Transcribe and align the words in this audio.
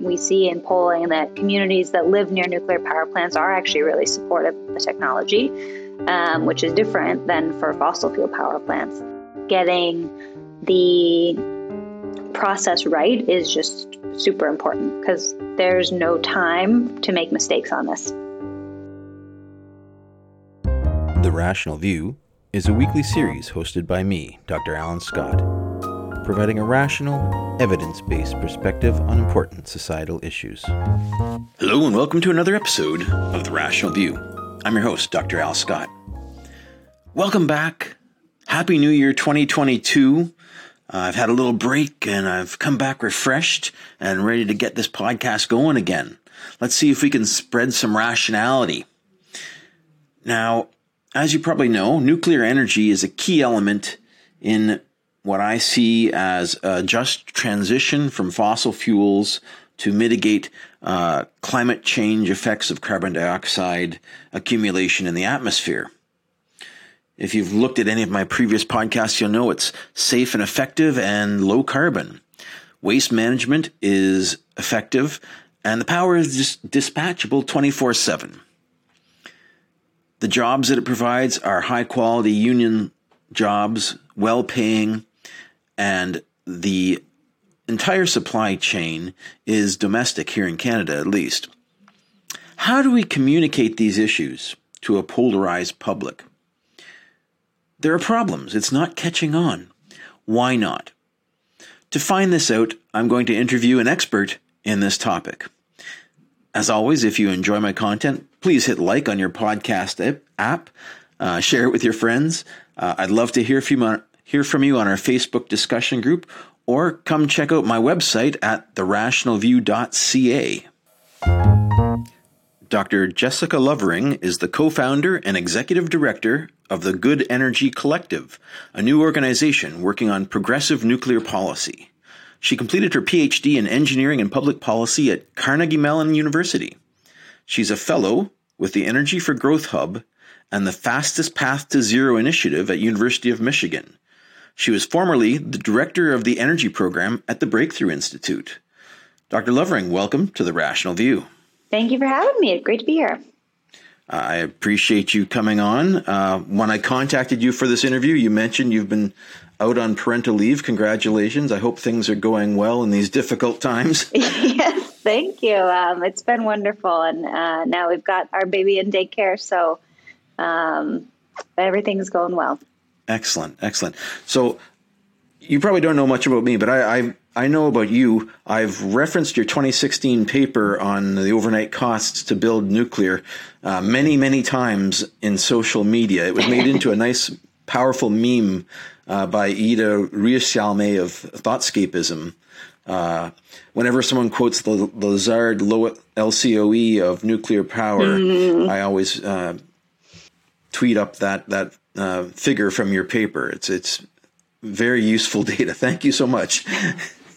we 0.00 0.16
see 0.16 0.48
in 0.48 0.60
polling 0.60 1.08
that 1.08 1.36
communities 1.36 1.90
that 1.92 2.08
live 2.08 2.30
near 2.30 2.46
nuclear 2.46 2.78
power 2.78 3.06
plants 3.06 3.36
are 3.36 3.52
actually 3.52 3.82
really 3.82 4.06
supportive 4.06 4.54
of 4.54 4.74
the 4.74 4.80
technology, 4.80 5.50
um, 6.06 6.46
which 6.46 6.62
is 6.62 6.72
different 6.72 7.26
than 7.26 7.58
for 7.58 7.72
fossil 7.74 8.12
fuel 8.12 8.28
power 8.28 8.58
plants. 8.60 9.02
Getting 9.48 10.10
the 10.62 11.34
process 12.34 12.86
right 12.86 13.28
is 13.28 13.52
just 13.52 13.96
super 14.16 14.46
important 14.46 15.00
because 15.00 15.34
there's 15.56 15.90
no 15.92 16.18
time 16.18 17.00
to 17.00 17.12
make 17.12 17.32
mistakes 17.32 17.72
on 17.72 17.86
this. 17.86 18.12
The 21.22 21.32
Rational 21.32 21.76
View 21.76 22.16
is 22.52 22.68
a 22.68 22.72
weekly 22.72 23.02
series 23.02 23.50
hosted 23.50 23.86
by 23.86 24.02
me, 24.02 24.38
Dr. 24.46 24.74
Alan 24.74 25.00
Scott, 25.00 25.42
providing 26.28 26.58
a 26.58 26.62
rational, 26.62 27.56
evidence 27.58 28.02
based 28.02 28.38
perspective 28.38 29.00
on 29.00 29.18
important 29.18 29.66
societal 29.66 30.20
issues. 30.22 30.62
Hello, 31.58 31.86
and 31.86 31.96
welcome 31.96 32.20
to 32.20 32.30
another 32.30 32.54
episode 32.54 33.00
of 33.08 33.44
The 33.44 33.50
Rational 33.50 33.92
View. 33.92 34.14
I'm 34.62 34.74
your 34.74 34.82
host, 34.82 35.10
Dr. 35.10 35.40
Al 35.40 35.54
Scott. 35.54 35.88
Welcome 37.14 37.46
back. 37.46 37.96
Happy 38.46 38.76
New 38.76 38.90
Year 38.90 39.14
2022. 39.14 40.34
Uh, 40.92 40.96
I've 40.98 41.14
had 41.14 41.30
a 41.30 41.32
little 41.32 41.54
break 41.54 42.06
and 42.06 42.28
I've 42.28 42.58
come 42.58 42.76
back 42.76 43.02
refreshed 43.02 43.72
and 43.98 44.22
ready 44.22 44.44
to 44.44 44.52
get 44.52 44.74
this 44.74 44.86
podcast 44.86 45.48
going 45.48 45.78
again. 45.78 46.18
Let's 46.60 46.74
see 46.74 46.90
if 46.90 47.02
we 47.02 47.08
can 47.08 47.24
spread 47.24 47.72
some 47.72 47.96
rationality. 47.96 48.84
Now, 50.26 50.68
as 51.14 51.32
you 51.32 51.40
probably 51.40 51.70
know, 51.70 51.98
nuclear 51.98 52.42
energy 52.44 52.90
is 52.90 53.02
a 53.02 53.08
key 53.08 53.40
element 53.40 53.96
in 54.42 54.82
what 55.28 55.40
I 55.42 55.58
see 55.58 56.10
as 56.10 56.58
a 56.62 56.82
just 56.82 57.26
transition 57.26 58.08
from 58.08 58.30
fossil 58.30 58.72
fuels 58.72 59.42
to 59.76 59.92
mitigate 59.92 60.48
uh, 60.82 61.26
climate 61.42 61.82
change 61.82 62.30
effects 62.30 62.70
of 62.70 62.80
carbon 62.80 63.12
dioxide 63.12 64.00
accumulation 64.32 65.06
in 65.06 65.14
the 65.14 65.26
atmosphere. 65.26 65.90
If 67.18 67.34
you've 67.34 67.52
looked 67.52 67.78
at 67.78 67.88
any 67.88 68.02
of 68.02 68.08
my 68.08 68.24
previous 68.24 68.64
podcasts, 68.64 69.20
you'll 69.20 69.28
know 69.28 69.50
it's 69.50 69.70
safe 69.92 70.32
and 70.32 70.42
effective 70.42 70.98
and 70.98 71.44
low 71.44 71.62
carbon. 71.62 72.22
Waste 72.80 73.12
management 73.12 73.68
is 73.82 74.38
effective 74.56 75.20
and 75.62 75.78
the 75.78 75.84
power 75.84 76.16
is 76.16 76.38
just 76.38 76.70
dispatchable 76.70 77.46
24 77.46 77.92
7. 77.92 78.40
The 80.20 80.28
jobs 80.28 80.68
that 80.68 80.78
it 80.78 80.86
provides 80.86 81.38
are 81.38 81.60
high 81.60 81.84
quality 81.84 82.32
union 82.32 82.92
jobs, 83.30 83.98
well 84.16 84.42
paying, 84.42 85.04
and 85.78 86.22
the 86.46 87.02
entire 87.68 88.06
supply 88.06 88.56
chain 88.56 89.14
is 89.46 89.76
domestic 89.76 90.30
here 90.30 90.46
in 90.46 90.56
Canada, 90.56 90.98
at 90.98 91.06
least. 91.06 91.48
How 92.56 92.82
do 92.82 92.90
we 92.90 93.04
communicate 93.04 93.76
these 93.76 93.98
issues 93.98 94.56
to 94.80 94.98
a 94.98 95.02
polarized 95.02 95.78
public? 95.78 96.24
There 97.78 97.94
are 97.94 98.00
problems. 98.00 98.54
It's 98.56 98.72
not 98.72 98.96
catching 98.96 99.34
on. 99.34 99.70
Why 100.24 100.56
not? 100.56 100.90
To 101.92 102.00
find 102.00 102.32
this 102.32 102.50
out, 102.50 102.74
I'm 102.92 103.08
going 103.08 103.26
to 103.26 103.36
interview 103.36 103.78
an 103.78 103.86
expert 103.86 104.38
in 104.64 104.80
this 104.80 104.98
topic. 104.98 105.46
As 106.54 106.68
always, 106.68 107.04
if 107.04 107.18
you 107.18 107.30
enjoy 107.30 107.60
my 107.60 107.72
content, 107.72 108.26
please 108.40 108.66
hit 108.66 108.78
like 108.78 109.08
on 109.08 109.18
your 109.18 109.30
podcast 109.30 110.20
app, 110.38 110.70
uh, 111.20 111.40
share 111.40 111.64
it 111.64 111.70
with 111.70 111.84
your 111.84 111.92
friends. 111.92 112.44
Uh, 112.76 112.96
I'd 112.98 113.10
love 113.10 113.32
to 113.32 113.42
hear 113.42 113.60
from, 113.60 114.02
hear 114.28 114.44
from 114.44 114.62
you 114.62 114.76
on 114.76 114.86
our 114.86 114.96
Facebook 114.96 115.48
discussion 115.48 116.02
group, 116.02 116.30
or 116.66 116.92
come 116.92 117.26
check 117.28 117.50
out 117.50 117.64
my 117.64 117.78
website 117.78 118.36
at 118.42 118.74
therationalview.ca. 118.74 120.66
Dr. 122.68 123.06
Jessica 123.06 123.58
Lovering 123.58 124.12
is 124.16 124.36
the 124.36 124.48
co 124.48 124.68
founder 124.68 125.16
and 125.16 125.34
executive 125.34 125.88
director 125.88 126.50
of 126.68 126.82
the 126.82 126.92
Good 126.92 127.26
Energy 127.30 127.70
Collective, 127.70 128.38
a 128.74 128.82
new 128.82 129.00
organization 129.00 129.80
working 129.80 130.10
on 130.10 130.26
progressive 130.26 130.84
nuclear 130.84 131.22
policy. 131.22 131.90
She 132.38 132.54
completed 132.54 132.92
her 132.92 133.00
PhD 133.00 133.56
in 133.56 133.66
engineering 133.66 134.20
and 134.20 134.30
public 134.30 134.60
policy 134.60 135.10
at 135.10 135.34
Carnegie 135.36 135.78
Mellon 135.78 136.14
University. 136.14 136.76
She's 137.46 137.70
a 137.70 137.78
fellow 137.78 138.30
with 138.58 138.74
the 138.74 138.84
Energy 138.84 139.18
for 139.18 139.32
Growth 139.32 139.66
Hub 139.66 140.02
and 140.52 140.66
the 140.66 140.72
Fastest 140.72 141.34
Path 141.34 141.70
to 141.70 141.80
Zero 141.80 142.18
initiative 142.18 142.70
at 142.70 142.78
University 142.78 143.30
of 143.30 143.40
Michigan. 143.40 143.97
She 144.58 144.72
was 144.72 144.84
formerly 144.84 145.38
the 145.38 145.56
director 145.56 146.12
of 146.12 146.24
the 146.24 146.40
energy 146.40 146.68
program 146.68 147.22
at 147.28 147.38
the 147.38 147.46
Breakthrough 147.46 147.90
Institute. 147.90 148.58
Dr. 149.28 149.52
Lovering, 149.52 149.92
welcome 149.92 150.26
to 150.30 150.42
the 150.42 150.52
Rational 150.52 150.94
View. 150.94 151.26
Thank 151.70 151.92
you 151.92 151.98
for 152.00 152.06
having 152.06 152.34
me. 152.40 152.54
It's 152.54 152.64
great 152.64 152.80
to 152.80 152.84
be 152.84 152.94
here. 152.94 153.20
I 154.10 154.34
appreciate 154.38 155.14
you 155.14 155.26
coming 155.26 155.60
on. 155.60 155.98
Uh, 155.98 156.40
when 156.40 156.72
I 156.72 156.78
contacted 156.78 157.40
you 157.40 157.52
for 157.52 157.68
this 157.68 157.84
interview, 157.84 158.16
you 158.16 158.30
mentioned 158.30 158.72
you've 158.72 158.88
been 158.88 159.12
out 159.60 159.78
on 159.78 159.94
parental 159.94 160.34
leave. 160.34 160.64
Congratulations. 160.64 161.52
I 161.52 161.60
hope 161.60 161.78
things 161.78 162.08
are 162.08 162.16
going 162.16 162.56
well 162.56 162.82
in 162.82 162.90
these 162.90 163.10
difficult 163.10 163.60
times. 163.60 164.10
yes, 164.12 164.92
thank 165.02 165.40
you. 165.40 165.54
Um, 165.54 166.02
it's 166.02 166.22
been 166.22 166.42
wonderful. 166.42 167.02
And 167.02 167.24
uh, 167.24 167.64
now 167.64 167.90
we've 167.90 168.02
got 168.02 168.28
our 168.32 168.44
baby 168.44 168.80
in 168.80 168.90
daycare, 168.90 169.38
so 169.38 169.78
um, 170.36 171.06
everything's 171.56 172.10
going 172.10 172.34
well. 172.34 172.58
Excellent, 173.08 173.58
excellent. 173.62 173.96
So 174.26 174.58
you 175.40 175.60
probably 175.60 175.80
don't 175.80 175.96
know 175.96 176.06
much 176.06 176.26
about 176.26 176.44
me, 176.44 176.56
but 176.56 176.68
I, 176.68 176.98
I 176.98 177.14
I 177.38 177.46
know 177.46 177.68
about 177.68 177.88
you. 177.88 178.32
I've 178.46 178.82
referenced 178.82 179.36
your 179.36 179.46
2016 179.46 180.26
paper 180.26 180.78
on 180.80 181.14
the 181.14 181.30
overnight 181.30 181.70
costs 181.70 182.24
to 182.24 182.34
build 182.34 182.64
nuclear 182.68 183.22
uh, 183.62 183.80
many, 183.80 184.16
many 184.16 184.42
times 184.42 185.04
in 185.22 185.38
social 185.38 185.84
media. 185.84 186.26
It 186.26 186.34
was 186.34 186.48
made 186.48 186.66
into 186.74 186.90
a 186.90 186.96
nice, 186.96 187.30
powerful 187.66 188.10
meme 188.10 188.66
uh, 189.06 189.28
by 189.28 189.52
Iida 189.52 190.08
Ruishalme 190.08 191.00
of 191.00 191.10
Thoughtscapism. 191.42 192.34
Uh, 192.88 193.30
whenever 193.72 194.02
someone 194.02 194.30
quotes 194.30 194.62
the, 194.62 194.90
the 194.92 195.06
Lazard 195.06 195.60
LCOE 195.60 197.00
of 197.02 197.22
nuclear 197.22 197.62
power, 197.62 198.18
mm-hmm. 198.18 198.68
I 198.68 198.80
always 198.80 199.22
uh, 199.22 199.58
tweet 200.72 200.96
up 200.96 201.16
that 201.16 201.48
that 201.50 201.74
uh, 201.98 202.24
figure 202.24 202.70
from 202.70 202.92
your 202.92 203.04
paper. 203.04 203.48
It's 203.48 203.68
it's 203.68 204.02
very 204.62 205.04
useful 205.04 205.42
data. 205.56 205.74
Thank 205.74 206.04
you 206.04 206.12
so 206.12 206.26
much. 206.26 206.64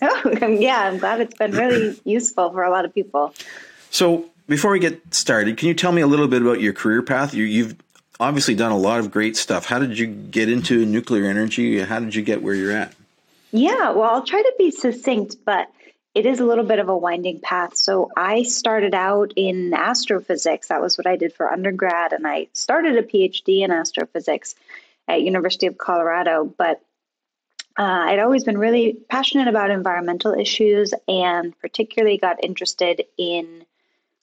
Oh, 0.03 0.47
yeah, 0.47 0.79
I'm 0.79 0.97
glad 0.97 1.21
it's 1.21 1.37
been 1.37 1.51
really 1.51 1.95
useful 2.05 2.51
for 2.51 2.63
a 2.63 2.71
lot 2.71 2.85
of 2.85 2.95
people. 2.95 3.35
So, 3.91 4.25
before 4.47 4.71
we 4.71 4.79
get 4.79 5.13
started, 5.13 5.57
can 5.57 5.67
you 5.67 5.75
tell 5.75 5.91
me 5.91 6.01
a 6.01 6.07
little 6.07 6.27
bit 6.27 6.41
about 6.41 6.59
your 6.59 6.73
career 6.73 7.03
path? 7.03 7.35
You, 7.35 7.43
you've 7.43 7.75
obviously 8.19 8.55
done 8.55 8.71
a 8.71 8.77
lot 8.77 8.99
of 8.99 9.11
great 9.11 9.37
stuff. 9.37 9.67
How 9.67 9.77
did 9.77 9.99
you 9.99 10.07
get 10.07 10.49
into 10.49 10.87
nuclear 10.87 11.25
energy? 11.25 11.79
How 11.81 11.99
did 11.99 12.15
you 12.15 12.23
get 12.23 12.41
where 12.41 12.55
you're 12.55 12.71
at? 12.71 12.95
Yeah, 13.51 13.91
well, 13.91 14.09
I'll 14.09 14.23
try 14.25 14.41
to 14.41 14.53
be 14.57 14.71
succinct, 14.71 15.35
but 15.45 15.69
it 16.13 16.25
is 16.25 16.39
a 16.39 16.45
little 16.45 16.65
bit 16.65 16.79
of 16.79 16.89
a 16.89 16.97
winding 16.97 17.39
path. 17.39 17.75
So 17.77 18.11
I 18.17 18.43
started 18.43 18.93
out 18.93 19.33
in 19.35 19.73
astrophysics. 19.73 20.67
That 20.67 20.81
was 20.81 20.97
what 20.97 21.07
I 21.07 21.15
did 21.15 21.33
for 21.33 21.51
undergrad, 21.51 22.11
and 22.11 22.27
I 22.27 22.47
started 22.53 22.97
a 22.97 23.03
PhD 23.03 23.61
in 23.61 23.71
astrophysics 23.71 24.55
at 25.07 25.21
University 25.21 25.67
of 25.67 25.77
Colorado. 25.77 26.53
But 26.57 26.81
uh, 27.79 27.83
I'd 27.83 28.19
always 28.19 28.43
been 28.43 28.57
really 28.57 28.97
passionate 29.09 29.47
about 29.47 29.71
environmental 29.71 30.33
issues 30.33 30.93
and 31.07 31.57
particularly 31.59 32.17
got 32.17 32.43
interested 32.43 33.05
in 33.17 33.65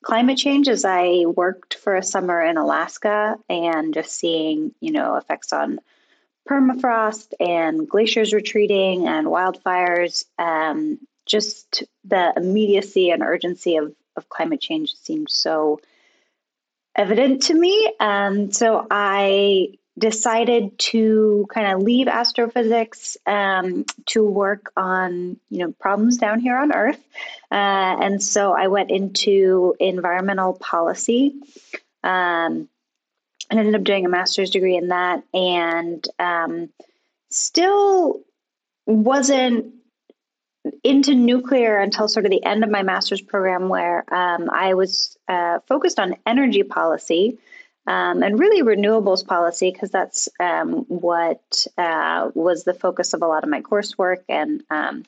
climate 0.02 0.38
change 0.38 0.68
as 0.68 0.84
I 0.84 1.24
worked 1.26 1.74
for 1.74 1.96
a 1.96 2.02
summer 2.02 2.42
in 2.42 2.58
Alaska 2.58 3.36
and 3.48 3.94
just 3.94 4.12
seeing, 4.12 4.74
you 4.80 4.92
know, 4.92 5.16
effects 5.16 5.52
on 5.52 5.80
permafrost 6.48 7.32
and 7.40 7.88
glaciers 7.88 8.32
retreating 8.32 9.08
and 9.08 9.26
wildfires. 9.26 10.24
Um, 10.38 10.98
just 11.28 11.84
the 12.04 12.32
immediacy 12.36 13.10
and 13.10 13.22
urgency 13.22 13.76
of, 13.76 13.94
of 14.16 14.28
climate 14.28 14.60
change 14.60 14.94
seemed 14.94 15.30
so 15.30 15.80
evident 16.96 17.42
to 17.44 17.54
me. 17.54 17.94
And 18.00 18.54
so 18.54 18.86
I 18.90 19.78
decided 19.98 20.78
to 20.78 21.46
kind 21.52 21.72
of 21.72 21.82
leave 21.82 22.08
astrophysics 22.08 23.16
um, 23.26 23.84
to 24.06 24.24
work 24.24 24.72
on 24.76 25.38
you 25.50 25.58
know 25.58 25.72
problems 25.72 26.18
down 26.18 26.40
here 26.40 26.56
on 26.56 26.72
Earth, 26.72 27.00
uh, 27.50 27.54
and 27.54 28.22
so 28.22 28.52
I 28.52 28.68
went 28.68 28.90
into 28.90 29.74
environmental 29.80 30.54
policy. 30.54 31.34
Um, 32.02 32.68
and 33.50 33.58
ended 33.58 33.74
up 33.74 33.82
doing 33.82 34.04
a 34.04 34.10
master's 34.10 34.50
degree 34.50 34.76
in 34.76 34.88
that, 34.88 35.22
and 35.32 36.06
um, 36.18 36.68
still 37.30 38.20
wasn't 38.86 39.72
into 40.84 41.14
nuclear 41.14 41.78
until 41.78 42.08
sort 42.08 42.26
of 42.26 42.30
the 42.30 42.44
end 42.44 42.64
of 42.64 42.70
my 42.70 42.82
master's 42.82 43.20
program, 43.20 43.68
where 43.68 44.04
um, 44.12 44.48
I 44.50 44.74
was 44.74 45.16
uh, 45.28 45.60
focused 45.66 45.98
on 45.98 46.16
energy 46.26 46.62
policy 46.62 47.38
um, 47.86 48.22
and 48.22 48.38
really 48.38 48.62
renewables 48.62 49.26
policy 49.26 49.70
because 49.70 49.90
that's 49.90 50.28
um, 50.38 50.84
what 50.88 51.66
uh, 51.78 52.30
was 52.34 52.64
the 52.64 52.74
focus 52.74 53.14
of 53.14 53.22
a 53.22 53.26
lot 53.26 53.44
of 53.44 53.50
my 53.50 53.62
coursework 53.62 54.18
and 54.28 54.62
um, 54.70 55.04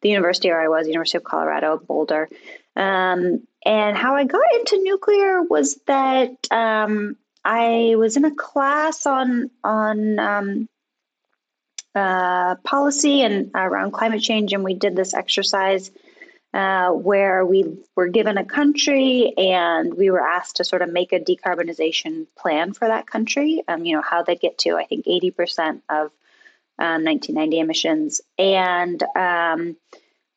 the 0.00 0.08
university 0.08 0.48
where 0.48 0.60
I 0.60 0.68
was, 0.68 0.86
University 0.86 1.18
of 1.18 1.24
Colorado, 1.24 1.76
Boulder. 1.76 2.28
Um, 2.76 3.46
and 3.64 3.96
how 3.96 4.14
I 4.14 4.24
got 4.24 4.54
into 4.54 4.82
nuclear 4.82 5.42
was 5.42 5.76
that 5.86 6.34
um, 6.50 7.16
I 7.44 7.94
was 7.96 8.16
in 8.16 8.24
a 8.24 8.34
class 8.34 9.04
on 9.04 9.50
on 9.62 10.18
um, 10.18 10.68
uh, 11.98 12.54
policy 12.62 13.22
and 13.22 13.50
around 13.54 13.92
climate 13.92 14.22
change, 14.22 14.52
and 14.52 14.62
we 14.62 14.74
did 14.74 14.94
this 14.94 15.14
exercise 15.14 15.90
uh, 16.54 16.90
where 16.90 17.44
we 17.44 17.76
were 17.96 18.08
given 18.08 18.38
a 18.38 18.44
country 18.44 19.34
and 19.36 19.92
we 19.94 20.10
were 20.10 20.20
asked 20.20 20.56
to 20.56 20.64
sort 20.64 20.80
of 20.80 20.90
make 20.90 21.12
a 21.12 21.20
decarbonization 21.20 22.26
plan 22.36 22.72
for 22.72 22.88
that 22.88 23.06
country. 23.06 23.62
Um, 23.68 23.84
you 23.84 23.96
know 23.96 24.02
how 24.02 24.22
they 24.22 24.36
get 24.36 24.58
to 24.58 24.76
I 24.76 24.84
think 24.84 25.06
eighty 25.06 25.30
percent 25.30 25.82
of 25.88 26.10
um, 26.78 27.04
1990 27.04 27.58
emissions, 27.58 28.20
and 28.38 29.02
um, 29.16 29.76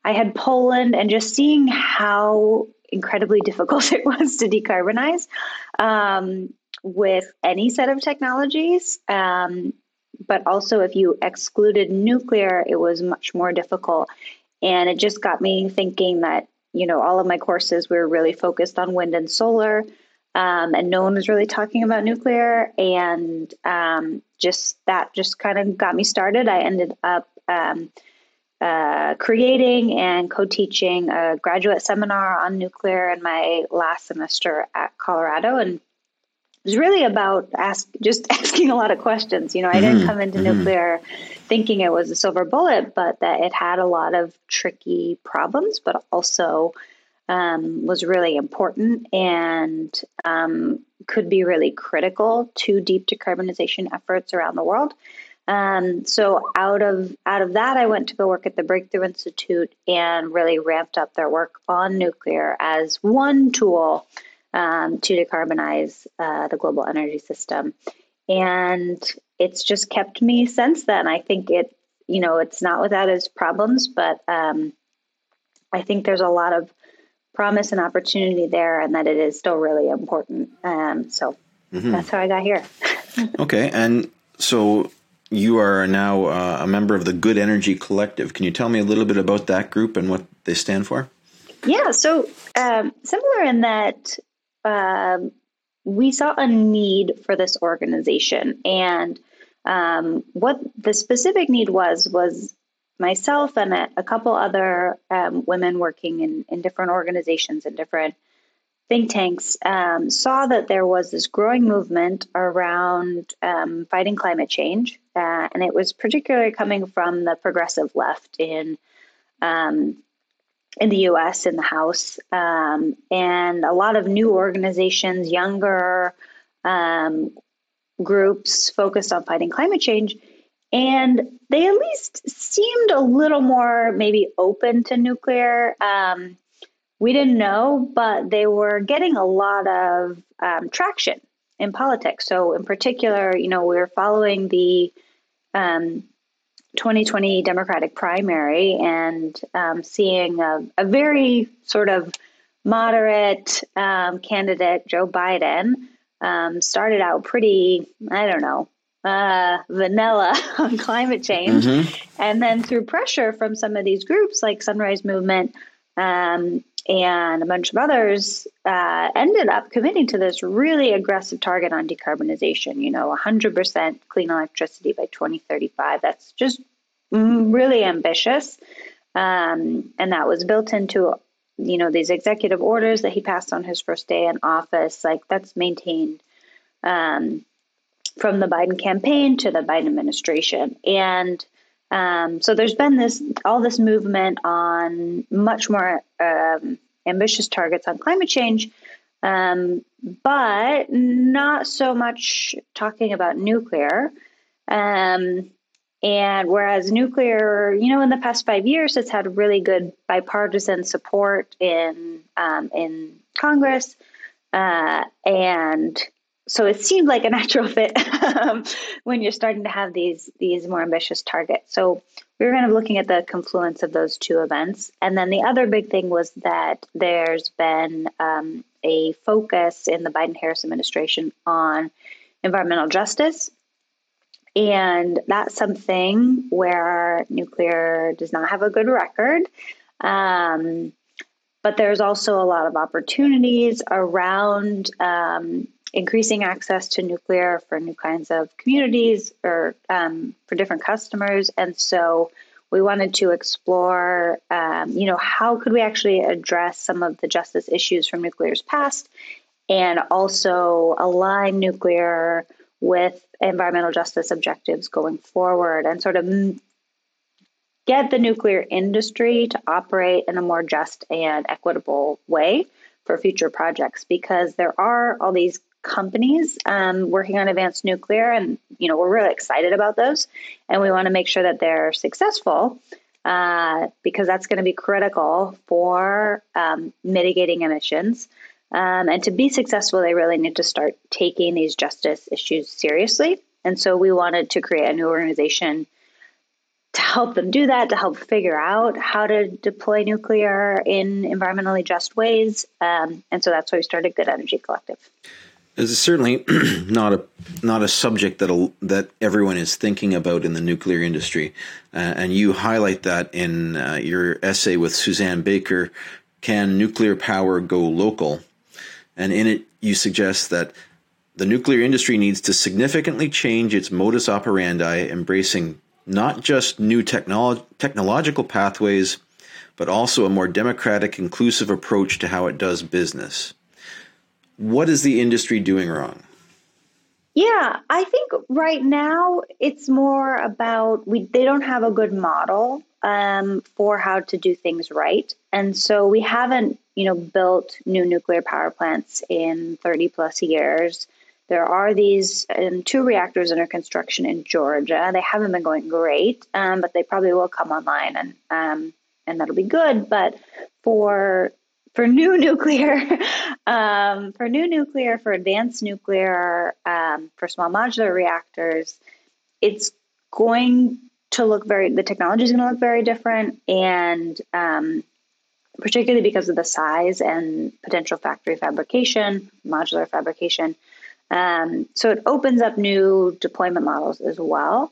I 0.03 0.13
had 0.13 0.33
Poland, 0.33 0.95
and 0.95 1.09
just 1.09 1.35
seeing 1.35 1.67
how 1.67 2.67
incredibly 2.91 3.39
difficult 3.45 3.91
it 3.93 4.03
was 4.03 4.37
to 4.37 4.49
decarbonize 4.49 5.27
um, 5.79 6.53
with 6.83 7.25
any 7.43 7.69
set 7.69 7.89
of 7.89 8.01
technologies. 8.01 8.99
Um, 9.07 9.73
but 10.27 10.45
also, 10.45 10.81
if 10.81 10.95
you 10.95 11.17
excluded 11.21 11.91
nuclear, 11.91 12.63
it 12.67 12.79
was 12.79 13.01
much 13.01 13.33
more 13.33 13.51
difficult. 13.51 14.09
And 14.61 14.89
it 14.89 14.99
just 14.99 15.21
got 15.21 15.41
me 15.41 15.69
thinking 15.69 16.21
that, 16.21 16.47
you 16.73 16.85
know, 16.85 17.01
all 17.01 17.19
of 17.19 17.27
my 17.27 17.37
courses 17.37 17.89
were 17.89 18.07
really 18.07 18.33
focused 18.33 18.77
on 18.77 18.93
wind 18.93 19.15
and 19.15 19.29
solar. 19.29 19.83
Um, 20.33 20.75
and 20.75 20.89
no 20.89 21.01
one 21.01 21.15
was 21.15 21.27
really 21.27 21.45
talking 21.45 21.83
about 21.83 22.03
nuclear. 22.03 22.71
And 22.77 23.53
um, 23.65 24.21
just 24.39 24.77
that 24.85 25.13
just 25.13 25.39
kind 25.39 25.57
of 25.57 25.77
got 25.77 25.95
me 25.95 26.03
started. 26.03 26.47
I 26.47 26.59
ended 26.61 26.93
up 27.03 27.27
um, 27.47 27.89
uh, 28.61 29.15
creating 29.15 29.97
and 29.99 30.29
co 30.29 30.45
teaching 30.45 31.09
a 31.09 31.35
graduate 31.41 31.81
seminar 31.81 32.39
on 32.39 32.57
nuclear 32.57 33.11
in 33.11 33.23
my 33.23 33.63
last 33.71 34.05
semester 34.05 34.67
at 34.75 34.97
Colorado. 34.97 35.57
And 35.57 35.81
was 36.63 36.77
really 36.77 37.03
about 37.03 37.49
ask, 37.55 37.87
just 38.01 38.27
asking 38.31 38.69
a 38.69 38.75
lot 38.75 38.91
of 38.91 38.99
questions. 38.99 39.55
You 39.55 39.63
know, 39.63 39.69
I 39.69 39.73
mm-hmm. 39.73 39.81
didn't 39.81 40.07
come 40.07 40.21
into 40.21 40.39
mm-hmm. 40.39 40.57
nuclear 40.57 41.01
thinking 41.47 41.81
it 41.81 41.91
was 41.91 42.09
a 42.09 42.15
silver 42.15 42.45
bullet, 42.45 42.95
but 42.95 43.19
that 43.19 43.41
it 43.41 43.53
had 43.53 43.79
a 43.79 43.85
lot 43.85 44.15
of 44.15 44.33
tricky 44.47 45.17
problems, 45.23 45.79
but 45.79 46.03
also 46.11 46.73
um, 47.27 47.85
was 47.85 48.03
really 48.03 48.35
important 48.35 49.07
and 49.13 50.01
um, 50.23 50.79
could 51.07 51.29
be 51.29 51.43
really 51.43 51.71
critical 51.71 52.51
to 52.55 52.79
deep 52.81 53.07
decarbonization 53.07 53.87
efforts 53.93 54.33
around 54.33 54.55
the 54.55 54.63
world. 54.63 54.93
Um, 55.47 56.05
so 56.05 56.51
out 56.55 56.81
of 56.81 57.15
out 57.25 57.41
of 57.41 57.53
that, 57.53 57.75
I 57.75 57.87
went 57.87 58.09
to 58.09 58.15
go 58.15 58.27
work 58.27 58.45
at 58.45 58.55
the 58.55 58.63
Breakthrough 58.63 59.03
Institute 59.03 59.73
and 59.87 60.33
really 60.33 60.59
ramped 60.59 60.97
up 60.97 61.13
their 61.13 61.29
work 61.29 61.55
on 61.67 61.97
nuclear 61.97 62.55
as 62.59 63.01
one 63.01 63.51
tool 63.51 64.05
um, 64.53 64.99
to 64.99 65.13
decarbonize 65.13 66.07
uh, 66.19 66.47
the 66.47 66.57
global 66.57 66.85
energy 66.85 67.19
system. 67.19 67.73
And 68.27 69.01
it's 69.39 69.63
just 69.63 69.89
kept 69.89 70.21
me 70.21 70.45
since 70.45 70.83
then. 70.83 71.07
I 71.07 71.19
think 71.19 71.49
it, 71.49 71.75
you 72.07 72.19
know, 72.19 72.37
it's 72.37 72.61
not 72.61 72.81
without 72.81 73.09
its 73.09 73.27
problems, 73.27 73.87
but 73.87 74.19
um, 74.27 74.73
I 75.73 75.81
think 75.81 76.05
there's 76.05 76.21
a 76.21 76.27
lot 76.27 76.53
of 76.53 76.71
promise 77.33 77.71
and 77.71 77.81
opportunity 77.81 78.47
there, 78.47 78.81
and 78.81 78.95
that 78.95 79.07
it 79.07 79.17
is 79.17 79.39
still 79.39 79.55
really 79.55 79.89
important. 79.89 80.49
Um, 80.63 81.09
so 81.09 81.37
mm-hmm. 81.73 81.91
that's 81.91 82.09
how 82.09 82.19
I 82.19 82.27
got 82.27 82.43
here. 82.43 82.63
okay, 83.39 83.69
and 83.71 84.11
so 84.37 84.91
you 85.29 85.57
are 85.57 85.87
now 85.87 86.25
uh, 86.25 86.59
a 86.61 86.67
member 86.67 86.93
of 86.93 87.05
the 87.05 87.13
Good 87.13 87.37
Energy 87.37 87.75
Collective. 87.75 88.33
Can 88.33 88.45
you 88.45 88.51
tell 88.51 88.69
me 88.69 88.79
a 88.79 88.83
little 88.83 89.05
bit 89.05 89.17
about 89.17 89.47
that 89.47 89.71
group 89.71 89.97
and 89.97 90.09
what 90.09 90.25
they 90.43 90.53
stand 90.53 90.87
for? 90.87 91.09
Yeah, 91.65 91.91
so 91.91 92.27
um, 92.55 92.93
similar 93.03 93.43
in 93.45 93.61
that 93.61 94.17
um, 94.63 95.31
we 95.83 96.11
saw 96.11 96.33
a 96.35 96.47
need 96.47 97.13
for 97.25 97.35
this 97.35 97.57
organization, 97.61 98.59
and 98.65 99.19
um, 99.65 100.23
what 100.33 100.59
the 100.77 100.93
specific 100.93 101.49
need 101.49 101.69
was 101.69 102.07
was 102.07 102.55
myself 102.99 103.57
and 103.57 103.73
a, 103.73 103.89
a 103.97 104.03
couple 104.03 104.33
other 104.33 104.97
um, 105.09 105.43
women 105.47 105.79
working 105.79 106.19
in, 106.19 106.45
in 106.49 106.61
different 106.61 106.91
organizations 106.91 107.65
and 107.65 107.75
different 107.75 108.15
think 108.91 109.09
tanks 109.09 109.55
um, 109.63 110.09
saw 110.09 110.45
that 110.45 110.67
there 110.67 110.85
was 110.85 111.11
this 111.11 111.27
growing 111.27 111.63
movement 111.63 112.27
around 112.35 113.33
um, 113.41 113.85
fighting 113.85 114.17
climate 114.17 114.49
change, 114.49 114.99
uh, 115.15 115.47
and 115.53 115.63
it 115.63 115.73
was 115.73 115.93
particularly 115.93 116.51
coming 116.51 116.85
from 116.85 117.23
the 117.23 117.37
progressive 117.41 117.89
left 117.95 118.35
in 118.37 118.77
um, 119.41 119.95
in 120.79 120.89
the 120.89 120.97
U.S. 120.97 121.45
in 121.45 121.55
the 121.55 121.61
House, 121.61 122.19
um, 122.31 122.95
and 123.09 123.65
a 123.65 123.73
lot 123.73 123.95
of 123.95 124.07
new 124.07 124.31
organizations, 124.31 125.29
younger 125.29 126.13
um, 126.63 127.31
groups 128.01 128.69
focused 128.69 129.11
on 129.11 129.23
fighting 129.23 129.49
climate 129.49 129.81
change. 129.81 130.15
And 130.73 131.39
they 131.49 131.67
at 131.67 131.73
least 131.73 132.29
seemed 132.29 132.91
a 132.91 133.01
little 133.01 133.41
more 133.41 133.91
maybe 133.91 134.29
open 134.37 134.85
to 134.85 134.95
nuclear. 134.95 135.75
Um, 135.81 136.37
we 136.99 137.11
didn't 137.11 137.37
know, 137.37 137.89
but 137.93 138.29
they 138.29 138.47
were 138.47 138.79
getting 138.79 139.17
a 139.17 139.25
lot 139.25 139.67
of 139.67 140.21
um, 140.39 140.69
traction 140.69 141.19
in 141.59 141.73
politics. 141.73 142.25
So, 142.25 142.53
in 142.53 142.63
particular, 142.63 143.35
you 143.35 143.49
know, 143.49 143.65
we 143.65 143.75
were 143.75 143.91
following 143.93 144.47
the 144.47 144.93
um, 145.53 146.03
2020 146.77 147.41
Democratic 147.41 147.95
primary 147.95 148.75
and 148.75 149.39
um, 149.53 149.83
seeing 149.83 150.39
a, 150.39 150.65
a, 150.77 150.85
very 150.85 151.49
sort 151.63 151.89
of 151.89 152.13
moderate 152.63 153.61
um, 153.75 154.19
candidate, 154.19 154.87
Joe 154.87 155.07
Biden, 155.07 155.73
um, 156.21 156.61
started 156.61 157.01
out 157.01 157.23
pretty, 157.23 157.87
I 158.09 158.27
don't 158.27 158.41
know, 158.41 158.69
uh, 159.03 159.57
vanilla 159.69 160.33
on 160.57 160.77
climate 160.77 161.23
change. 161.23 161.65
Mm-hmm. 161.65 162.21
And 162.21 162.41
then 162.41 162.63
through 162.63 162.85
pressure 162.85 163.33
from 163.33 163.55
some 163.55 163.75
of 163.75 163.83
these 163.83 164.05
groups 164.05 164.41
like 164.41 164.61
Sunrise 164.61 165.03
Movement, 165.03 165.53
um, 165.97 166.63
and 166.87 167.43
a 167.43 167.45
bunch 167.45 167.71
of 167.71 167.77
others 167.77 168.47
uh, 168.65 169.09
ended 169.15 169.47
up 169.47 169.71
committing 169.71 170.07
to 170.07 170.17
this 170.17 170.41
really 170.41 170.93
aggressive 170.93 171.39
target 171.39 171.73
on 171.73 171.87
decarbonization. 171.87 172.81
You 172.81 172.91
know, 172.91 173.15
100% 173.15 173.99
clean 174.09 174.29
electricity 174.29 174.93
by 174.93 175.05
2035. 175.11 176.01
That's 176.01 176.31
just 176.33 176.61
really 177.11 177.83
ambitious. 177.83 178.57
Um, 179.13 179.93
and 179.99 180.11
that 180.11 180.27
was 180.27 180.43
built 180.43 180.73
into, 180.73 181.15
you 181.57 181.77
know, 181.77 181.91
these 181.91 182.09
executive 182.09 182.61
orders 182.61 183.01
that 183.01 183.11
he 183.11 183.21
passed 183.21 183.53
on 183.53 183.63
his 183.63 183.81
first 183.81 184.07
day 184.07 184.25
in 184.25 184.39
office. 184.41 185.03
Like, 185.03 185.27
that's 185.27 185.55
maintained 185.55 186.21
um, 186.83 187.45
from 188.17 188.39
the 188.39 188.47
Biden 188.47 188.79
campaign 188.79 189.37
to 189.37 189.51
the 189.51 189.59
Biden 189.59 189.87
administration. 189.87 190.77
And 190.85 191.45
um, 191.91 192.41
so 192.41 192.55
there's 192.55 192.73
been 192.73 192.95
this 192.95 193.21
all 193.43 193.61
this 193.61 193.77
movement 193.77 194.39
on 194.43 195.25
much 195.29 195.69
more 195.69 196.01
um, 196.19 196.79
ambitious 197.05 197.47
targets 197.49 197.87
on 197.87 197.97
climate 197.97 198.29
change, 198.29 198.69
um, 199.21 199.83
but 200.23 200.89
not 200.89 201.67
so 201.67 201.93
much 201.93 202.55
talking 202.73 203.11
about 203.13 203.37
nuclear. 203.37 204.11
Um, 204.67 205.51
and 206.03 206.47
whereas 206.47 206.91
nuclear, 206.91 207.73
you 207.73 207.93
know, 207.93 208.01
in 208.01 208.09
the 208.09 208.17
past 208.17 208.45
five 208.45 208.65
years, 208.65 208.97
it's 208.97 209.11
had 209.11 209.37
really 209.37 209.59
good 209.59 209.91
bipartisan 210.07 210.83
support 210.83 211.55
in 211.59 212.21
um, 212.37 212.71
in 212.73 213.17
Congress, 213.37 213.95
uh, 214.53 215.03
and 215.25 216.01
so 216.47 216.65
it 216.65 216.81
seemed 216.81 217.07
like 217.07 217.23
a 217.23 217.29
natural 217.29 217.67
fit 217.75 217.97
um, 218.37 218.63
when 219.03 219.21
you're 219.21 219.31
starting 219.31 219.63
to 219.63 219.69
have 219.69 219.93
these 219.93 220.29
these 220.39 220.67
more 220.67 220.81
ambitious 220.81 221.21
targets. 221.21 221.73
So 221.73 222.01
we 222.39 222.45
were 222.45 222.53
kind 222.53 222.65
of 222.65 222.71
looking 222.71 222.97
at 222.97 223.07
the 223.07 223.25
confluence 223.27 223.83
of 223.83 223.93
those 223.93 224.17
two 224.17 224.41
events, 224.41 224.91
and 225.01 225.17
then 225.17 225.29
the 225.29 225.43
other 225.43 225.67
big 225.67 225.89
thing 225.89 226.09
was 226.09 226.31
that 226.37 226.85
there's 226.95 227.49
been 227.57 228.07
um, 228.19 228.63
a 228.83 229.13
focus 229.25 229.87
in 229.87 230.03
the 230.03 230.09
Biden 230.09 230.35
Harris 230.35 230.63
administration 230.63 231.31
on 231.45 231.91
environmental 232.43 232.87
justice. 232.87 233.49
And 234.53 235.21
that's 235.27 235.55
something 235.55 236.47
where 236.49 237.25
nuclear 237.29 238.13
does 238.17 238.33
not 238.33 238.49
have 238.49 238.63
a 238.63 238.69
good 238.69 238.87
record. 238.87 239.43
Um, 240.01 240.91
but 241.63 241.77
there's 241.77 242.01
also 242.01 242.41
a 242.41 242.43
lot 242.43 242.65
of 242.65 242.75
opportunities 242.75 243.81
around 243.89 244.89
um, 244.99 245.67
increasing 245.93 246.43
access 246.43 246.87
to 246.89 247.01
nuclear 247.01 247.61
for 247.67 247.79
new 247.79 247.93
kinds 247.93 248.31
of 248.31 248.55
communities 248.57 249.33
or 249.43 249.75
um, 249.89 250.35
for 250.47 250.55
different 250.55 250.83
customers. 250.83 251.49
And 251.57 251.77
so 251.77 252.31
we 252.71 252.81
wanted 252.81 253.13
to 253.15 253.31
explore, 253.31 254.39
um, 254.49 254.91
you 254.91 255.05
know, 255.05 255.17
how 255.17 255.57
could 255.57 255.73
we 255.73 255.81
actually 255.81 256.21
address 256.21 256.79
some 256.79 257.03
of 257.03 257.17
the 257.17 257.27
justice 257.27 257.67
issues 257.69 258.07
from 258.07 258.21
nuclear's 258.21 258.61
past 258.61 259.09
and 259.67 259.99
also 260.09 260.95
align 260.97 261.59
nuclear 261.59 262.45
with 262.79 263.23
environmental 263.41 263.91
justice 263.91 264.31
objectives 264.31 264.87
going 264.87 265.17
forward 265.17 265.85
and 265.85 266.01
sort 266.01 266.15
of 266.15 266.25
get 267.85 268.11
the 268.11 268.19
nuclear 268.19 268.65
industry 268.69 269.47
to 269.47 269.61
operate 269.67 270.23
in 270.27 270.37
a 270.37 270.41
more 270.41 270.63
just 270.63 271.03
and 271.09 271.45
equitable 271.49 272.19
way 272.27 272.65
for 273.05 273.17
future 273.17 273.49
projects 273.49 274.05
because 274.05 274.55
there 274.55 274.79
are 274.79 275.17
all 275.19 275.31
these 275.31 275.59
companies 275.81 276.57
um, 276.65 277.09
working 277.09 277.37
on 277.39 277.47
advanced 277.47 277.83
nuclear 277.83 278.31
and 278.31 278.57
you 278.77 278.87
know 278.87 278.97
we're 278.97 279.09
really 279.09 279.31
excited 279.31 279.73
about 279.73 279.95
those 279.95 280.27
and 280.69 280.81
we 280.81 280.91
want 280.91 281.05
to 281.05 281.11
make 281.11 281.27
sure 281.27 281.43
that 281.43 281.59
they're 281.59 281.93
successful 281.93 282.79
uh, 283.25 283.87
because 284.03 284.27
that's 284.27 284.47
going 284.47 284.57
to 284.57 284.63
be 284.63 284.73
critical 284.73 285.57
for 285.67 286.43
um, 286.55 286.93
mitigating 287.03 287.61
emissions 287.61 288.27
um, 288.71 289.09
and 289.09 289.23
to 289.23 289.31
be 289.31 289.49
successful 289.49 290.01
they 290.01 290.13
really 290.13 290.37
need 290.37 290.55
to 290.55 290.63
start 290.63 290.95
taking 291.09 291.53
these 291.53 291.75
justice 291.75 292.29
issues 292.31 292.69
seriously 292.69 293.39
and 293.63 293.79
so 293.79 293.97
we 293.97 294.11
wanted 294.11 294.49
to 294.51 294.61
create 294.61 294.89
a 294.89 294.93
new 294.93 295.07
organization 295.07 295.87
to 296.93 297.01
help 297.01 297.35
them 297.35 297.51
do 297.51 297.67
that, 297.67 297.89
to 297.89 297.95
help 297.95 298.17
figure 298.17 298.59
out 298.59 298.97
how 298.97 299.25
to 299.25 299.47
deploy 299.47 300.03
nuclear 300.03 300.81
in 300.85 301.23
environmentally 301.23 301.85
just 301.85 302.17
ways. 302.17 302.65
Um, 302.81 303.23
and 303.31 303.43
so 303.43 303.49
that's 303.49 303.71
why 303.71 303.77
we 303.77 303.83
started 303.83 304.15
Good 304.15 304.27
Energy 304.27 304.57
Collective. 304.57 304.97
Is 305.77 305.97
certainly 305.97 306.43
not 306.87 307.13
a 307.13 307.23
not 307.63 307.81
a 307.81 307.87
subject 307.87 308.39
that 308.39 308.73
that 308.81 309.09
everyone 309.21 309.57
is 309.57 309.75
thinking 309.75 310.13
about 310.13 310.43
in 310.43 310.53
the 310.53 310.61
nuclear 310.61 311.01
industry, 311.01 311.53
uh, 311.93 312.13
and 312.17 312.33
you 312.33 312.53
highlight 312.53 313.03
that 313.03 313.33
in 313.33 313.77
uh, 313.77 313.95
your 313.95 314.37
essay 314.43 314.75
with 314.75 314.93
Suzanne 314.93 315.41
Baker, 315.41 315.91
"Can 316.41 316.77
Nuclear 316.77 317.15
Power 317.15 317.61
Go 317.61 317.79
Local?" 317.79 318.41
And 319.15 319.31
in 319.31 319.47
it, 319.47 319.63
you 319.79 319.95
suggest 319.95 320.49
that 320.49 320.73
the 321.35 321.45
nuclear 321.45 321.81
industry 321.81 322.17
needs 322.17 322.41
to 322.41 322.53
significantly 322.53 323.29
change 323.29 323.73
its 323.73 323.91
modus 323.91 324.27
operandi, 324.27 325.07
embracing 325.07 325.79
not 326.05 326.41
just 326.41 326.79
new 326.79 327.01
technolo- 327.01 327.63
technological 327.79 328.43
pathways, 328.43 329.17
but 329.75 329.87
also 329.87 330.25
a 330.25 330.29
more 330.29 330.47
democratic, 330.47 331.17
inclusive 331.17 331.69
approach 331.69 332.19
to 332.19 332.27
how 332.27 332.47
it 332.47 332.57
does 332.57 332.83
business. 332.83 333.53
What 334.61 334.89
is 334.89 335.01
the 335.01 335.19
industry 335.19 335.59
doing 335.59 335.89
wrong? 335.89 336.21
Yeah, 337.33 337.79
I 337.89 338.03
think 338.03 338.31
right 338.47 338.83
now 338.83 339.41
it's 339.59 339.89
more 339.89 340.35
about 340.35 341.07
we 341.07 341.25
they 341.25 341.45
don't 341.45 341.63
have 341.63 341.81
a 341.81 341.89
good 341.89 342.13
model 342.13 342.83
um, 343.01 343.63
for 343.75 343.97
how 343.97 344.19
to 344.19 344.37
do 344.37 344.53
things 344.53 344.91
right, 344.91 345.33
and 345.51 345.75
so 345.75 346.07
we 346.07 346.21
haven't 346.21 346.77
you 346.93 347.05
know 347.05 347.15
built 347.15 347.79
new 347.87 348.05
nuclear 348.05 348.43
power 348.43 348.69
plants 348.69 349.23
in 349.29 349.77
thirty 349.77 350.09
plus 350.09 350.43
years. 350.43 351.07
There 351.49 351.65
are 351.65 351.95
these 351.95 352.45
um, 352.55 352.83
two 352.83 353.01
reactors 353.01 353.51
under 353.51 353.65
construction 353.65 354.27
in 354.27 354.43
Georgia. 354.43 355.09
They 355.11 355.21
haven't 355.21 355.53
been 355.53 355.63
going 355.63 355.89
great, 355.89 356.45
um, 356.53 356.81
but 356.81 356.93
they 356.93 357.01
probably 357.01 357.33
will 357.33 357.47
come 357.47 357.71
online, 357.71 358.15
and 358.15 358.33
um, 358.51 358.93
and 359.25 359.39
that'll 359.39 359.55
be 359.55 359.63
good. 359.63 360.07
But 360.07 360.35
for 360.83 361.51
for 361.93 362.07
new 362.07 362.37
nuclear, 362.47 363.01
um, 363.67 364.33
for 364.33 364.47
new 364.49 364.67
nuclear, 364.67 365.17
for 365.17 365.31
advanced 365.31 365.83
nuclear, 365.83 366.75
um, 366.85 367.31
for 367.35 367.47
small 367.47 367.69
modular 367.69 368.13
reactors, 368.13 368.97
it's 369.61 369.91
going 370.31 370.97
to 371.31 371.45
look 371.45 371.65
very. 371.65 371.89
The 371.89 372.03
technology 372.03 372.43
is 372.43 372.51
going 372.51 372.63
to 372.63 372.71
look 372.71 372.79
very 372.79 373.03
different, 373.03 373.61
and 373.67 374.39
um, 374.53 375.03
particularly 375.79 376.23
because 376.23 376.49
of 376.49 376.55
the 376.55 376.63
size 376.63 377.21
and 377.21 377.73
potential 377.83 378.17
factory 378.17 378.55
fabrication, 378.55 379.49
modular 379.65 380.07
fabrication 380.07 380.75
um, 381.31 381.87
so 381.95 382.11
it 382.11 382.21
opens 382.25 382.61
up 382.61 382.77
new 382.77 383.35
deployment 383.39 383.85
models 383.85 384.19
as 384.19 384.37
well. 384.37 384.91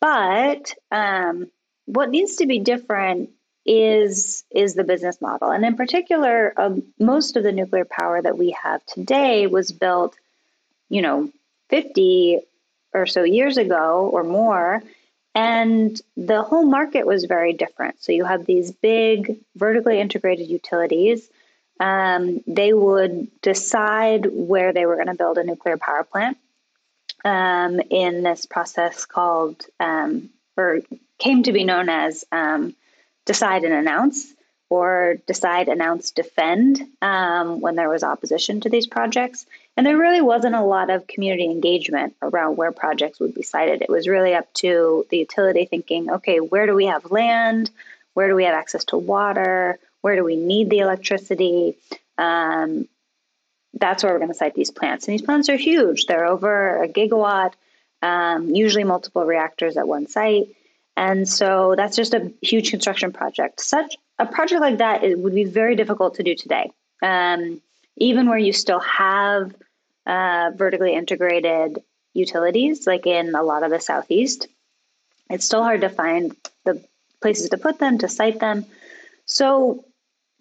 But 0.00 0.74
um, 0.92 1.50
what 1.86 2.10
needs 2.10 2.36
to 2.36 2.46
be 2.46 2.60
different 2.60 3.30
is 3.68 4.44
is 4.50 4.74
the 4.74 4.84
business 4.84 5.20
model, 5.20 5.50
and 5.50 5.62
in 5.64 5.76
particular, 5.76 6.54
um, 6.56 6.82
most 6.98 7.36
of 7.36 7.42
the 7.42 7.52
nuclear 7.52 7.84
power 7.84 8.22
that 8.22 8.38
we 8.38 8.56
have 8.62 8.84
today 8.86 9.46
was 9.46 9.72
built, 9.72 10.16
you 10.88 11.02
know, 11.02 11.30
fifty 11.68 12.40
or 12.94 13.04
so 13.06 13.22
years 13.24 13.58
ago 13.58 14.08
or 14.10 14.24
more, 14.24 14.82
and 15.34 16.00
the 16.16 16.42
whole 16.42 16.64
market 16.64 17.06
was 17.06 17.26
very 17.26 17.52
different. 17.52 18.02
So 18.02 18.12
you 18.12 18.24
have 18.24 18.46
these 18.46 18.72
big 18.72 19.36
vertically 19.54 20.00
integrated 20.00 20.48
utilities. 20.48 21.28
Um, 21.78 22.42
they 22.46 22.72
would 22.72 23.28
decide 23.42 24.26
where 24.32 24.72
they 24.72 24.86
were 24.86 24.96
going 24.96 25.08
to 25.08 25.14
build 25.14 25.38
a 25.38 25.44
nuclear 25.44 25.76
power 25.76 26.04
plant 26.04 26.38
um, 27.24 27.80
in 27.90 28.22
this 28.22 28.46
process 28.46 29.04
called, 29.04 29.66
um, 29.78 30.30
or 30.56 30.80
came 31.18 31.42
to 31.42 31.52
be 31.52 31.64
known 31.64 31.88
as 31.88 32.24
um, 32.32 32.74
decide 33.28 33.62
and 33.62 33.74
announce, 33.74 34.26
or 34.70 35.18
decide, 35.26 35.68
announce, 35.68 36.10
defend 36.10 36.80
um, 37.00 37.60
when 37.60 37.76
there 37.76 37.88
was 37.88 38.02
opposition 38.02 38.60
to 38.62 38.70
these 38.70 38.86
projects. 38.86 39.46
And 39.76 39.86
there 39.86 39.96
really 39.96 40.20
wasn't 40.20 40.56
a 40.56 40.62
lot 40.62 40.90
of 40.90 41.06
community 41.06 41.44
engagement 41.44 42.16
around 42.20 42.56
where 42.56 42.72
projects 42.72 43.20
would 43.20 43.34
be 43.34 43.42
sited. 43.42 43.82
It 43.82 43.88
was 43.88 44.08
really 44.08 44.34
up 44.34 44.52
to 44.54 45.06
the 45.10 45.18
utility 45.18 45.66
thinking, 45.66 46.10
okay, 46.10 46.40
where 46.40 46.66
do 46.66 46.74
we 46.74 46.86
have 46.86 47.10
land? 47.10 47.70
Where 48.14 48.28
do 48.28 48.34
we 48.34 48.44
have 48.44 48.54
access 48.54 48.84
to 48.86 48.96
water? 48.96 49.78
Where 50.00 50.16
do 50.16 50.24
we 50.24 50.36
need 50.36 50.70
the 50.70 50.80
electricity? 50.80 51.76
Um, 52.16 52.88
that's 53.74 54.02
where 54.02 54.12
we're 54.12 54.18
going 54.18 54.32
to 54.32 54.34
site 54.42 54.54
these 54.54 54.70
plants. 54.70 55.06
And 55.06 55.12
these 55.12 55.24
plants 55.24 55.48
are 55.48 55.56
huge. 55.56 56.06
They're 56.06 56.26
over 56.26 56.82
a 56.82 56.88
gigawatt, 56.88 57.52
um, 58.02 58.54
usually 58.54 58.84
multiple 58.84 59.24
reactors 59.24 59.76
at 59.76 59.86
one 59.86 60.06
site. 60.08 60.48
And 60.98 61.28
so 61.28 61.74
that's 61.76 61.94
just 61.94 62.12
a 62.12 62.32
huge 62.42 62.70
construction 62.70 63.12
project. 63.12 63.60
Such 63.60 63.96
a 64.18 64.26
project 64.26 64.60
like 64.60 64.78
that 64.78 65.04
it 65.04 65.16
would 65.16 65.32
be 65.32 65.44
very 65.44 65.76
difficult 65.76 66.16
to 66.16 66.24
do 66.24 66.34
today. 66.34 66.72
Um, 67.00 67.62
even 67.96 68.28
where 68.28 68.38
you 68.38 68.52
still 68.52 68.80
have 68.80 69.54
uh, 70.06 70.50
vertically 70.56 70.94
integrated 70.94 71.78
utilities, 72.14 72.84
like 72.84 73.06
in 73.06 73.36
a 73.36 73.44
lot 73.44 73.62
of 73.62 73.70
the 73.70 73.78
southeast, 73.78 74.48
it's 75.30 75.44
still 75.44 75.62
hard 75.62 75.82
to 75.82 75.88
find 75.88 76.34
the 76.64 76.82
places 77.22 77.50
to 77.50 77.58
put 77.58 77.78
them, 77.78 77.98
to 77.98 78.08
site 78.08 78.40
them. 78.40 78.66
So 79.24 79.84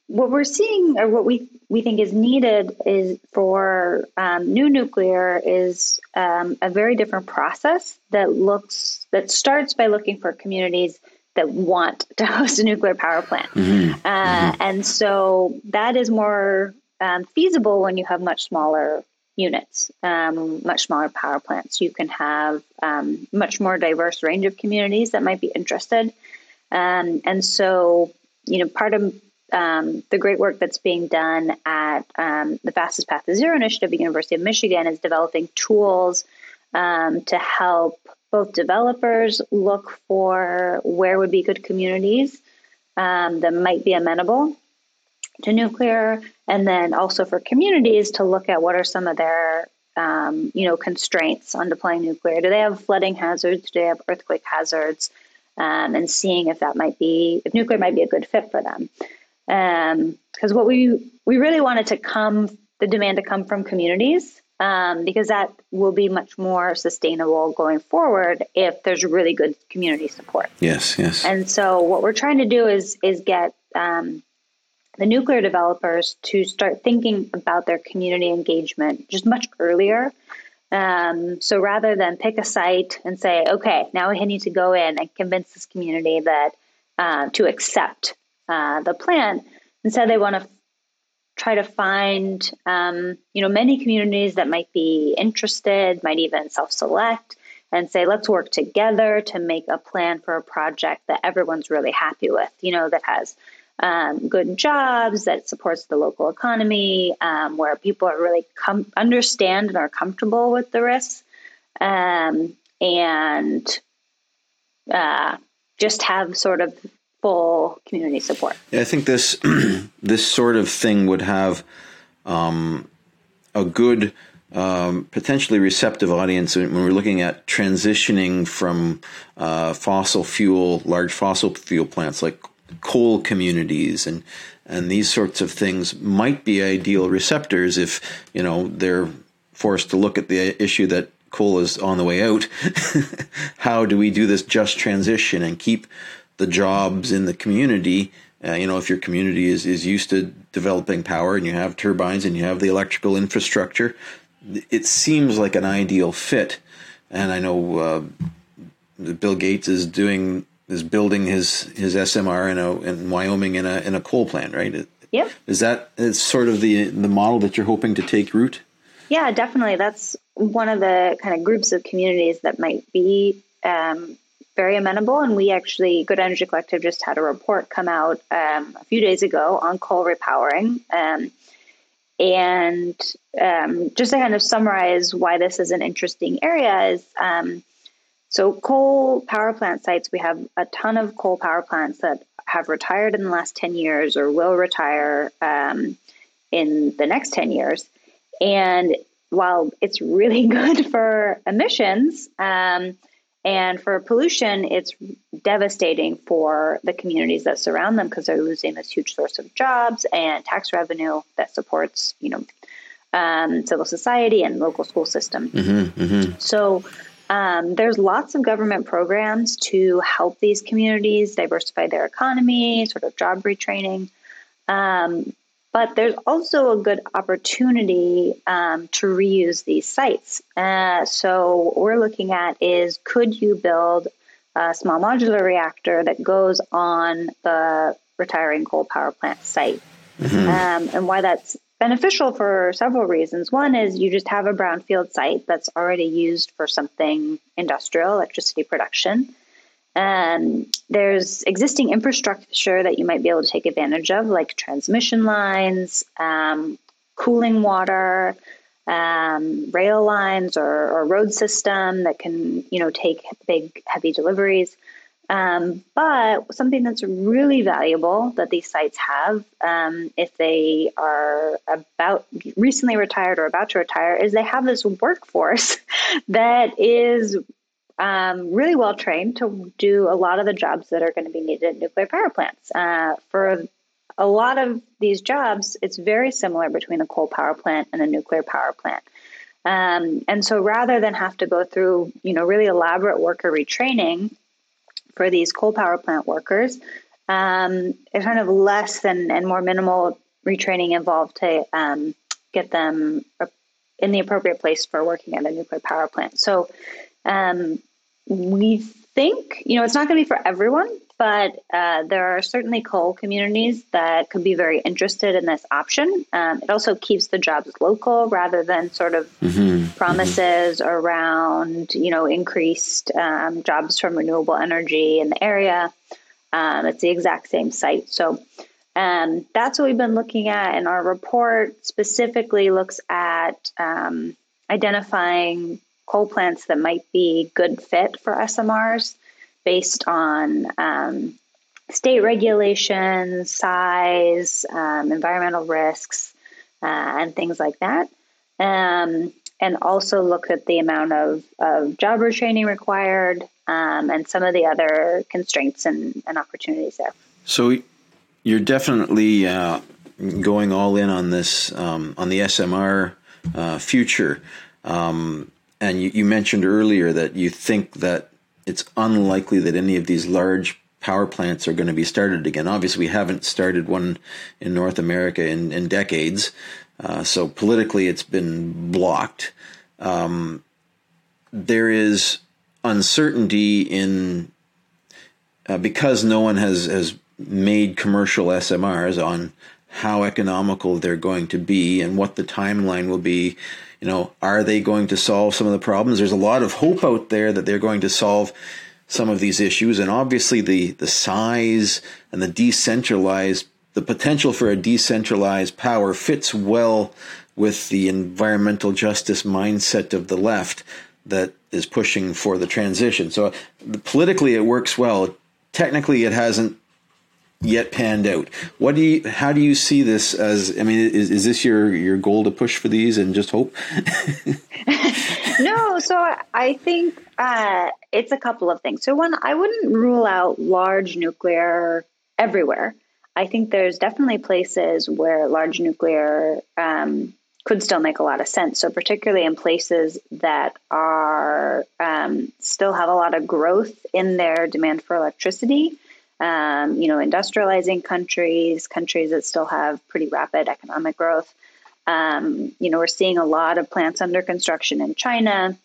what 0.07 0.31
we're 0.31 0.45
seeing 0.45 0.97
or 0.97 1.07
what 1.07 1.25
we 1.25 1.47
we 1.69 1.81
think 1.81 1.99
is 1.99 2.13
needed 2.13 2.75
is 2.85 3.19
for 3.33 4.07
um, 4.15 4.53
new 4.53 4.69
nuclear 4.69 5.39
is 5.45 5.99
um, 6.15 6.57
a 6.61 6.69
very 6.69 6.95
different 6.95 7.25
process 7.25 7.99
that 8.11 8.31
looks 8.31 9.05
that 9.11 9.29
starts 9.29 9.73
by 9.73 9.87
looking 9.87 10.17
for 10.17 10.31
communities 10.31 10.97
that 11.35 11.49
want 11.49 12.05
to 12.17 12.25
host 12.25 12.59
a 12.59 12.63
nuclear 12.63 12.95
power 12.95 13.21
plant 13.21 13.49
mm-hmm. 13.51 13.93
Uh, 14.05 14.51
mm-hmm. 14.51 14.61
and 14.61 14.85
so 14.85 15.59
that 15.65 15.97
is 15.97 16.09
more 16.09 16.73
um, 17.01 17.25
feasible 17.25 17.81
when 17.81 17.97
you 17.97 18.05
have 18.05 18.21
much 18.21 18.43
smaller 18.43 19.03
units 19.35 19.91
um, 20.03 20.61
much 20.63 20.85
smaller 20.85 21.09
power 21.09 21.41
plants 21.41 21.81
you 21.81 21.91
can 21.91 22.07
have 22.07 22.63
um, 22.81 23.27
much 23.33 23.59
more 23.59 23.77
diverse 23.77 24.23
range 24.23 24.45
of 24.45 24.55
communities 24.55 25.11
that 25.11 25.21
might 25.21 25.41
be 25.41 25.47
interested 25.47 26.13
um, 26.71 27.21
and 27.25 27.43
so 27.43 28.09
you 28.45 28.59
know 28.59 28.67
part 28.69 28.93
of 28.93 29.13
um, 29.51 30.03
the 30.09 30.17
great 30.17 30.39
work 30.39 30.59
that's 30.59 30.77
being 30.77 31.07
done 31.07 31.55
at 31.65 32.01
um, 32.15 32.59
the 32.63 32.71
Fastest 32.71 33.07
Path 33.07 33.25
to 33.25 33.35
Zero 33.35 33.55
initiative 33.55 33.93
at 33.93 33.99
University 33.99 34.35
of 34.35 34.41
Michigan 34.41 34.87
is 34.87 34.99
developing 34.99 35.49
tools 35.55 36.25
um, 36.73 37.21
to 37.25 37.37
help 37.37 37.99
both 38.31 38.51
developers 38.53 39.41
look 39.51 39.99
for 40.07 40.81
where 40.83 41.17
would 41.17 41.31
be 41.31 41.43
good 41.43 41.63
communities 41.63 42.41
um, 42.97 43.39
that 43.39 43.53
might 43.53 43.85
be 43.85 43.93
amenable 43.93 44.55
to 45.43 45.53
nuclear, 45.53 46.21
and 46.47 46.67
then 46.67 46.93
also 46.93 47.23
for 47.23 47.39
communities 47.39 48.11
to 48.11 48.23
look 48.23 48.49
at 48.49 48.61
what 48.61 48.75
are 48.75 48.83
some 48.83 49.07
of 49.07 49.17
their 49.17 49.67
um, 49.95 50.51
you 50.53 50.67
know 50.67 50.75
constraints 50.75 51.55
on 51.55 51.69
deploying 51.69 52.01
nuclear. 52.01 52.41
Do 52.41 52.49
they 52.49 52.59
have 52.59 52.83
flooding 52.83 53.15
hazards? 53.15 53.71
Do 53.71 53.79
they 53.79 53.85
have 53.85 54.01
earthquake 54.07 54.43
hazards? 54.43 55.09
Um, 55.59 55.95
and 55.95 56.07
seeing 56.07 56.47
if 56.47 56.59
that 56.59 56.75
might 56.75 56.99
be 56.99 57.41
if 57.43 57.53
nuclear 57.55 57.79
might 57.79 57.95
be 57.95 58.03
a 58.03 58.07
good 58.07 58.27
fit 58.27 58.51
for 58.51 58.61
them 58.61 58.89
because 59.47 60.51
um, 60.51 60.55
what 60.55 60.67
we 60.67 61.11
we 61.25 61.37
really 61.37 61.61
wanted 61.61 61.87
to 61.87 61.97
come 61.97 62.49
the 62.79 62.87
demand 62.87 63.17
to 63.17 63.23
come 63.23 63.45
from 63.45 63.63
communities 63.63 64.41
um, 64.59 65.05
because 65.05 65.27
that 65.27 65.51
will 65.71 65.91
be 65.91 66.09
much 66.09 66.37
more 66.37 66.75
sustainable 66.75 67.53
going 67.53 67.79
forward 67.79 68.43
if 68.55 68.83
there's 68.83 69.03
really 69.03 69.33
good 69.33 69.55
community 69.69 70.07
support. 70.07 70.49
Yes, 70.59 70.97
yes. 70.97 71.25
And 71.25 71.49
so 71.49 71.81
what 71.81 72.01
we're 72.01 72.13
trying 72.13 72.39
to 72.39 72.45
do 72.45 72.67
is 72.67 72.97
is 73.03 73.21
get 73.21 73.53
um, 73.75 74.23
the 74.97 75.05
nuclear 75.05 75.41
developers 75.41 76.15
to 76.23 76.43
start 76.43 76.83
thinking 76.83 77.29
about 77.33 77.65
their 77.65 77.77
community 77.79 78.29
engagement 78.29 79.09
just 79.09 79.25
much 79.25 79.47
earlier. 79.59 80.11
Um, 80.71 81.39
so 81.39 81.59
rather 81.59 81.95
than 81.95 82.17
pick 82.17 82.37
a 82.37 82.43
site 82.43 82.99
and 83.05 83.17
say, 83.17 83.45
okay, 83.47 83.87
now 83.93 84.09
we 84.09 84.19
need 84.25 84.41
to 84.41 84.49
go 84.49 84.73
in 84.73 84.99
and 84.99 85.13
convince 85.15 85.53
this 85.53 85.65
community 85.65 86.19
that 86.21 86.49
uh, 86.97 87.29
to 87.33 87.47
accept 87.47 88.15
uh, 88.47 88.81
the 88.81 88.93
plant. 88.93 89.45
Instead, 89.83 90.09
they 90.09 90.17
want 90.17 90.35
to 90.35 90.47
try 91.37 91.55
to 91.55 91.63
find, 91.63 92.51
um, 92.65 93.17
you 93.33 93.41
know, 93.41 93.49
many 93.49 93.77
communities 93.77 94.35
that 94.35 94.47
might 94.47 94.71
be 94.73 95.15
interested, 95.17 96.03
might 96.03 96.19
even 96.19 96.49
self-select, 96.49 97.35
and 97.71 97.89
say, 97.89 98.05
let's 98.05 98.27
work 98.27 98.49
together 98.49 99.21
to 99.21 99.39
make 99.39 99.65
a 99.67 99.77
plan 99.77 100.19
for 100.19 100.35
a 100.35 100.41
project 100.41 101.01
that 101.07 101.19
everyone's 101.23 101.69
really 101.69 101.91
happy 101.91 102.29
with, 102.31 102.51
you 102.61 102.71
know, 102.71 102.89
that 102.89 103.03
has 103.03 103.35
um, 103.79 104.27
good 104.27 104.57
jobs, 104.57 105.25
that 105.25 105.47
supports 105.47 105.85
the 105.85 105.95
local 105.95 106.29
economy, 106.29 107.15
um, 107.21 107.57
where 107.57 107.75
people 107.75 108.07
are 108.07 108.19
really 108.19 108.45
com- 108.55 108.91
understand 108.97 109.67
and 109.67 109.77
are 109.77 109.89
comfortable 109.89 110.51
with 110.51 110.71
the 110.71 110.81
risks, 110.81 111.23
um, 111.79 112.55
and 112.81 113.79
uh, 114.91 115.37
just 115.77 116.01
have 116.03 116.35
sort 116.35 116.61
of 116.61 116.73
full 117.21 117.81
community 117.85 118.19
support. 118.19 118.55
Yeah, 118.71 118.81
I 118.81 118.83
think 118.83 119.05
this 119.05 119.37
this 120.03 120.25
sort 120.25 120.55
of 120.55 120.69
thing 120.69 121.07
would 121.07 121.21
have 121.21 121.63
um, 122.25 122.89
a 123.55 123.65
good 123.65 124.13
um, 124.53 125.05
potentially 125.11 125.59
receptive 125.59 126.11
audience 126.11 126.55
when 126.55 126.73
we're 126.73 126.91
looking 126.91 127.21
at 127.21 127.47
transitioning 127.47 128.47
from 128.47 129.01
uh, 129.35 129.73
fossil 129.73 130.23
fuel, 130.23 130.81
large 130.85 131.11
fossil 131.11 131.53
fuel 131.53 131.85
plants 131.85 132.21
like 132.21 132.41
coal 132.81 133.21
communities 133.21 134.05
and 134.05 134.23
and 134.65 134.91
these 134.91 135.09
sorts 135.09 135.39
of 135.39 135.49
things 135.49 135.97
might 136.01 136.43
be 136.43 136.61
ideal 136.61 137.09
receptors 137.09 137.77
if 137.77 138.25
you 138.33 138.43
know 138.43 138.67
they're 138.67 139.09
forced 139.53 139.89
to 139.89 139.97
look 139.97 140.17
at 140.17 140.27
the 140.27 140.61
issue 140.61 140.85
that 140.87 141.09
coal 141.29 141.59
is 141.59 141.77
on 141.77 141.97
the 141.97 142.03
way 142.03 142.21
out. 142.21 142.47
How 143.57 143.85
do 143.85 143.97
we 143.97 144.11
do 144.11 144.27
this 144.27 144.43
just 144.43 144.77
transition 144.77 145.41
and 145.41 145.57
keep 145.59 145.87
the 146.37 146.47
jobs 146.47 147.11
in 147.11 147.25
the 147.25 147.33
community? 147.33 148.11
Uh, 148.43 148.53
you 148.53 148.67
know, 148.67 148.77
if 148.77 148.89
your 148.89 148.99
community 148.99 149.47
is, 149.47 149.65
is 149.65 149.85
used 149.85 150.09
to 150.11 150.33
developing 150.51 151.03
power 151.03 151.35
and 151.35 151.45
you 151.45 151.53
have 151.53 151.75
turbines 151.75 152.23
and 152.23 152.37
you 152.37 152.43
have 152.43 152.59
the 152.59 152.67
electrical 152.67 153.17
infrastructure, 153.17 153.95
it 154.69 154.85
seems 154.85 155.37
like 155.37 155.55
an 155.55 155.65
ideal 155.65 156.11
fit. 156.11 156.59
And 157.09 157.31
I 157.31 157.39
know 157.39 157.77
uh, 157.79 158.03
Bill 159.13 159.35
Gates 159.35 159.67
is 159.67 159.85
doing 159.85 160.45
is 160.67 160.83
building 160.83 161.25
his 161.25 161.63
his 161.63 161.95
SMR 161.95 162.51
in 162.51 162.57
a 162.57 162.81
in 162.81 163.09
Wyoming 163.09 163.55
in 163.55 163.65
a 163.65 163.79
in 163.79 163.95
a 163.95 164.01
coal 164.01 164.25
plant, 164.25 164.53
right? 164.53 164.87
Yep. 165.11 165.31
Is 165.47 165.59
that 165.61 165.91
is 165.97 166.21
sort 166.21 166.49
of 166.49 166.61
the 166.61 166.85
the 166.85 167.07
model 167.07 167.39
that 167.39 167.57
you're 167.57 167.65
hoping 167.65 167.95
to 167.95 168.01
take 168.01 168.33
root? 168.33 168.61
Yeah, 169.09 169.31
definitely. 169.31 169.77
That's 169.77 170.17
one 170.33 170.67
of 170.67 170.79
the 170.79 171.17
kind 171.21 171.35
of 171.35 171.43
groups 171.43 171.71
of 171.71 171.83
communities 171.83 172.41
that 172.41 172.59
might 172.59 172.91
be 172.91 173.41
um, 173.63 174.17
very 174.57 174.75
amenable. 174.75 175.21
And 175.21 175.37
we 175.37 175.51
actually, 175.51 176.03
Good 176.03 176.19
Energy 176.19 176.45
Collective, 176.45 176.81
just 176.81 177.05
had 177.05 177.17
a 177.17 177.21
report 177.21 177.69
come 177.69 177.87
out 177.87 178.19
um, 178.29 178.75
a 178.75 178.83
few 178.83 178.99
days 178.99 179.23
ago 179.23 179.57
on 179.61 179.79
coal 179.79 180.03
repowering. 180.03 180.81
Um, 180.91 181.31
and 182.19 182.99
um, 183.39 183.91
just 183.95 184.11
to 184.11 184.17
kind 184.17 184.33
of 184.33 184.41
summarize 184.41 185.15
why 185.15 185.37
this 185.37 185.59
is 185.59 185.71
an 185.71 185.81
interesting 185.81 186.43
area 186.43 186.87
is 186.89 187.05
um, 187.17 187.63
so 188.29 188.51
coal 188.53 189.21
power 189.21 189.53
plant 189.53 189.83
sites, 189.83 190.11
we 190.11 190.19
have 190.19 190.39
a 190.57 190.65
ton 190.65 190.97
of 190.97 191.15
coal 191.15 191.37
power 191.37 191.61
plants 191.61 191.99
that 191.99 192.23
have 192.45 192.69
retired 192.69 193.13
in 193.13 193.23
the 193.23 193.29
last 193.29 193.55
10 193.55 193.75
years 193.75 194.17
or 194.17 194.31
will 194.31 194.55
retire 194.55 195.31
um, 195.41 195.95
in 196.51 196.95
the 196.97 197.05
next 197.05 197.33
10 197.33 197.51
years. 197.51 197.85
And 198.41 198.95
while 199.29 199.71
it's 199.81 200.01
really 200.01 200.47
good 200.59 200.87
for 200.87 201.39
emissions 201.45 202.29
um, 202.39 202.97
and 203.45 203.81
for 203.81 203.99
pollution, 203.99 204.65
it's 204.65 204.93
devastating 205.41 206.17
for 206.17 206.79
the 206.83 206.93
communities 206.93 207.45
that 207.45 207.59
surround 207.59 207.97
them 207.97 208.09
because 208.09 208.25
they're 208.25 208.41
losing 208.41 208.73
this 208.73 208.89
huge 208.89 209.15
source 209.15 209.39
of 209.39 209.53
jobs 209.55 210.05
and 210.11 210.43
tax 210.43 210.73
revenue 210.73 211.21
that 211.37 211.53
supports, 211.53 212.13
you 212.19 212.29
know, 212.29 212.45
um, 213.13 213.65
civil 213.65 213.85
society 213.85 214.43
and 214.43 214.59
local 214.59 214.83
school 214.83 215.05
system. 215.05 215.49
Mm-hmm, 215.49 216.01
mm-hmm. 216.01 216.31
So 216.39 216.83
um, 217.29 217.75
there's 217.75 217.97
lots 217.97 218.35
of 218.35 218.41
government 218.41 218.85
programs 218.85 219.55
to 219.57 219.99
help 220.01 220.39
these 220.39 220.61
communities 220.61 221.35
diversify 221.35 221.87
their 221.87 222.05
economy, 222.05 222.85
sort 222.85 223.03
of 223.03 223.15
job 223.15 223.43
retraining. 223.43 224.09
Um, 224.67 225.33
but 225.73 225.95
there's 225.95 226.15
also 226.25 226.79
a 226.79 226.81
good 226.81 226.99
opportunity 227.13 228.41
um, 228.47 228.87
to 228.89 229.07
reuse 229.07 229.63
these 229.63 229.87
sites. 229.87 230.41
Uh, 230.55 231.05
so 231.05 231.55
what 231.55 231.77
we're 231.77 231.99
looking 231.99 232.31
at 232.31 232.57
is 232.61 232.99
could 233.03 233.39
you 233.39 233.55
build 233.55 234.07
a 234.55 234.73
small 234.73 234.99
modular 234.99 235.41
reactor 235.41 236.03
that 236.03 236.21
goes 236.21 236.61
on 236.71 237.29
the 237.43 237.95
retiring 238.17 238.65
coal 238.65 238.85
power 238.85 239.11
plant 239.11 239.41
site? 239.43 239.81
Mm-hmm. 240.19 240.47
Um, 240.47 240.89
and 240.95 241.07
why 241.07 241.21
that's 241.21 241.55
beneficial 241.79 242.31
for 242.31 242.73
several 242.73 243.05
reasons. 243.05 243.51
One 243.51 243.75
is 243.75 243.97
you 243.97 244.09
just 244.09 244.27
have 244.29 244.47
a 244.47 244.53
brownfield 244.53 245.11
site 245.11 245.45
that's 245.45 245.69
already 245.75 246.05
used 246.05 246.51
for 246.57 246.65
something 246.65 247.39
industrial, 247.55 248.13
electricity 248.13 248.63
production. 248.63 249.35
Um, 249.97 250.67
there's 250.91 251.41
existing 251.43 251.89
infrastructure 251.89 252.83
that 252.83 252.99
you 252.99 253.05
might 253.05 253.23
be 253.23 253.29
able 253.29 253.41
to 253.41 253.49
take 253.49 253.65
advantage 253.65 254.11
of, 254.11 254.27
like 254.27 254.55
transmission 254.55 255.23
lines, 255.23 256.05
um, 256.17 256.77
cooling 257.15 257.63
water, 257.63 258.35
um, 258.85 259.71
rail 259.71 260.05
lines, 260.05 260.55
or, 260.55 260.91
or, 260.91 261.05
road 261.05 261.33
system 261.33 262.03
that 262.03 262.19
can, 262.19 262.63
you 262.71 262.79
know, 262.79 262.91
take 262.91 263.25
big, 263.47 263.81
heavy 263.87 264.11
deliveries. 264.13 264.77
Um, 265.29 265.83
but 265.95 266.53
something 266.55 266.83
that's 266.83 267.03
really 267.03 267.63
valuable 267.63 268.33
that 268.37 268.51
these 268.51 268.69
sites 268.69 268.97
have, 268.97 269.43
um, 269.61 270.11
if 270.15 270.37
they 270.37 270.91
are 270.95 271.59
about 271.67 272.25
recently 272.55 272.95
retired 272.97 273.39
or 273.39 273.45
about 273.45 273.71
to 273.71 273.79
retire, 273.79 274.15
is 274.15 274.31
they 274.31 274.43
have 274.43 274.63
this 274.63 274.85
workforce 274.85 275.77
that 276.29 276.79
is 276.79 277.35
um, 277.99 278.53
really 278.53 278.75
well 278.75 278.95
trained 278.95 279.37
to 279.37 279.71
do 279.77 280.07
a 280.09 280.15
lot 280.15 280.39
of 280.39 280.45
the 280.45 280.53
jobs 280.53 280.89
that 280.89 281.01
are 281.01 281.11
going 281.11 281.25
to 281.25 281.31
be 281.31 281.41
needed 281.41 281.75
at 281.75 281.79
nuclear 281.79 282.07
power 282.07 282.29
plants. 282.29 282.71
Uh, 282.73 283.15
for 283.29 283.67
a 284.17 284.27
lot 284.27 284.57
of 284.57 284.81
these 284.99 285.21
jobs, 285.21 285.77
it's 285.81 285.97
very 285.97 286.31
similar 286.31 286.69
between 286.69 287.01
a 287.01 287.07
coal 287.07 287.27
power 287.27 287.53
plant 287.53 287.87
and 287.93 288.01
a 288.01 288.07
nuclear 288.07 288.43
power 288.43 288.73
plant. 288.73 289.03
Um, 289.65 290.23
and 290.27 290.45
so 290.45 290.61
rather 290.61 290.99
than 290.99 291.13
have 291.13 291.37
to 291.37 291.47
go 291.47 291.63
through, 291.63 292.13
you 292.23 292.33
know, 292.33 292.45
really 292.45 292.65
elaborate 292.65 293.19
worker 293.19 293.51
retraining 293.51 294.33
for 295.15 295.29
these 295.29 295.51
coal 295.51 295.73
power 295.73 295.97
plant 295.97 296.25
workers, 296.25 296.79
um, 297.27 297.93
it's 298.13 298.23
kind 298.23 298.39
of 298.39 298.47
less 298.47 299.01
than 299.01 299.29
and 299.29 299.45
more 299.45 299.61
minimal 299.61 300.17
retraining 300.45 300.95
involved 300.95 301.37
to 301.37 301.65
um, 301.73 302.15
get 302.53 302.71
them 302.71 303.25
in 303.99 304.11
the 304.11 304.19
appropriate 304.19 304.59
place 304.59 304.85
for 304.85 305.03
working 305.03 305.35
at 305.35 305.45
a 305.45 305.51
nuclear 305.51 305.81
power 305.81 306.07
plant. 306.07 306.39
So 306.39 306.69
um, 307.27 307.79
we 308.27 308.77
think, 308.77 309.63
you 309.65 309.77
know, 309.77 309.83
it's 309.83 309.93
not 309.93 310.07
going 310.07 310.17
to 310.17 310.23
be 310.23 310.27
for 310.27 310.47
everyone, 310.47 310.89
but 311.17 311.63
uh, 311.73 312.03
there 312.03 312.37
are 312.37 312.41
certainly 312.41 312.81
coal 312.81 313.13
communities 313.13 313.83
that 313.91 314.29
could 314.29 314.43
be 314.43 314.53
very 314.53 314.79
interested 314.79 315.35
in 315.35 315.45
this 315.45 315.65
option. 315.71 316.25
Um, 316.31 316.61
it 316.61 316.69
also 316.69 316.93
keeps 316.93 317.27
the 317.27 317.39
jobs 317.39 317.71
local 317.81 318.27
rather 318.27 318.63
than 318.63 318.91
sort 318.91 319.15
of 319.15 319.25
mm-hmm. 319.39 319.59
mm-hmm. 319.59 319.97
promises 319.97 320.79
mm-hmm. 320.79 320.87
around, 320.87 321.95
you 321.95 322.11
know, 322.11 322.25
increased 322.25 323.11
um, 323.15 323.63
jobs 323.63 323.99
from 323.99 324.17
renewable 324.17 324.55
energy 324.55 325.19
in 325.19 325.29
the 325.29 325.43
area. 325.43 325.91
Um, 326.53 326.85
it's 326.85 327.01
the 327.01 327.09
exact 327.09 327.49
same 327.49 327.71
site. 327.71 328.09
So 328.09 328.39
um, 328.95 329.45
that's 329.53 329.79
what 329.79 329.85
we've 329.85 329.97
been 329.97 330.15
looking 330.15 330.47
at. 330.49 330.75
And 330.75 330.87
our 330.87 331.03
report 331.03 331.85
specifically 331.85 332.69
looks 332.69 332.99
at 333.09 333.71
um, 333.77 334.35
identifying 334.69 335.79
coal 336.07 336.27
plants 336.27 336.65
that 336.65 336.79
might 336.79 337.05
be 337.13 337.51
good 337.53 337.81
fit 337.81 338.19
for 338.19 338.33
SMRs 338.33 339.13
based 339.63 340.07
on 340.07 340.67
um, 340.77 341.37
state 341.91 342.21
regulations, 342.21 343.51
size, 343.51 344.65
um, 344.71 345.11
environmental 345.11 345.65
risks, 345.65 346.33
uh, 346.81 346.85
and 346.85 347.35
things 347.35 347.59
like 347.59 347.77
that. 347.79 348.09
Um, 348.59 349.33
and 349.59 349.77
also 349.81 350.21
look 350.21 350.49
at 350.49 350.65
the 350.65 350.79
amount 350.79 351.11
of, 351.11 351.43
of 351.59 351.97
job 351.97 352.19
retraining 352.19 352.65
required 352.65 353.43
um, 353.67 354.09
and 354.09 354.27
some 354.27 354.43
of 354.43 354.53
the 354.53 354.65
other 354.65 355.23
constraints 355.29 355.85
and, 355.85 356.21
and 356.25 356.37
opportunities 356.37 356.97
there. 356.97 357.13
So 357.45 357.77
you're 358.43 358.59
definitely 358.59 359.47
uh, 359.47 359.81
going 360.41 360.71
all 360.71 360.95
in 360.95 361.09
on 361.09 361.29
this, 361.29 361.71
um, 361.73 362.13
on 362.17 362.29
the 362.29 362.41
SMR 362.41 363.13
uh, 363.55 363.79
future. 363.79 364.41
Um, 364.83 365.51
and 365.79 366.01
you, 366.01 366.09
you 366.13 366.25
mentioned 366.25 366.65
earlier 366.65 367.13
that 367.13 367.35
you 367.35 367.49
think 367.49 367.93
that 367.93 368.29
it's 368.65 368.85
unlikely 368.95 369.59
that 369.59 369.75
any 369.75 369.95
of 369.95 370.07
these 370.07 370.25
large 370.25 370.79
power 370.99 371.25
plants 371.25 371.67
are 371.67 371.73
going 371.73 371.87
to 371.87 371.93
be 371.93 372.03
started 372.03 372.45
again. 372.45 372.67
Obviously, 372.67 373.05
we 373.05 373.11
haven't 373.11 373.45
started 373.45 373.87
one 373.87 374.17
in 374.59 374.73
North 374.73 374.99
America 374.99 375.47
in, 375.47 375.71
in 375.71 375.87
decades. 375.87 376.51
Uh, 376.99 377.23
so 377.23 377.47
politically, 377.47 378.07
it's 378.07 378.23
been 378.23 378.91
blocked. 378.91 379.53
Um, 379.99 380.63
there 381.53 381.89
is 381.89 382.39
uncertainty 382.83 383.81
in 383.81 384.51
uh, 385.67 385.77
because 385.77 386.23
no 386.23 386.41
one 386.41 386.57
has 386.57 386.85
has 386.85 387.15
made 387.37 387.97
commercial 387.97 388.47
SMRs 388.47 389.23
on 389.23 389.53
how 389.89 390.23
economical 390.23 390.97
they're 390.97 391.15
going 391.15 391.47
to 391.47 391.57
be 391.57 392.01
and 392.01 392.17
what 392.17 392.35
the 392.35 392.43
timeline 392.43 393.07
will 393.07 393.17
be. 393.17 393.55
You 393.99 394.07
know, 394.07 394.31
are 394.41 394.63
they 394.63 394.79
going 394.79 395.07
to 395.07 395.17
solve 395.17 395.55
some 395.55 395.67
of 395.67 395.73
the 395.73 395.79
problems? 395.79 396.19
There's 396.19 396.31
a 396.31 396.35
lot 396.35 396.63
of 396.63 396.73
hope 396.73 397.03
out 397.03 397.29
there 397.29 397.51
that 397.51 397.65
they're 397.65 397.79
going 397.79 398.01
to 398.01 398.09
solve 398.09 398.53
some 399.07 399.29
of 399.29 399.39
these 399.39 399.59
issues, 399.59 399.99
and 399.99 400.11
obviously 400.11 400.61
the 400.61 400.91
the 400.91 401.07
size 401.07 402.01
and 402.31 402.41
the 402.41 402.47
decentralized, 402.47 403.67
the 403.93 404.01
potential 404.01 404.51
for 404.53 404.69
a 404.69 404.75
decentralized 404.75 405.77
power 405.77 406.13
fits 406.13 406.53
well 406.53 407.13
with 407.55 407.89
the 407.89 408.07
environmental 408.07 408.91
justice 408.91 409.43
mindset 409.43 410.13
of 410.13 410.27
the 410.27 410.37
left 410.37 410.83
that 411.25 411.53
is 411.71 411.85
pushing 411.85 412.33
for 412.33 412.57
the 412.57 412.67
transition. 412.67 413.31
So 413.31 413.51
politically, 414.03 414.55
it 414.55 414.65
works 414.65 414.97
well. 414.97 415.35
Technically, 415.71 416.23
it 416.23 416.33
hasn't 416.33 416.77
yet 417.61 417.91
panned 417.91 418.27
out. 418.27 418.49
What 418.77 418.95
do 418.95 419.01
you? 419.01 419.27
How 419.29 419.51
do 419.51 419.61
you 419.61 419.75
see 419.75 420.03
this 420.03 420.33
as? 420.33 420.77
I 420.79 420.83
mean, 420.83 420.99
is, 420.99 421.31
is 421.31 421.45
this 421.45 421.65
your 421.65 421.93
your 421.95 422.17
goal 422.17 422.43
to 422.43 422.51
push 422.51 422.77
for 422.77 422.87
these 422.87 423.17
and 423.17 423.33
just 423.33 423.51
hope? 423.51 423.73
no. 425.59 425.99
So 425.99 426.35
I 426.53 426.73
think 426.73 427.21
uh, 427.37 427.89
it's 428.11 428.31
a 428.31 428.37
couple 428.37 428.69
of 428.69 428.81
things. 428.81 429.03
So 429.03 429.15
one, 429.15 429.35
I 429.41 429.53
wouldn't 429.53 429.93
rule 429.93 430.25
out 430.25 430.59
large 430.59 431.15
nuclear 431.15 432.05
everywhere. 432.37 432.95
I 433.35 433.45
think 433.45 433.69
there's 433.69 433.99
definitely 433.99 434.39
places 434.39 435.07
where 435.07 435.47
large 435.47 435.79
nuclear 435.79 436.59
um, 436.75 437.33
could 437.65 437.83
still 437.83 437.99
make 437.99 438.17
a 438.19 438.23
lot 438.23 438.41
of 438.41 438.47
sense. 438.47 438.79
So, 438.79 438.89
particularly 438.89 439.45
in 439.45 439.55
places 439.55 440.17
that 440.31 440.77
are 440.89 441.85
um, 441.99 442.51
still 442.59 442.93
have 442.93 443.09
a 443.09 443.13
lot 443.13 443.35
of 443.35 443.45
growth 443.45 443.93
in 444.13 444.37
their 444.37 444.67
demand 444.67 445.03
for 445.03 445.15
electricity, 445.15 445.97
um, 446.39 447.01
you 447.01 447.07
know, 447.07 447.17
industrializing 447.17 448.03
countries, 448.03 448.87
countries 448.87 449.31
that 449.31 449.45
still 449.45 449.65
have 449.65 450.05
pretty 450.07 450.27
rapid 450.27 450.69
economic 450.69 451.17
growth. 451.17 451.51
Um, 452.05 452.71
you 452.79 452.89
know, 452.89 452.99
we're 452.99 453.07
seeing 453.07 453.37
a 453.37 453.45
lot 453.45 453.77
of 453.77 453.89
plants 453.89 454.21
under 454.21 454.41
construction 454.41 455.01
in 455.01 455.15
China. 455.15 455.77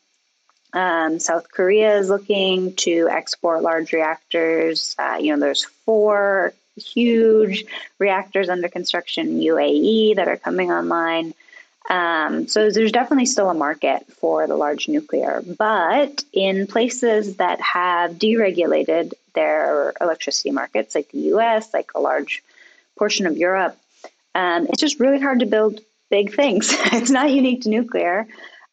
Um, 0.72 1.18
South 1.18 1.50
Korea 1.50 1.98
is 1.98 2.08
looking 2.08 2.74
to 2.76 3.08
export 3.10 3.62
large 3.62 3.92
reactors. 3.92 4.94
Uh, 4.98 5.18
you 5.20 5.32
know, 5.32 5.40
there's 5.40 5.64
four 5.64 6.54
huge 6.76 7.64
reactors 7.98 8.48
under 8.48 8.68
construction 8.68 9.28
in 9.28 9.40
UAE 9.40 10.16
that 10.16 10.28
are 10.28 10.38
coming 10.38 10.70
online. 10.70 11.34
Um, 11.90 12.46
so 12.46 12.70
there's 12.70 12.92
definitely 12.92 13.26
still 13.26 13.50
a 13.50 13.54
market 13.54 14.06
for 14.12 14.46
the 14.46 14.56
large 14.56 14.88
nuclear, 14.88 15.42
but 15.58 16.24
in 16.32 16.66
places 16.66 17.36
that 17.36 17.60
have 17.60 18.12
deregulated 18.12 19.12
their 19.34 19.94
electricity 20.00 20.50
markets, 20.50 20.94
like 20.94 21.10
the 21.10 21.18
U.S., 21.34 21.72
like 21.72 21.92
a 21.94 22.00
large 22.00 22.42
portion 22.96 23.26
of 23.26 23.36
Europe, 23.36 23.76
um, 24.34 24.66
it's 24.68 24.80
just 24.80 25.00
really 25.00 25.20
hard 25.20 25.40
to 25.40 25.46
build 25.46 25.80
big 26.10 26.34
things. 26.34 26.70
it's 26.92 27.10
not 27.10 27.30
unique 27.30 27.62
to 27.62 27.68
nuclear. 27.68 28.26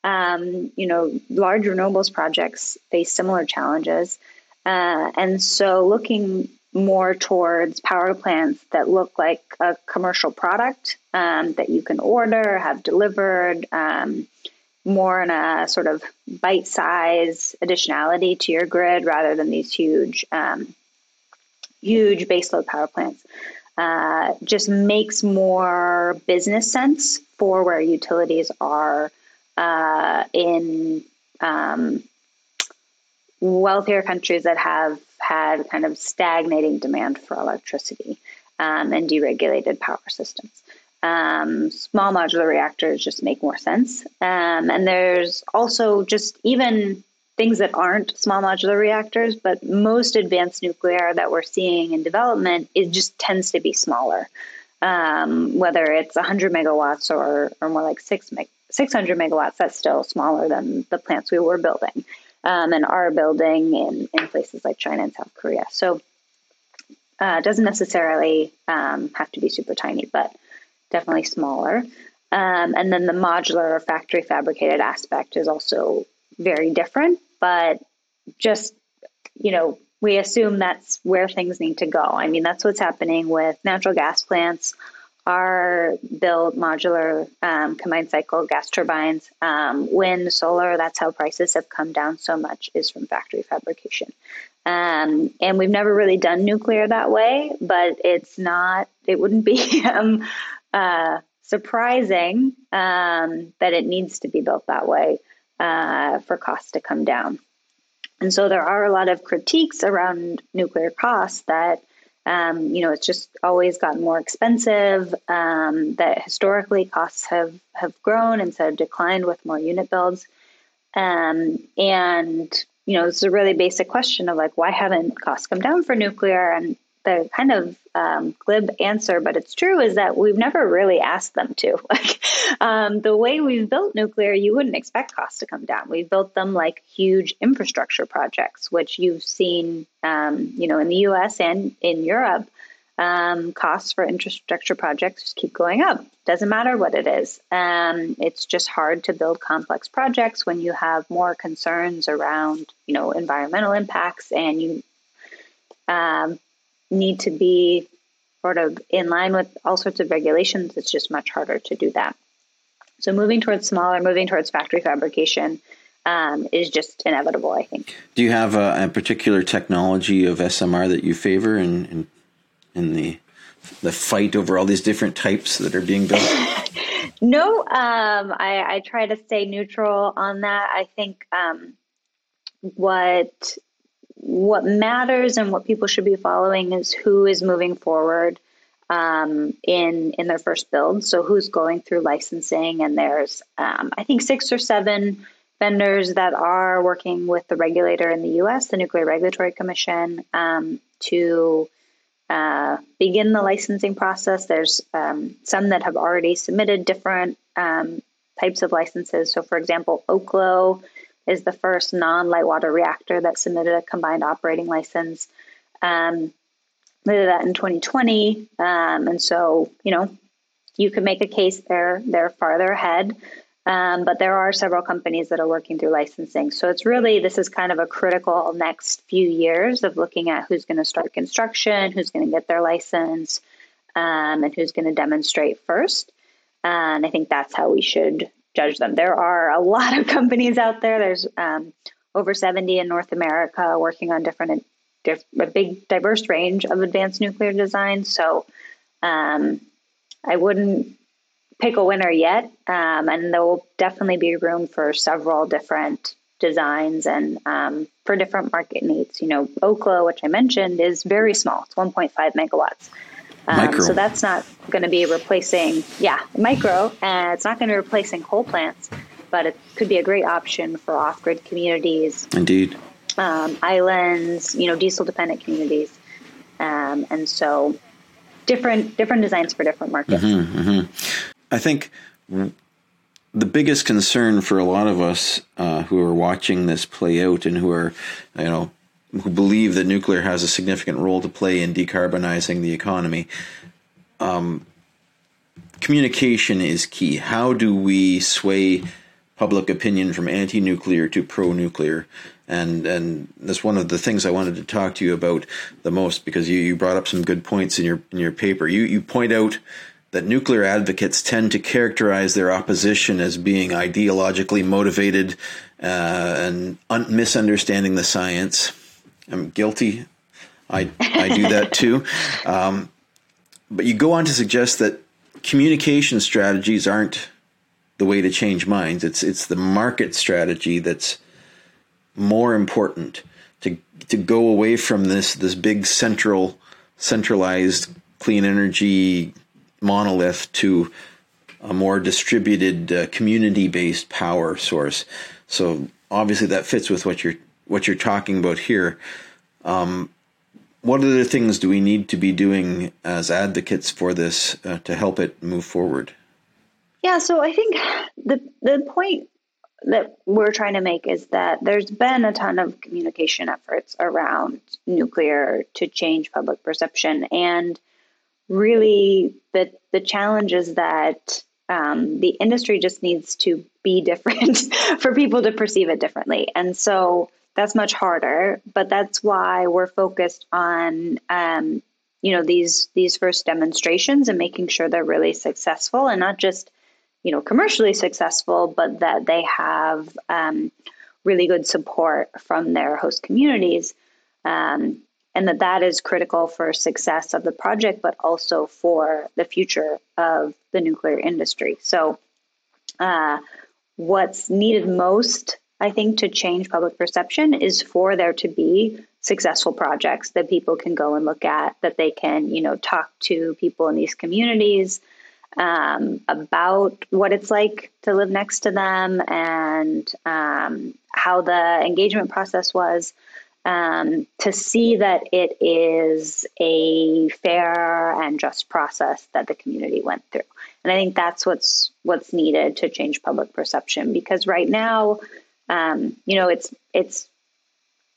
Um, 0.03 0.71
you 0.75 0.87
know, 0.87 1.19
large 1.29 1.63
renewables 1.63 2.11
projects 2.11 2.77
face 2.89 3.11
similar 3.11 3.45
challenges, 3.45 4.17
uh, 4.65 5.11
and 5.17 5.41
so 5.43 5.87
looking 5.87 6.47
more 6.73 7.15
towards 7.15 7.79
power 7.81 8.13
plants 8.13 8.63
that 8.71 8.87
look 8.87 9.17
like 9.17 9.41
a 9.59 9.75
commercial 9.87 10.31
product 10.31 10.97
um, 11.13 11.53
that 11.53 11.69
you 11.69 11.81
can 11.81 11.99
order, 11.99 12.59
have 12.59 12.83
delivered, 12.83 13.65
um, 13.71 14.27
more 14.85 15.21
in 15.21 15.29
a 15.29 15.67
sort 15.67 15.87
of 15.87 16.01
bite 16.27 16.67
size 16.67 17.55
additionality 17.61 18.39
to 18.39 18.51
your 18.51 18.65
grid 18.65 19.05
rather 19.05 19.35
than 19.35 19.49
these 19.49 19.73
huge, 19.73 20.25
um, 20.31 20.73
huge 21.81 22.27
baseload 22.27 22.65
power 22.65 22.87
plants. 22.87 23.25
Uh, 23.77 24.33
just 24.43 24.67
makes 24.67 25.23
more 25.23 26.17
business 26.27 26.69
sense 26.69 27.19
for 27.37 27.63
where 27.63 27.79
utilities 27.79 28.51
are 28.59 29.09
uh, 29.55 30.25
in 30.33 31.01
um, 31.39 32.03
wealthier 33.39 34.01
countries 34.01 34.43
that 34.43 34.57
have 34.57 34.99
had 35.17 35.69
kind 35.69 35.85
of 35.85 35.97
stagnating 35.97 36.79
demand 36.79 37.17
for 37.19 37.35
electricity 37.35 38.17
um, 38.57 38.91
and 38.91 39.09
deregulated 39.09 39.79
power 39.79 39.99
systems. 40.07 40.51
Um, 41.01 41.71
small 41.71 42.13
modular 42.13 42.47
reactors 42.47 43.03
just 43.03 43.23
make 43.23 43.41
more 43.41 43.57
sense. 43.57 44.05
Um, 44.21 44.69
and 44.69 44.85
there's 44.85 45.43
also 45.53 46.03
just 46.03 46.38
even 46.43 47.03
things 47.38 47.59
that 47.59 47.73
aren't 47.73 48.17
small 48.17 48.41
modular 48.41 48.77
reactors, 48.77 49.35
but 49.35 49.63
most 49.63 50.17
advanced 50.17 50.62
nuclear 50.62 51.13
that 51.13 51.31
we're 51.31 51.41
seeing 51.41 51.93
in 51.93 52.03
development, 52.03 52.69
it 52.75 52.91
just 52.91 53.17
tends 53.17 53.51
to 53.51 53.62
be 53.62 53.71
smaller. 53.71 54.27
Um, 54.81 55.57
whether 55.57 55.85
it's 55.85 56.15
100 56.15 56.51
megawatts 56.51 57.09
or, 57.09 57.51
or 57.62 57.69
more 57.69 57.81
like 57.81 57.99
six 58.01 58.31
meg- 58.31 58.49
600 58.71 59.17
megawatts, 59.17 59.57
that's 59.57 59.77
still 59.77 60.03
smaller 60.03 60.47
than 60.49 60.85
the 60.89 60.97
plants 60.97 61.31
we 61.31 61.39
were 61.39 61.57
building 61.57 62.03
um, 62.43 62.73
and 62.73 62.85
are 62.85 63.12
building 63.12 63.73
in, 63.73 64.09
in 64.13 64.27
places 64.27 64.63
like 64.63 64.77
China 64.77 65.03
and 65.03 65.13
South 65.13 65.31
Korea. 65.35 65.65
So 65.71 66.01
uh, 67.19 67.35
it 67.39 67.43
doesn't 67.43 67.65
necessarily 67.65 68.51
um, 68.67 69.12
have 69.13 69.31
to 69.33 69.39
be 69.39 69.49
super 69.49 69.75
tiny, 69.75 70.09
but 70.12 70.33
definitely 70.89 71.23
smaller. 71.23 71.84
Um, 72.32 72.75
and 72.75 72.93
then 72.93 73.06
the 73.06 73.13
modular 73.13 73.71
or 73.71 73.80
factory 73.80 74.21
fabricated 74.21 74.80
aspect 74.80 75.36
is 75.36 75.47
also 75.47 76.06
very 76.38 76.71
different, 76.71 77.19
but 77.39 77.80
just, 78.38 78.73
you 79.36 79.52
know, 79.52 79.80
we 80.02 80.17
assume 80.17 80.60
that's 80.60 80.99
where 81.04 81.28
things 81.28 81.60
need 81.60 81.80
to 81.80 81.88
go. 81.88 82.04
I 82.04 82.28
mean, 82.28 82.43
that's 82.43 82.63
what's 82.63 82.80
happening 82.80 83.28
with 83.28 83.58
natural 83.63 83.93
gas 83.93 84.21
plants 84.21 84.75
are 85.25 85.95
built 86.19 86.56
modular 86.56 87.30
um, 87.41 87.75
combined 87.75 88.10
cycle 88.10 88.47
gas 88.47 88.69
turbines. 88.69 89.30
Um, 89.41 89.91
wind, 89.91 90.32
solar, 90.34 90.78
that's 90.78 90.97
how 90.97 91.12
prices 91.12 91.54
have 91.56 91.69
come 91.69 91.91
down 91.91 92.17
so 92.17 92.38
much, 92.38 92.69
is 92.73 92.89
from 92.89 93.06
factory 93.06 93.43
fabrication. 93.43 94.12
Um, 94.65 95.32
and 95.41 95.58
we've 95.58 95.69
never 95.69 95.93
really 95.93 96.17
done 96.17 96.45
nuclear 96.45 96.88
that 96.88 97.12
way, 97.12 97.52
but 97.60 97.97
it's 98.04 98.38
not, 98.38 98.88
it 99.06 99.19
wouldn't 99.19 99.45
be 99.45 99.84
um, 99.86 100.28
uh, 100.73 101.19
surprising 101.43 102.53
um, 102.71 103.53
that 103.60 103.73
it 103.73 103.86
needs 103.86 104.19
to 104.19 104.27
be 104.27 104.41
built 104.41 104.65
that 104.67 104.88
way 104.88 105.19
uh, 105.60 106.19
for 106.19 106.38
costs 106.38 106.71
to 106.71 106.82
come 106.82 107.05
down. 107.05 107.39
And 108.21 108.34
so 108.34 108.49
there 108.49 108.62
are 108.62 108.86
a 108.86 108.91
lot 108.91 109.10
of 109.10 109.23
critiques 109.23 109.84
around 109.84 110.41
nuclear 110.53 110.91
costs 110.91 111.41
that 111.47 111.82
um, 112.25 112.75
you 112.75 112.82
know, 112.82 112.91
it's 112.91 113.05
just 113.05 113.29
always 113.41 113.79
gotten 113.79 114.01
more 114.01 114.19
expensive. 114.19 115.15
Um, 115.27 115.95
that 115.95 116.21
historically 116.21 116.86
costs 116.86 117.25
have 117.25 117.53
have 117.73 117.99
grown 118.03 118.39
instead 118.39 118.69
of 118.69 118.77
declined 118.77 119.25
with 119.25 119.43
more 119.45 119.58
unit 119.58 119.89
builds. 119.89 120.27
Um, 120.93 121.58
and 121.77 122.53
you 122.86 122.95
know, 122.95 123.08
it's 123.08 123.23
a 123.23 123.32
really 123.32 123.53
basic 123.53 123.88
question 123.88 124.29
of 124.29 124.38
like, 124.38 124.58
why 124.58 124.71
haven't 124.71 125.19
costs 125.19 125.47
come 125.47 125.60
down 125.60 125.84
for 125.84 125.95
nuclear? 125.95 126.51
And 126.51 126.75
the 127.03 127.29
kind 127.35 127.51
of 127.51 127.75
um, 127.95 128.35
glib 128.39 128.69
answer, 128.79 129.19
but 129.19 129.38
it's 129.38 129.53
true, 129.53 129.79
is 129.79 129.95
that 129.95 130.17
we've 130.17 130.38
never 130.38 130.67
really 130.67 130.99
asked 130.99 131.33
them 131.35 131.53
to. 131.55 131.77
Like 131.89 132.21
um, 132.62 133.01
the 133.01 133.15
way 133.15 133.41
we've 133.41 133.69
built 133.69 133.95
nuclear, 133.95 134.33
you 134.33 134.55
wouldn't 134.55 134.75
expect 134.75 135.15
costs 135.15 135.39
to 135.39 135.45
come 135.45 135.65
down. 135.65 135.89
We've 135.89 136.09
built 136.09 136.33
them 136.33 136.53
like 136.53 136.83
huge 136.95 137.35
infrastructure 137.41 138.05
projects, 138.05 138.71
which 138.71 138.99
you've 138.99 139.23
seen, 139.23 139.85
um, 140.03 140.53
you 140.55 140.67
know, 140.67 140.79
in 140.79 140.88
the 140.89 140.95
U.S. 140.97 141.39
and 141.39 141.75
in 141.81 142.03
Europe. 142.03 142.49
Um, 142.97 143.53
costs 143.53 143.93
for 143.93 144.03
infrastructure 144.03 144.75
projects 144.75 145.23
just 145.23 145.38
keep 145.38 145.53
going 145.53 145.81
up. 145.81 146.05
Doesn't 146.25 146.49
matter 146.49 146.75
what 146.75 146.95
it 146.95 147.07
is. 147.07 147.39
Um, 147.49 148.17
it's 148.19 148.45
just 148.45 148.67
hard 148.67 149.05
to 149.05 149.13
build 149.13 149.39
complex 149.39 149.88
projects 149.88 150.45
when 150.45 150.59
you 150.59 150.73
have 150.73 151.09
more 151.09 151.33
concerns 151.33 152.09
around, 152.09 152.65
you 152.88 152.93
know, 152.93 153.12
environmental 153.12 153.71
impacts 153.71 154.33
and 154.33 154.62
you 154.62 154.83
um, 155.88 156.39
need 156.91 157.21
to 157.21 157.32
be 157.32 157.88
sort 158.41 158.58
of 158.58 158.80
in 158.89 159.10
line 159.10 159.34
with 159.34 159.56
all 159.65 159.78
sorts 159.78 159.99
of 159.99 160.10
regulations, 160.12 160.78
it's 160.78 160.91
just 160.91 161.12
much 161.12 161.30
harder 161.30 161.60
to 161.60 161.75
do 161.75 161.91
that. 161.91 162.15
So 162.99 163.12
moving 163.12 163.41
towards 163.41 163.67
smaller, 163.67 164.02
moving 164.02 164.28
towards 164.28 164.49
factory 164.49 164.82
fabrication 164.82 165.62
um, 166.06 166.47
is 166.52 166.69
just 166.69 167.04
inevitable, 167.06 167.52
I 167.52 167.63
think. 167.63 167.95
Do 168.15 168.23
you 168.23 168.32
have 168.32 168.56
a, 168.56 168.86
a, 168.86 168.89
particular 168.89 169.43
technology 169.43 170.25
of 170.25 170.39
SMR 170.39 170.88
that 170.89 171.04
you 171.04 171.13
favor 171.13 171.58
in, 171.58 171.86
in, 171.86 172.08
in 172.73 172.93
the 172.93 173.19
the 173.82 173.91
fight 173.91 174.36
over 174.36 174.58
all 174.58 174.65
these 174.65 174.82
different 174.82 175.15
types 175.15 175.58
that 175.58 175.75
are 175.75 175.82
being 175.82 176.08
built? 176.08 176.21
no, 177.21 177.60
um, 177.60 177.65
I, 178.38 178.63
I, 178.65 178.82
try 178.86 179.06
to 179.06 179.17
stay 179.17 179.45
neutral 179.45 180.13
on 180.15 180.41
that. 180.41 180.69
I 180.73 180.88
think 180.95 181.25
um, 181.32 181.73
what 182.62 183.58
what 184.19 184.65
matters 184.65 185.38
and 185.38 185.51
what 185.51 185.65
people 185.65 185.88
should 185.88 186.05
be 186.05 186.15
following 186.15 186.73
is 186.73 186.91
who 186.93 187.25
is 187.25 187.41
moving 187.41 187.75
forward 187.75 188.39
um, 188.89 189.53
in 189.63 190.13
in 190.13 190.27
their 190.27 190.39
first 190.39 190.71
build. 190.71 191.03
So 191.03 191.23
who's 191.23 191.49
going 191.49 191.82
through 191.82 192.01
licensing, 192.01 192.82
and 192.82 192.97
there's 192.97 193.41
um, 193.58 193.91
I 193.97 194.03
think 194.03 194.21
six 194.21 194.51
or 194.51 194.58
seven 194.58 195.25
vendors 195.60 196.13
that 196.13 196.34
are 196.34 196.82
working 196.82 197.27
with 197.27 197.47
the 197.47 197.55
regulator 197.55 198.10
in 198.10 198.21
the 198.21 198.29
U.S., 198.43 198.67
the 198.67 198.77
Nuclear 198.77 199.05
Regulatory 199.05 199.51
Commission, 199.51 200.23
um, 200.34 200.79
to 201.01 201.69
uh, 202.29 202.77
begin 202.97 203.34
the 203.34 203.41
licensing 203.41 203.95
process. 203.95 204.45
There's 204.45 204.82
um, 204.93 205.36
some 205.43 205.69
that 205.69 205.84
have 205.84 205.97
already 205.97 206.36
submitted 206.36 206.86
different 206.86 207.38
um, 207.55 208.01
types 208.39 208.62
of 208.62 208.71
licenses. 208.71 209.32
So, 209.32 209.41
for 209.41 209.58
example, 209.58 210.03
Oklo 210.08 210.82
is 211.29 211.43
the 211.43 211.51
first 211.51 211.93
non 211.93 212.29
light 212.29 212.45
water 212.45 212.71
reactor 212.71 213.21
that 213.21 213.37
submitted 213.37 213.75
a 213.75 213.81
combined 213.81 214.23
operating 214.23 214.67
license. 214.67 215.27
Um, 215.81 216.33
did 217.05 217.27
that 217.27 217.45
in 217.45 217.53
2020. 217.53 218.47
Um, 218.57 219.07
and 219.07 219.21
so, 219.21 219.71
you 219.83 219.91
know, 219.91 220.15
you 220.77 220.91
can 220.91 221.03
make 221.03 221.21
a 221.21 221.27
case 221.27 221.59
they're, 221.61 222.01
they're 222.05 222.29
farther 222.29 222.71
ahead. 222.71 223.15
Um, 223.65 224.03
but 224.03 224.19
there 224.19 224.37
are 224.37 224.51
several 224.51 224.81
companies 224.81 225.29
that 225.29 225.39
are 225.39 225.47
working 225.47 225.77
through 225.77 225.91
licensing. 225.91 226.51
So 226.51 226.69
it's 226.69 226.85
really, 226.85 227.19
this 227.19 227.37
is 227.37 227.49
kind 227.49 227.71
of 227.71 227.79
a 227.79 227.85
critical 227.85 228.53
next 228.53 229.01
few 229.03 229.27
years 229.27 229.83
of 229.83 229.97
looking 229.97 230.29
at 230.29 230.45
who's 230.47 230.65
going 230.65 230.77
to 230.77 230.85
start 230.85 231.13
construction, 231.13 231.91
who's 231.91 232.09
going 232.09 232.25
to 232.25 232.31
get 232.31 232.47
their 232.47 232.61
license, 232.61 233.41
um, 233.95 234.43
and 234.43 234.55
who's 234.55 234.71
going 234.71 234.85
to 234.85 234.93
demonstrate 234.93 235.59
first. 235.67 236.11
And 236.63 237.05
I 237.05 237.09
think 237.09 237.29
that's 237.29 237.55
how 237.55 237.69
we 237.69 237.81
should 237.81 238.31
judge 238.59 238.77
them. 238.77 238.95
There 238.95 239.15
are 239.15 239.51
a 239.51 239.59
lot 239.59 239.97
of 239.97 240.07
companies 240.17 240.57
out 240.57 240.81
there. 240.81 240.99
There's 240.99 241.27
um, 241.37 241.73
over 242.13 242.33
70 242.33 242.79
in 242.79 242.87
North 242.87 243.11
America 243.11 243.77
working 243.79 244.11
on 244.11 244.23
different, 244.23 244.65
diff- 245.03 245.23
a 245.39 245.47
big 245.47 245.87
diverse 245.87 246.27
range 246.27 246.65
of 246.65 246.81
advanced 246.81 247.21
nuclear 247.21 247.53
designs. 247.53 248.13
So 248.13 248.45
um, 249.01 249.61
I 250.25 250.35
wouldn't 250.35 250.97
pick 251.59 251.77
a 251.77 251.83
winner 251.83 252.11
yet, 252.11 252.45
um, 252.67 253.09
and 253.09 253.33
there 253.33 253.43
will 253.43 253.65
definitely 253.77 254.17
be 254.17 254.35
room 254.35 254.67
for 254.67 254.93
several 254.93 255.45
different 255.45 256.15
designs 256.39 257.05
and 257.05 257.37
um, 257.45 257.87
for 258.05 258.15
different 258.15 258.51
market 258.51 258.81
needs. 258.81 259.21
You 259.21 259.27
know, 259.27 259.45
Oklo, 259.61 260.05
which 260.05 260.21
I 260.23 260.27
mentioned, 260.27 260.79
is 260.79 261.03
very 261.03 261.33
small. 261.33 261.63
It's 261.63 261.75
1.5 261.75 262.11
megawatts. 262.33 262.89
Um, 263.49 263.81
so 263.81 263.93
that's 263.93 264.21
not 264.21 264.45
going 264.69 264.83
to 264.83 264.89
be 264.89 265.05
replacing, 265.07 265.83
yeah, 265.99 266.19
micro, 266.38 266.91
and 267.01 267.33
it's 267.33 267.45
not 267.45 267.57
going 267.57 267.69
to 267.69 267.73
be 267.73 267.77
replacing 267.77 268.21
coal 268.21 268.43
plants, 268.43 268.91
but 269.31 269.47
it 269.47 269.57
could 269.75 269.89
be 269.89 269.97
a 269.97 270.03
great 270.03 270.23
option 270.23 270.77
for 270.77 270.95
off-grid 270.95 271.43
communities. 271.45 272.27
Indeed. 272.35 272.77
Um, 273.17 273.57
islands, 273.63 274.53
you 274.53 274.67
know, 274.67 274.75
diesel-dependent 274.75 275.43
communities, 275.43 275.97
um, 276.59 277.07
and 277.09 277.27
so 277.27 277.75
different 278.45 278.97
different 278.97 279.23
designs 279.23 279.53
for 279.53 279.63
different 279.63 279.93
markets. 279.93 280.23
Mm-hmm, 280.23 280.59
mm-hmm. 280.59 280.91
I 281.51 281.57
think 281.57 281.89
the 283.33 283.45
biggest 283.45 283.85
concern 283.85 284.41
for 284.41 284.59
a 284.59 284.63
lot 284.63 284.88
of 284.88 285.01
us 285.01 285.41
uh, 285.57 285.83
who 285.83 285.99
are 285.99 286.13
watching 286.13 286.67
this 286.67 286.85
play 286.85 287.23
out 287.25 287.47
and 287.47 287.57
who 287.57 287.71
are, 287.71 287.93
you 288.38 288.43
know, 288.43 288.71
who 289.11 289.29
believe 289.29 289.75
that 289.75 289.85
nuclear 289.85 290.21
has 290.21 290.43
a 290.43 290.47
significant 290.47 290.99
role 290.99 291.21
to 291.21 291.29
play 291.29 291.61
in 291.61 291.73
decarbonizing 291.73 292.61
the 292.61 292.73
economy. 292.73 293.27
Um, 294.19 294.65
communication 295.81 296.61
is 296.61 296.85
key. 296.85 297.17
How 297.17 297.53
do 297.53 297.75
we 297.75 298.19
sway 298.19 298.83
public 299.35 299.69
opinion 299.69 300.13
from 300.13 300.27
anti-nuclear 300.27 301.07
to 301.07 301.23
pro-nuclear? 301.23 302.05
And 302.47 302.85
and 302.87 303.31
that's 303.39 303.63
one 303.63 303.77
of 303.77 303.89
the 303.89 303.99
things 303.99 304.25
I 304.25 304.31
wanted 304.31 304.55
to 304.55 304.63
talk 304.63 304.95
to 304.95 305.05
you 305.05 305.13
about 305.13 305.45
the 305.83 305.91
most 305.91 306.25
because 306.25 306.49
you, 306.49 306.59
you 306.59 306.75
brought 306.75 306.97
up 306.97 307.07
some 307.07 307.23
good 307.23 307.43
points 307.43 307.77
in 307.77 307.85
your 307.85 308.01
in 308.11 308.17
your 308.17 308.31
paper. 308.31 308.67
You 308.67 308.81
you 308.81 309.01
point 309.01 309.31
out 309.31 309.59
that 310.11 310.25
nuclear 310.25 310.63
advocates 310.63 311.21
tend 311.21 311.51
to 311.51 311.59
characterize 311.59 312.33
their 312.33 312.51
opposition 312.51 313.19
as 313.19 313.37
being 313.37 313.69
ideologically 313.69 314.65
motivated 314.65 315.35
uh, 315.81 316.35
and 316.39 316.77
un- 316.89 317.15
misunderstanding 317.15 317.93
the 317.93 318.03
science. 318.03 318.71
I'm 319.31 319.49
guilty. 319.49 320.05
I, 320.69 320.89
I 320.99 321.29
do 321.29 321.49
that 321.49 321.71
too. 321.73 322.03
Um, 322.45 322.89
but 323.71 323.85
you 323.85 323.93
go 323.93 324.13
on 324.13 324.25
to 324.25 324.33
suggest 324.33 324.79
that 324.79 324.99
communication 325.43 326.19
strategies 326.19 326.87
aren't 326.87 327.29
the 327.97 328.05
way 328.05 328.21
to 328.21 328.29
change 328.29 328.65
minds. 328.65 329.03
It's 329.03 329.23
it's 329.23 329.45
the 329.45 329.55
market 329.55 330.15
strategy 330.15 330.79
that's 330.79 331.17
more 332.15 332.55
important 332.55 333.23
to 333.61 333.77
to 334.07 334.17
go 334.17 334.47
away 334.47 334.77
from 334.77 335.05
this 335.05 335.35
this 335.35 335.55
big 335.55 335.85
central 335.85 336.57
centralized 336.97 337.93
clean 338.19 338.45
energy 338.45 339.33
monolith 339.81 340.51
to 340.53 340.91
a 341.61 341.73
more 341.73 341.99
distributed 341.99 342.91
uh, 342.91 343.07
community 343.07 343.67
based 343.67 344.09
power 344.09 344.55
source. 344.55 345.05
So 345.47 345.87
obviously 346.09 346.47
that 346.47 346.65
fits 346.65 346.89
with 346.89 347.05
what 347.05 347.23
you're 347.23 347.35
what 347.69 347.88
you're 347.88 347.95
talking 347.95 348.39
about 348.39 348.60
here. 348.60 348.99
Um, 349.63 350.10
what 350.82 351.01
other 351.01 351.23
things 351.23 351.60
do 351.60 351.69
we 351.69 351.79
need 351.79 352.10
to 352.10 352.17
be 352.17 352.32
doing 352.32 352.91
as 353.03 353.29
advocates 353.29 353.89
for 353.89 354.13
this 354.13 354.58
uh, 354.65 354.79
to 354.79 354.95
help 354.95 355.19
it 355.19 355.41
move 355.41 355.65
forward? 355.65 356.13
Yeah, 357.01 357.19
so 357.19 357.41
I 357.41 357.53
think 357.53 357.75
the 358.25 358.41
the 358.62 358.86
point 358.93 359.29
that 359.84 360.17
we're 360.25 360.51
trying 360.51 360.73
to 360.73 360.82
make 360.82 361.08
is 361.08 361.27
that 361.27 361.63
there's 361.63 361.89
been 361.89 362.25
a 362.25 362.34
ton 362.34 362.60
of 362.60 362.82
communication 362.82 363.47
efforts 363.47 363.95
around 363.99 364.60
nuclear 364.86 365.63
to 365.75 365.88
change 365.88 366.34
public 366.34 366.62
perception 366.63 367.23
and 367.32 367.79
really 368.49 369.34
the 369.53 369.71
the 369.91 370.01
challenge 370.01 370.53
is 370.53 370.75
that 370.75 371.43
um, 371.69 372.19
the 372.19 372.29
industry 372.29 372.79
just 372.79 373.03
needs 373.03 373.36
to 373.36 373.63
be 373.84 374.01
different 374.12 374.58
for 374.99 375.13
people 375.13 375.43
to 375.43 375.51
perceive 375.51 375.89
it 375.89 375.99
differently, 375.99 376.49
and 376.55 376.75
so 376.75 377.29
that's 377.59 377.75
much 377.75 377.93
harder. 377.93 378.61
But 378.73 378.87
that's 378.87 379.21
why 379.21 379.67
we're 379.67 379.87
focused 379.87 380.45
on 380.53 381.19
um, 381.29 381.83
you 382.21 382.31
know 382.31 382.41
these 382.41 382.87
these 382.93 383.17
first 383.17 383.45
demonstrations 383.45 384.29
and 384.29 384.37
making 384.37 384.69
sure 384.69 384.87
they're 384.87 385.03
really 385.03 385.33
successful 385.33 386.07
and 386.07 386.21
not 386.21 386.37
just 386.37 386.71
you 387.23 387.33
know 387.33 387.41
commercially 387.41 387.93
successful, 387.93 388.67
but 388.67 389.01
that 389.01 389.25
they 389.25 389.43
have 389.43 390.17
um, 390.29 390.71
really 391.25 391.47
good 391.47 391.67
support 391.67 392.29
from 392.39 392.73
their 392.73 392.95
host 392.95 393.23
communities. 393.23 393.93
Um, 394.45 395.01
and 395.35 395.47
that 395.49 395.59
that 395.59 395.83
is 395.83 396.01
critical 396.01 396.47
for 396.47 396.71
success 396.71 397.33
of 397.33 397.43
the 397.43 397.51
project, 397.51 398.01
but 398.01 398.15
also 398.21 398.67
for 398.67 399.29
the 399.35 399.45
future 399.45 399.99
of 400.17 400.53
the 400.71 400.81
nuclear 400.81 401.19
industry. 401.19 401.77
So, 401.81 402.19
uh, 402.99 403.39
what's 403.97 404.49
needed 404.49 404.87
most, 404.87 405.57
I 405.79 405.91
think, 405.91 406.19
to 406.19 406.29
change 406.29 406.69
public 406.69 406.97
perception 406.97 407.53
is 407.53 407.81
for 407.81 408.15
there 408.15 408.33
to 408.33 408.47
be 408.47 408.99
successful 409.21 409.73
projects 409.73 410.31
that 410.31 410.49
people 410.49 410.75
can 410.75 410.95
go 410.95 411.15
and 411.15 411.25
look 411.25 411.45
at, 411.45 411.75
that 411.81 411.97
they 411.97 412.11
can, 412.11 412.49
you 412.49 412.61
know, 412.61 412.75
talk 412.75 413.11
to 413.21 413.55
people 413.59 413.87
in 413.87 413.95
these 413.95 414.15
communities 414.15 415.01
um, 415.57 416.21
about 416.27 417.05
what 417.09 417.33
it's 417.33 417.51
like 417.51 417.91
to 418.03 418.13
live 418.13 418.29
next 418.29 418.61
to 418.61 418.71
them 418.71 419.21
and 419.27 420.11
um, 420.25 420.93
how 421.11 421.41
the 421.41 421.81
engagement 421.85 422.29
process 422.29 422.73
was 422.73 423.13
um, 423.65 424.25
to 424.39 424.51
see 424.53 424.97
that 424.97 425.23
it 425.31 425.57
is 425.59 426.45
a 426.59 427.29
fair 427.29 428.21
and 428.21 428.39
just 428.39 428.69
process 428.69 429.27
that 429.33 429.47
the 429.47 429.55
community 429.55 430.01
went 430.01 430.23
through. 430.31 430.41
And 430.83 430.93
I 430.93 430.95
think 430.95 431.15
that's 431.15 431.45
what's 431.45 431.91
what's 432.03 432.31
needed 432.31 432.77
to 432.77 432.89
change 432.89 433.21
public 433.21 433.53
perception 433.53 434.13
because 434.13 434.47
right 434.47 434.67
now, 434.67 435.19
um, 435.69 436.17
you 436.25 436.36
know, 436.36 436.49
it's 436.49 436.73
it's 436.93 437.29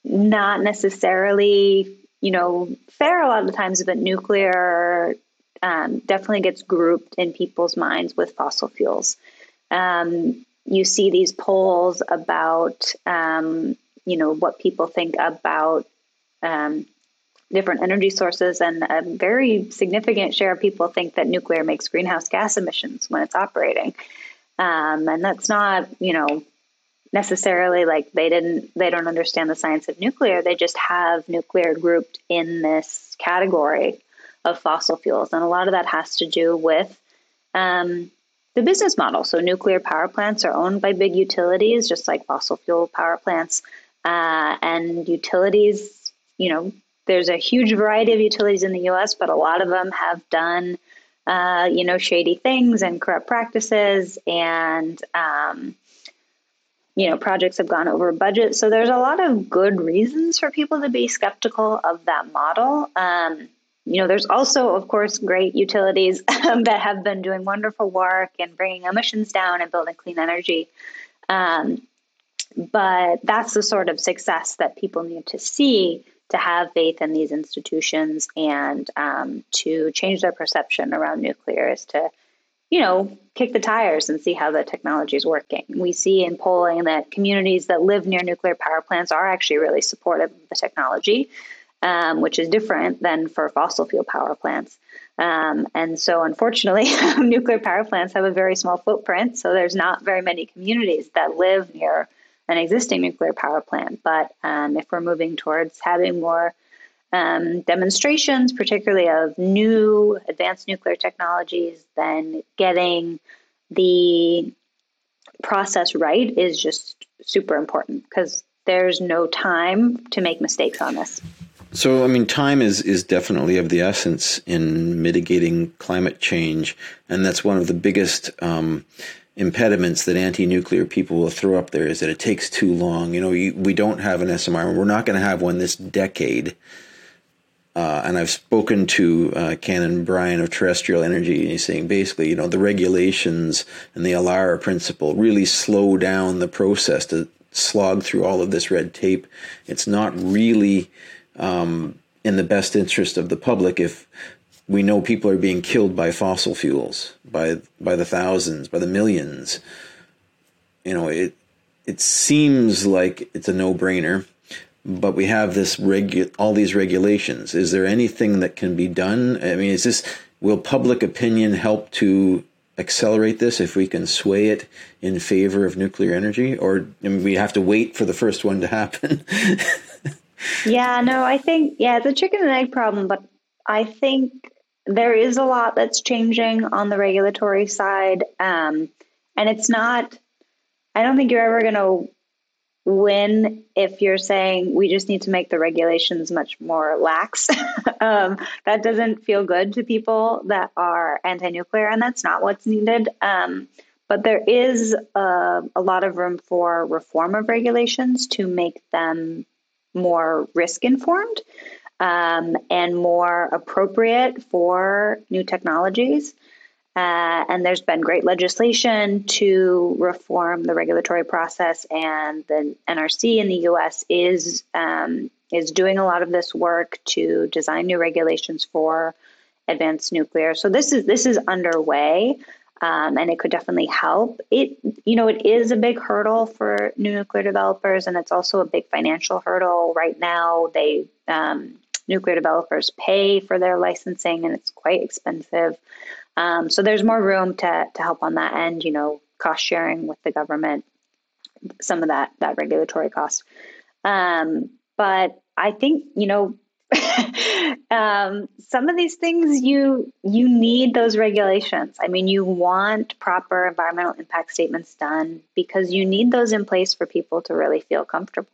not 0.04 0.62
necessarily 0.62 1.96
you 2.20 2.30
know 2.30 2.68
fair 2.90 3.22
a 3.22 3.28
lot 3.28 3.40
of 3.40 3.46
the 3.46 3.52
times, 3.52 3.82
but 3.84 3.98
nuclear 3.98 5.14
um, 5.62 6.00
definitely 6.00 6.40
gets 6.40 6.62
grouped 6.62 7.14
in 7.18 7.32
people's 7.32 7.76
minds 7.76 8.16
with 8.16 8.32
fossil 8.32 8.68
fuels. 8.68 9.16
Um, 9.70 10.44
you 10.64 10.84
see 10.84 11.10
these 11.10 11.32
polls 11.32 12.02
about 12.08 12.92
um, 13.06 13.76
you 14.06 14.16
know 14.16 14.34
what 14.34 14.58
people 14.58 14.86
think 14.86 15.16
about 15.18 15.86
um, 16.42 16.86
different 17.52 17.82
energy 17.82 18.10
sources, 18.10 18.62
and 18.62 18.82
a 18.82 19.02
very 19.02 19.70
significant 19.70 20.34
share 20.34 20.52
of 20.52 20.60
people 20.60 20.88
think 20.88 21.16
that 21.16 21.26
nuclear 21.26 21.64
makes 21.64 21.88
greenhouse 21.88 22.28
gas 22.28 22.56
emissions 22.56 23.10
when 23.10 23.22
it's 23.22 23.34
operating, 23.34 23.94
um, 24.58 25.06
and 25.08 25.22
that's 25.22 25.48
not 25.50 25.88
you 26.00 26.14
know 26.14 26.42
necessarily 27.12 27.84
like 27.84 28.10
they 28.12 28.28
didn't 28.28 28.70
they 28.74 28.90
don't 28.90 29.08
understand 29.08 29.50
the 29.50 29.54
science 29.54 29.88
of 29.88 30.00
nuclear. 30.00 30.42
They 30.42 30.54
just 30.54 30.78
have 30.78 31.28
nuclear 31.28 31.74
grouped 31.74 32.18
in 32.28 32.62
this 32.62 33.16
category 33.18 34.00
of 34.44 34.58
fossil 34.58 34.96
fuels, 34.96 35.32
and 35.32 35.42
a 35.42 35.46
lot 35.46 35.68
of 35.68 35.72
that 35.72 35.86
has 35.86 36.16
to 36.16 36.26
do 36.26 36.56
with 36.56 36.98
um, 37.54 38.10
the 38.54 38.62
business 38.62 38.98
model. 38.98 39.24
So 39.24 39.40
nuclear 39.40 39.80
power 39.80 40.08
plants 40.08 40.44
are 40.44 40.52
owned 40.52 40.80
by 40.80 40.92
big 40.92 41.14
utilities, 41.14 41.88
just 41.88 42.08
like 42.08 42.26
fossil 42.26 42.56
fuel 42.56 42.88
power 42.88 43.16
plants. 43.16 43.62
Uh, 44.04 44.56
and 44.60 45.06
utilities, 45.06 46.12
you 46.36 46.52
know, 46.52 46.72
there's 47.06 47.28
a 47.28 47.36
huge 47.36 47.72
variety 47.72 48.12
of 48.12 48.20
utilities 48.20 48.64
in 48.64 48.72
the 48.72 48.88
US, 48.90 49.14
but 49.14 49.30
a 49.30 49.36
lot 49.36 49.62
of 49.62 49.68
them 49.68 49.92
have 49.92 50.28
done, 50.28 50.76
uh, 51.26 51.68
you 51.70 51.84
know, 51.84 51.98
shady 51.98 52.34
things 52.34 52.82
and 52.82 53.00
corrupt 53.00 53.28
practices. 53.28 54.18
And, 54.26 55.00
um, 55.14 55.76
you 56.94 57.08
know, 57.08 57.16
projects 57.16 57.58
have 57.58 57.68
gone 57.68 57.88
over 57.88 58.12
budget. 58.12 58.54
So 58.54 58.68
there's 58.68 58.90
a 58.90 58.98
lot 58.98 59.18
of 59.20 59.48
good 59.48 59.80
reasons 59.80 60.38
for 60.38 60.50
people 60.50 60.80
to 60.82 60.88
be 60.88 61.08
skeptical 61.08 61.80
of 61.82 62.04
that 62.04 62.32
model. 62.32 62.88
Um, 62.96 63.48
you 63.84 64.00
know, 64.00 64.06
there's 64.06 64.26
also, 64.26 64.74
of 64.74 64.88
course, 64.88 65.18
great 65.18 65.54
utilities 65.54 66.22
that 66.28 66.80
have 66.80 67.02
been 67.02 67.22
doing 67.22 67.44
wonderful 67.44 67.90
work 67.90 68.30
and 68.38 68.56
bringing 68.56 68.84
emissions 68.84 69.32
down 69.32 69.62
and 69.62 69.70
building 69.70 69.94
clean 69.94 70.18
energy. 70.18 70.68
Um, 71.28 71.82
but 72.56 73.20
that's 73.24 73.54
the 73.54 73.62
sort 73.62 73.88
of 73.88 73.98
success 73.98 74.56
that 74.56 74.76
people 74.76 75.02
need 75.02 75.26
to 75.26 75.38
see 75.38 76.04
to 76.28 76.36
have 76.36 76.72
faith 76.72 77.00
in 77.00 77.12
these 77.12 77.32
institutions 77.32 78.28
and 78.36 78.90
um, 78.96 79.44
to 79.52 79.90
change 79.92 80.20
their 80.20 80.32
perception 80.32 80.92
around 80.92 81.22
nuclear 81.22 81.68
is 81.68 81.84
to, 81.86 82.10
you 82.72 82.80
know, 82.80 83.18
kick 83.34 83.52
the 83.52 83.60
tires 83.60 84.08
and 84.08 84.20
see 84.20 84.32
how 84.32 84.50
the 84.50 84.64
technology 84.64 85.16
is 85.16 85.26
working. 85.26 85.64
We 85.68 85.92
see 85.92 86.24
in 86.24 86.36
polling 86.38 86.84
that 86.84 87.10
communities 87.10 87.66
that 87.66 87.82
live 87.82 88.06
near 88.06 88.22
nuclear 88.22 88.54
power 88.54 88.80
plants 88.80 89.12
are 89.12 89.26
actually 89.28 89.58
really 89.58 89.82
supportive 89.82 90.30
of 90.30 90.48
the 90.48 90.56
technology 90.56 91.28
um, 91.82 92.20
which 92.20 92.38
is 92.38 92.48
different 92.48 93.02
than 93.02 93.28
for 93.28 93.48
fossil 93.48 93.84
fuel 93.84 94.04
power 94.04 94.34
plants. 94.34 94.78
Um, 95.18 95.66
and 95.74 95.98
so, 95.98 96.22
unfortunately, 96.22 96.90
nuclear 97.18 97.58
power 97.58 97.84
plants 97.84 98.14
have 98.14 98.24
a 98.24 98.30
very 98.30 98.56
small 98.56 98.78
footprint. 98.78 99.36
So, 99.36 99.52
there's 99.52 99.74
not 99.74 100.02
very 100.02 100.22
many 100.22 100.46
communities 100.46 101.10
that 101.14 101.36
live 101.36 101.74
near 101.74 102.08
an 102.48 102.58
existing 102.58 103.02
nuclear 103.02 103.32
power 103.32 103.60
plant. 103.60 104.00
But 104.02 104.32
um, 104.42 104.76
if 104.76 104.90
we're 104.90 105.00
moving 105.00 105.36
towards 105.36 105.80
having 105.80 106.20
more 106.20 106.54
um, 107.12 107.60
demonstrations, 107.62 108.52
particularly 108.52 109.08
of 109.08 109.36
new 109.36 110.18
advanced 110.28 110.66
nuclear 110.66 110.96
technologies, 110.96 111.84
then 111.96 112.42
getting 112.56 113.20
the 113.70 114.52
process 115.42 115.94
right 115.94 116.36
is 116.38 116.60
just 116.60 117.06
super 117.22 117.56
important 117.56 118.04
because 118.04 118.44
there's 118.64 119.00
no 119.00 119.26
time 119.26 119.98
to 120.08 120.20
make 120.20 120.40
mistakes 120.40 120.80
on 120.80 120.94
this. 120.94 121.20
So, 121.72 122.04
I 122.04 122.06
mean, 122.06 122.26
time 122.26 122.60
is, 122.60 122.82
is 122.82 123.02
definitely 123.02 123.56
of 123.56 123.70
the 123.70 123.80
essence 123.80 124.38
in 124.46 125.00
mitigating 125.00 125.72
climate 125.78 126.20
change, 126.20 126.76
and 127.08 127.24
that's 127.24 127.42
one 127.42 127.56
of 127.56 127.66
the 127.66 127.74
biggest 127.74 128.30
um, 128.42 128.84
impediments 129.36 130.04
that 130.04 130.16
anti-nuclear 130.16 130.84
people 130.84 131.18
will 131.18 131.30
throw 131.30 131.58
up 131.58 131.70
there 131.70 131.86
is 131.86 132.00
that 132.00 132.10
it 132.10 132.18
takes 132.18 132.50
too 132.50 132.72
long. 132.72 133.14
You 133.14 133.22
know, 133.22 133.32
you, 133.32 133.54
we 133.54 133.72
don't 133.72 134.00
have 134.00 134.20
an 134.20 134.28
SMR. 134.28 134.76
We're 134.76 134.84
not 134.84 135.06
going 135.06 135.18
to 135.18 135.24
have 135.24 135.40
one 135.40 135.58
this 135.58 135.76
decade. 135.76 136.54
Uh, 137.74 138.02
and 138.04 138.18
I've 138.18 138.30
spoken 138.30 138.86
to 138.88 139.32
uh, 139.34 139.56
Canon 139.56 140.04
Bryan 140.04 140.40
of 140.40 140.50
Terrestrial 140.50 141.02
Energy, 141.02 141.40
and 141.40 141.50
he's 141.52 141.64
saying 141.64 141.88
basically, 141.88 142.28
you 142.28 142.36
know, 142.36 142.46
the 142.46 142.58
regulations 142.58 143.64
and 143.94 144.04
the 144.04 144.12
ALARA 144.12 144.60
principle 144.60 145.14
really 145.14 145.46
slow 145.46 145.96
down 145.96 146.38
the 146.38 146.48
process 146.48 147.06
to 147.06 147.28
slog 147.50 148.02
through 148.02 148.24
all 148.24 148.42
of 148.42 148.50
this 148.50 148.70
red 148.70 148.92
tape. 148.92 149.26
It's 149.66 149.86
not 149.86 150.12
really 150.16 150.90
um, 151.36 151.98
in 152.24 152.36
the 152.36 152.44
best 152.44 152.76
interest 152.76 153.16
of 153.16 153.30
the 153.30 153.36
public 153.36 153.80
if 153.80 154.06
we 154.68 154.82
know 154.82 155.00
people 155.00 155.30
are 155.30 155.38
being 155.38 155.62
killed 155.62 155.96
by 155.96 156.12
fossil 156.12 156.54
fuels 156.54 157.14
by 157.24 157.60
by 157.80 157.96
the 157.96 158.04
thousands, 158.04 158.68
by 158.68 158.78
the 158.78 158.86
millions. 158.86 159.60
You 160.84 160.94
know, 160.94 161.08
it 161.08 161.34
it 161.86 162.00
seems 162.00 162.86
like 162.86 163.28
it's 163.34 163.48
a 163.48 163.52
no-brainer, 163.52 164.26
but 164.84 165.12
we 165.12 165.26
have 165.26 165.54
this 165.54 165.76
regu- 165.76 166.32
all 166.38 166.52
these 166.52 166.74
regulations. 166.74 167.54
Is 167.54 167.70
there 167.70 167.86
anything 167.86 168.40
that 168.40 168.56
can 168.56 168.76
be 168.76 168.88
done? 168.88 169.36
I 169.42 169.54
mean, 169.54 169.70
is 169.70 169.84
this 169.84 170.02
will 170.40 170.58
public 170.58 171.02
opinion 171.02 171.54
help 171.54 171.90
to 171.92 172.44
accelerate 172.78 173.38
this 173.38 173.60
if 173.60 173.76
we 173.76 173.86
can 173.86 174.06
sway 174.06 174.48
it 174.48 174.66
in 175.00 175.20
favor 175.20 175.64
of 175.64 175.76
nuclear 175.76 176.14
energy, 176.14 176.56
or 176.56 176.86
I 177.04 177.08
mean, 177.08 177.22
we 177.22 177.34
have 177.34 177.52
to 177.54 177.60
wait 177.60 177.96
for 177.96 178.04
the 178.04 178.14
first 178.14 178.44
one 178.44 178.60
to 178.60 178.66
happen? 178.66 179.24
yeah, 180.66 181.00
no, 181.00 181.22
I 181.22 181.38
think, 181.38 181.76
yeah, 181.78 181.98
it's 181.98 182.06
a 182.06 182.12
chicken 182.12 182.40
and 182.40 182.50
egg 182.50 182.72
problem, 182.72 183.08
but 183.08 183.22
I 183.66 183.84
think 183.84 184.32
there 184.86 185.14
is 185.14 185.36
a 185.36 185.44
lot 185.44 185.76
that's 185.76 186.00
changing 186.00 186.64
on 186.64 186.88
the 186.88 186.98
regulatory 186.98 187.66
side. 187.66 188.24
Um, 188.40 188.88
and 189.36 189.48
it's 189.48 189.68
not, 189.68 190.18
I 190.94 191.02
don't 191.02 191.16
think 191.16 191.30
you're 191.30 191.44
ever 191.44 191.60
going 191.60 191.74
to 191.74 192.08
win 192.84 193.62
if 193.76 194.02
you're 194.02 194.18
saying 194.18 194.74
we 194.74 194.88
just 194.88 195.08
need 195.08 195.22
to 195.22 195.30
make 195.30 195.50
the 195.50 195.58
regulations 195.58 196.30
much 196.30 196.60
more 196.60 196.96
lax. 196.98 197.48
um, 198.00 198.38
that 198.64 198.82
doesn't 198.82 199.24
feel 199.24 199.44
good 199.44 199.74
to 199.74 199.84
people 199.84 200.42
that 200.46 200.70
are 200.76 201.20
anti 201.24 201.50
nuclear, 201.50 201.88
and 201.88 202.02
that's 202.02 202.24
not 202.24 202.42
what's 202.42 202.66
needed. 202.66 203.08
Um, 203.20 203.68
but 204.08 204.24
there 204.24 204.42
is 204.46 204.94
a, 205.14 205.62
a 205.74 205.80
lot 205.80 206.04
of 206.04 206.16
room 206.16 206.38
for 206.38 206.84
reform 206.86 207.34
of 207.34 207.48
regulations 207.48 208.26
to 208.28 208.46
make 208.46 208.82
them 208.90 209.46
more 209.94 210.48
risk 210.54 210.84
informed 210.84 211.40
um, 212.00 212.56
and 212.68 212.96
more 212.96 213.48
appropriate 213.52 214.42
for 214.42 215.20
new 215.30 215.44
technologies. 215.44 216.34
Uh, 216.94 217.44
and 217.48 217.64
there's 217.64 217.80
been 217.80 218.00
great 218.00 218.24
legislation 218.24 219.24
to 219.24 219.96
reform 219.98 220.64
the 220.64 220.74
regulatory 220.74 221.24
process, 221.24 221.86
and 221.90 222.44
the 222.48 222.76
NRC 222.88 223.38
in 223.38 223.48
the 223.48 223.56
U.S. 223.70 224.04
is 224.10 224.62
um, 224.74 225.30
is 225.50 225.70
doing 225.70 225.98
a 225.98 226.04
lot 226.04 226.22
of 226.22 226.30
this 226.30 226.54
work 226.54 226.98
to 227.06 227.46
design 227.48 227.86
new 227.86 227.98
regulations 227.98 228.64
for 228.64 229.14
advanced 229.68 230.12
nuclear. 230.12 230.54
So 230.54 230.68
this 230.68 230.92
is 230.92 231.06
this 231.06 231.24
is 231.24 231.38
underway 231.48 232.38
um, 232.82 233.16
and 233.16 233.30
it 233.30 233.38
could 233.38 233.52
definitely 233.52 233.86
help. 233.86 234.40
It, 234.50 234.76
you 235.04 235.14
know, 235.14 235.28
it 235.28 235.46
is 235.46 235.70
a 235.70 235.76
big 235.76 236.00
hurdle 236.00 236.46
for 236.46 236.92
new 236.96 237.14
nuclear 237.14 237.44
developers, 237.44 238.08
and 238.08 238.16
it's 238.16 238.32
also 238.32 238.58
a 238.58 238.66
big 238.66 238.88
financial 238.88 239.38
hurdle 239.38 239.94
right 239.94 240.18
now. 240.18 240.66
They 240.74 241.06
um, 241.28 241.76
nuclear 242.08 242.34
developers 242.34 242.90
pay 242.98 243.38
for 243.38 243.60
their 243.60 243.78
licensing, 243.78 244.44
and 244.44 244.52
it's 244.52 244.70
quite 244.70 245.00
expensive. 245.00 245.76
Um, 246.36 246.70
so 246.70 246.82
there's 246.82 247.02
more 247.02 247.20
room 247.20 247.56
to 247.56 247.86
to 247.94 248.02
help 248.02 248.22
on 248.22 248.34
that 248.34 248.54
end. 248.54 248.84
You 248.84 248.92
know, 248.92 249.20
cost 249.38 249.64
sharing 249.64 250.06
with 250.06 250.18
the 250.22 250.32
government, 250.32 250.84
some 251.80 252.02
of 252.02 252.08
that 252.08 252.32
that 252.40 252.56
regulatory 252.56 253.10
cost. 253.10 253.44
Um, 254.04 254.70
but 254.96 255.40
I 255.56 255.72
think 255.72 256.04
you 256.16 256.26
know 256.26 256.54
um, 257.90 258.48
some 258.68 258.88
of 258.88 258.96
these 258.96 259.16
things 259.16 259.62
you 259.62 260.12
you 260.22 260.48
need 260.48 260.94
those 260.94 261.16
regulations. 261.16 261.96
I 262.00 262.08
mean, 262.08 262.28
you 262.28 262.44
want 262.44 263.18
proper 263.18 263.66
environmental 263.66 264.12
impact 264.12 264.52
statements 264.52 264.94
done 264.94 265.42
because 265.54 265.92
you 265.92 266.04
need 266.04 266.30
those 266.30 266.52
in 266.52 266.64
place 266.64 266.94
for 266.94 267.06
people 267.06 267.42
to 267.42 267.54
really 267.54 267.80
feel 267.80 268.04
comfortable 268.04 268.50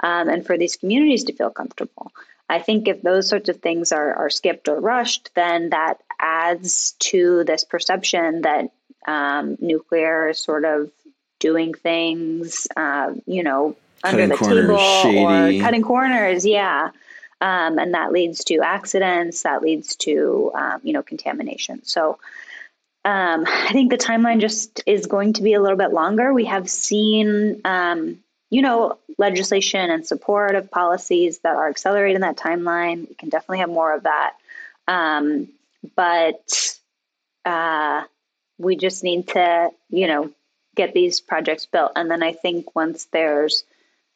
um, 0.00 0.28
and 0.28 0.46
for 0.46 0.58
these 0.58 0.76
communities 0.76 1.24
to 1.24 1.32
feel 1.32 1.50
comfortable. 1.50 2.12
I 2.48 2.58
think 2.58 2.88
if 2.88 3.00
those 3.00 3.28
sorts 3.28 3.48
of 3.48 3.60
things 3.60 3.90
are, 3.90 4.14
are 4.14 4.30
skipped 4.30 4.68
or 4.68 4.78
rushed, 4.78 5.30
then 5.34 5.70
that 5.70 6.03
adds 6.20 6.94
to 6.98 7.44
this 7.44 7.64
perception 7.64 8.42
that 8.42 8.70
um, 9.06 9.56
nuclear 9.60 10.30
is 10.30 10.38
sort 10.38 10.64
of 10.64 10.90
doing 11.40 11.74
things, 11.74 12.66
uh, 12.76 13.12
you 13.26 13.42
know, 13.42 13.76
cutting 14.02 14.22
under 14.22 14.34
the 14.34 14.38
corners, 14.38 14.66
table 14.66 14.78
shady. 15.02 15.58
or 15.60 15.62
cutting 15.62 15.82
corners. 15.82 16.46
Yeah. 16.46 16.90
Um, 17.40 17.78
and 17.78 17.94
that 17.94 18.12
leads 18.12 18.44
to 18.44 18.60
accidents, 18.60 19.42
that 19.42 19.60
leads 19.60 19.96
to, 19.96 20.50
um, 20.54 20.80
you 20.82 20.92
know, 20.92 21.02
contamination. 21.02 21.84
So 21.84 22.18
um, 23.04 23.44
I 23.46 23.70
think 23.72 23.90
the 23.90 23.98
timeline 23.98 24.40
just 24.40 24.82
is 24.86 25.06
going 25.06 25.34
to 25.34 25.42
be 25.42 25.52
a 25.52 25.60
little 25.60 25.76
bit 25.76 25.92
longer. 25.92 26.32
We 26.32 26.46
have 26.46 26.70
seen, 26.70 27.60
um, 27.64 28.20
you 28.50 28.62
know, 28.62 28.98
legislation 29.18 29.90
and 29.90 30.06
support 30.06 30.54
of 30.54 30.70
policies 30.70 31.40
that 31.40 31.54
are 31.54 31.68
accelerating 31.68 32.22
that 32.22 32.36
timeline. 32.36 33.08
We 33.08 33.14
can 33.14 33.28
definitely 33.28 33.58
have 33.58 33.68
more 33.68 33.92
of 33.92 34.04
that. 34.04 34.34
Um, 34.88 35.48
but 35.96 36.78
uh, 37.44 38.02
we 38.58 38.76
just 38.76 39.04
need 39.04 39.28
to, 39.28 39.70
you 39.90 40.06
know, 40.06 40.30
get 40.74 40.92
these 40.92 41.20
projects 41.20 41.66
built. 41.66 41.92
And 41.96 42.10
then 42.10 42.22
I 42.22 42.32
think 42.32 42.74
once 42.74 43.06
there's 43.12 43.64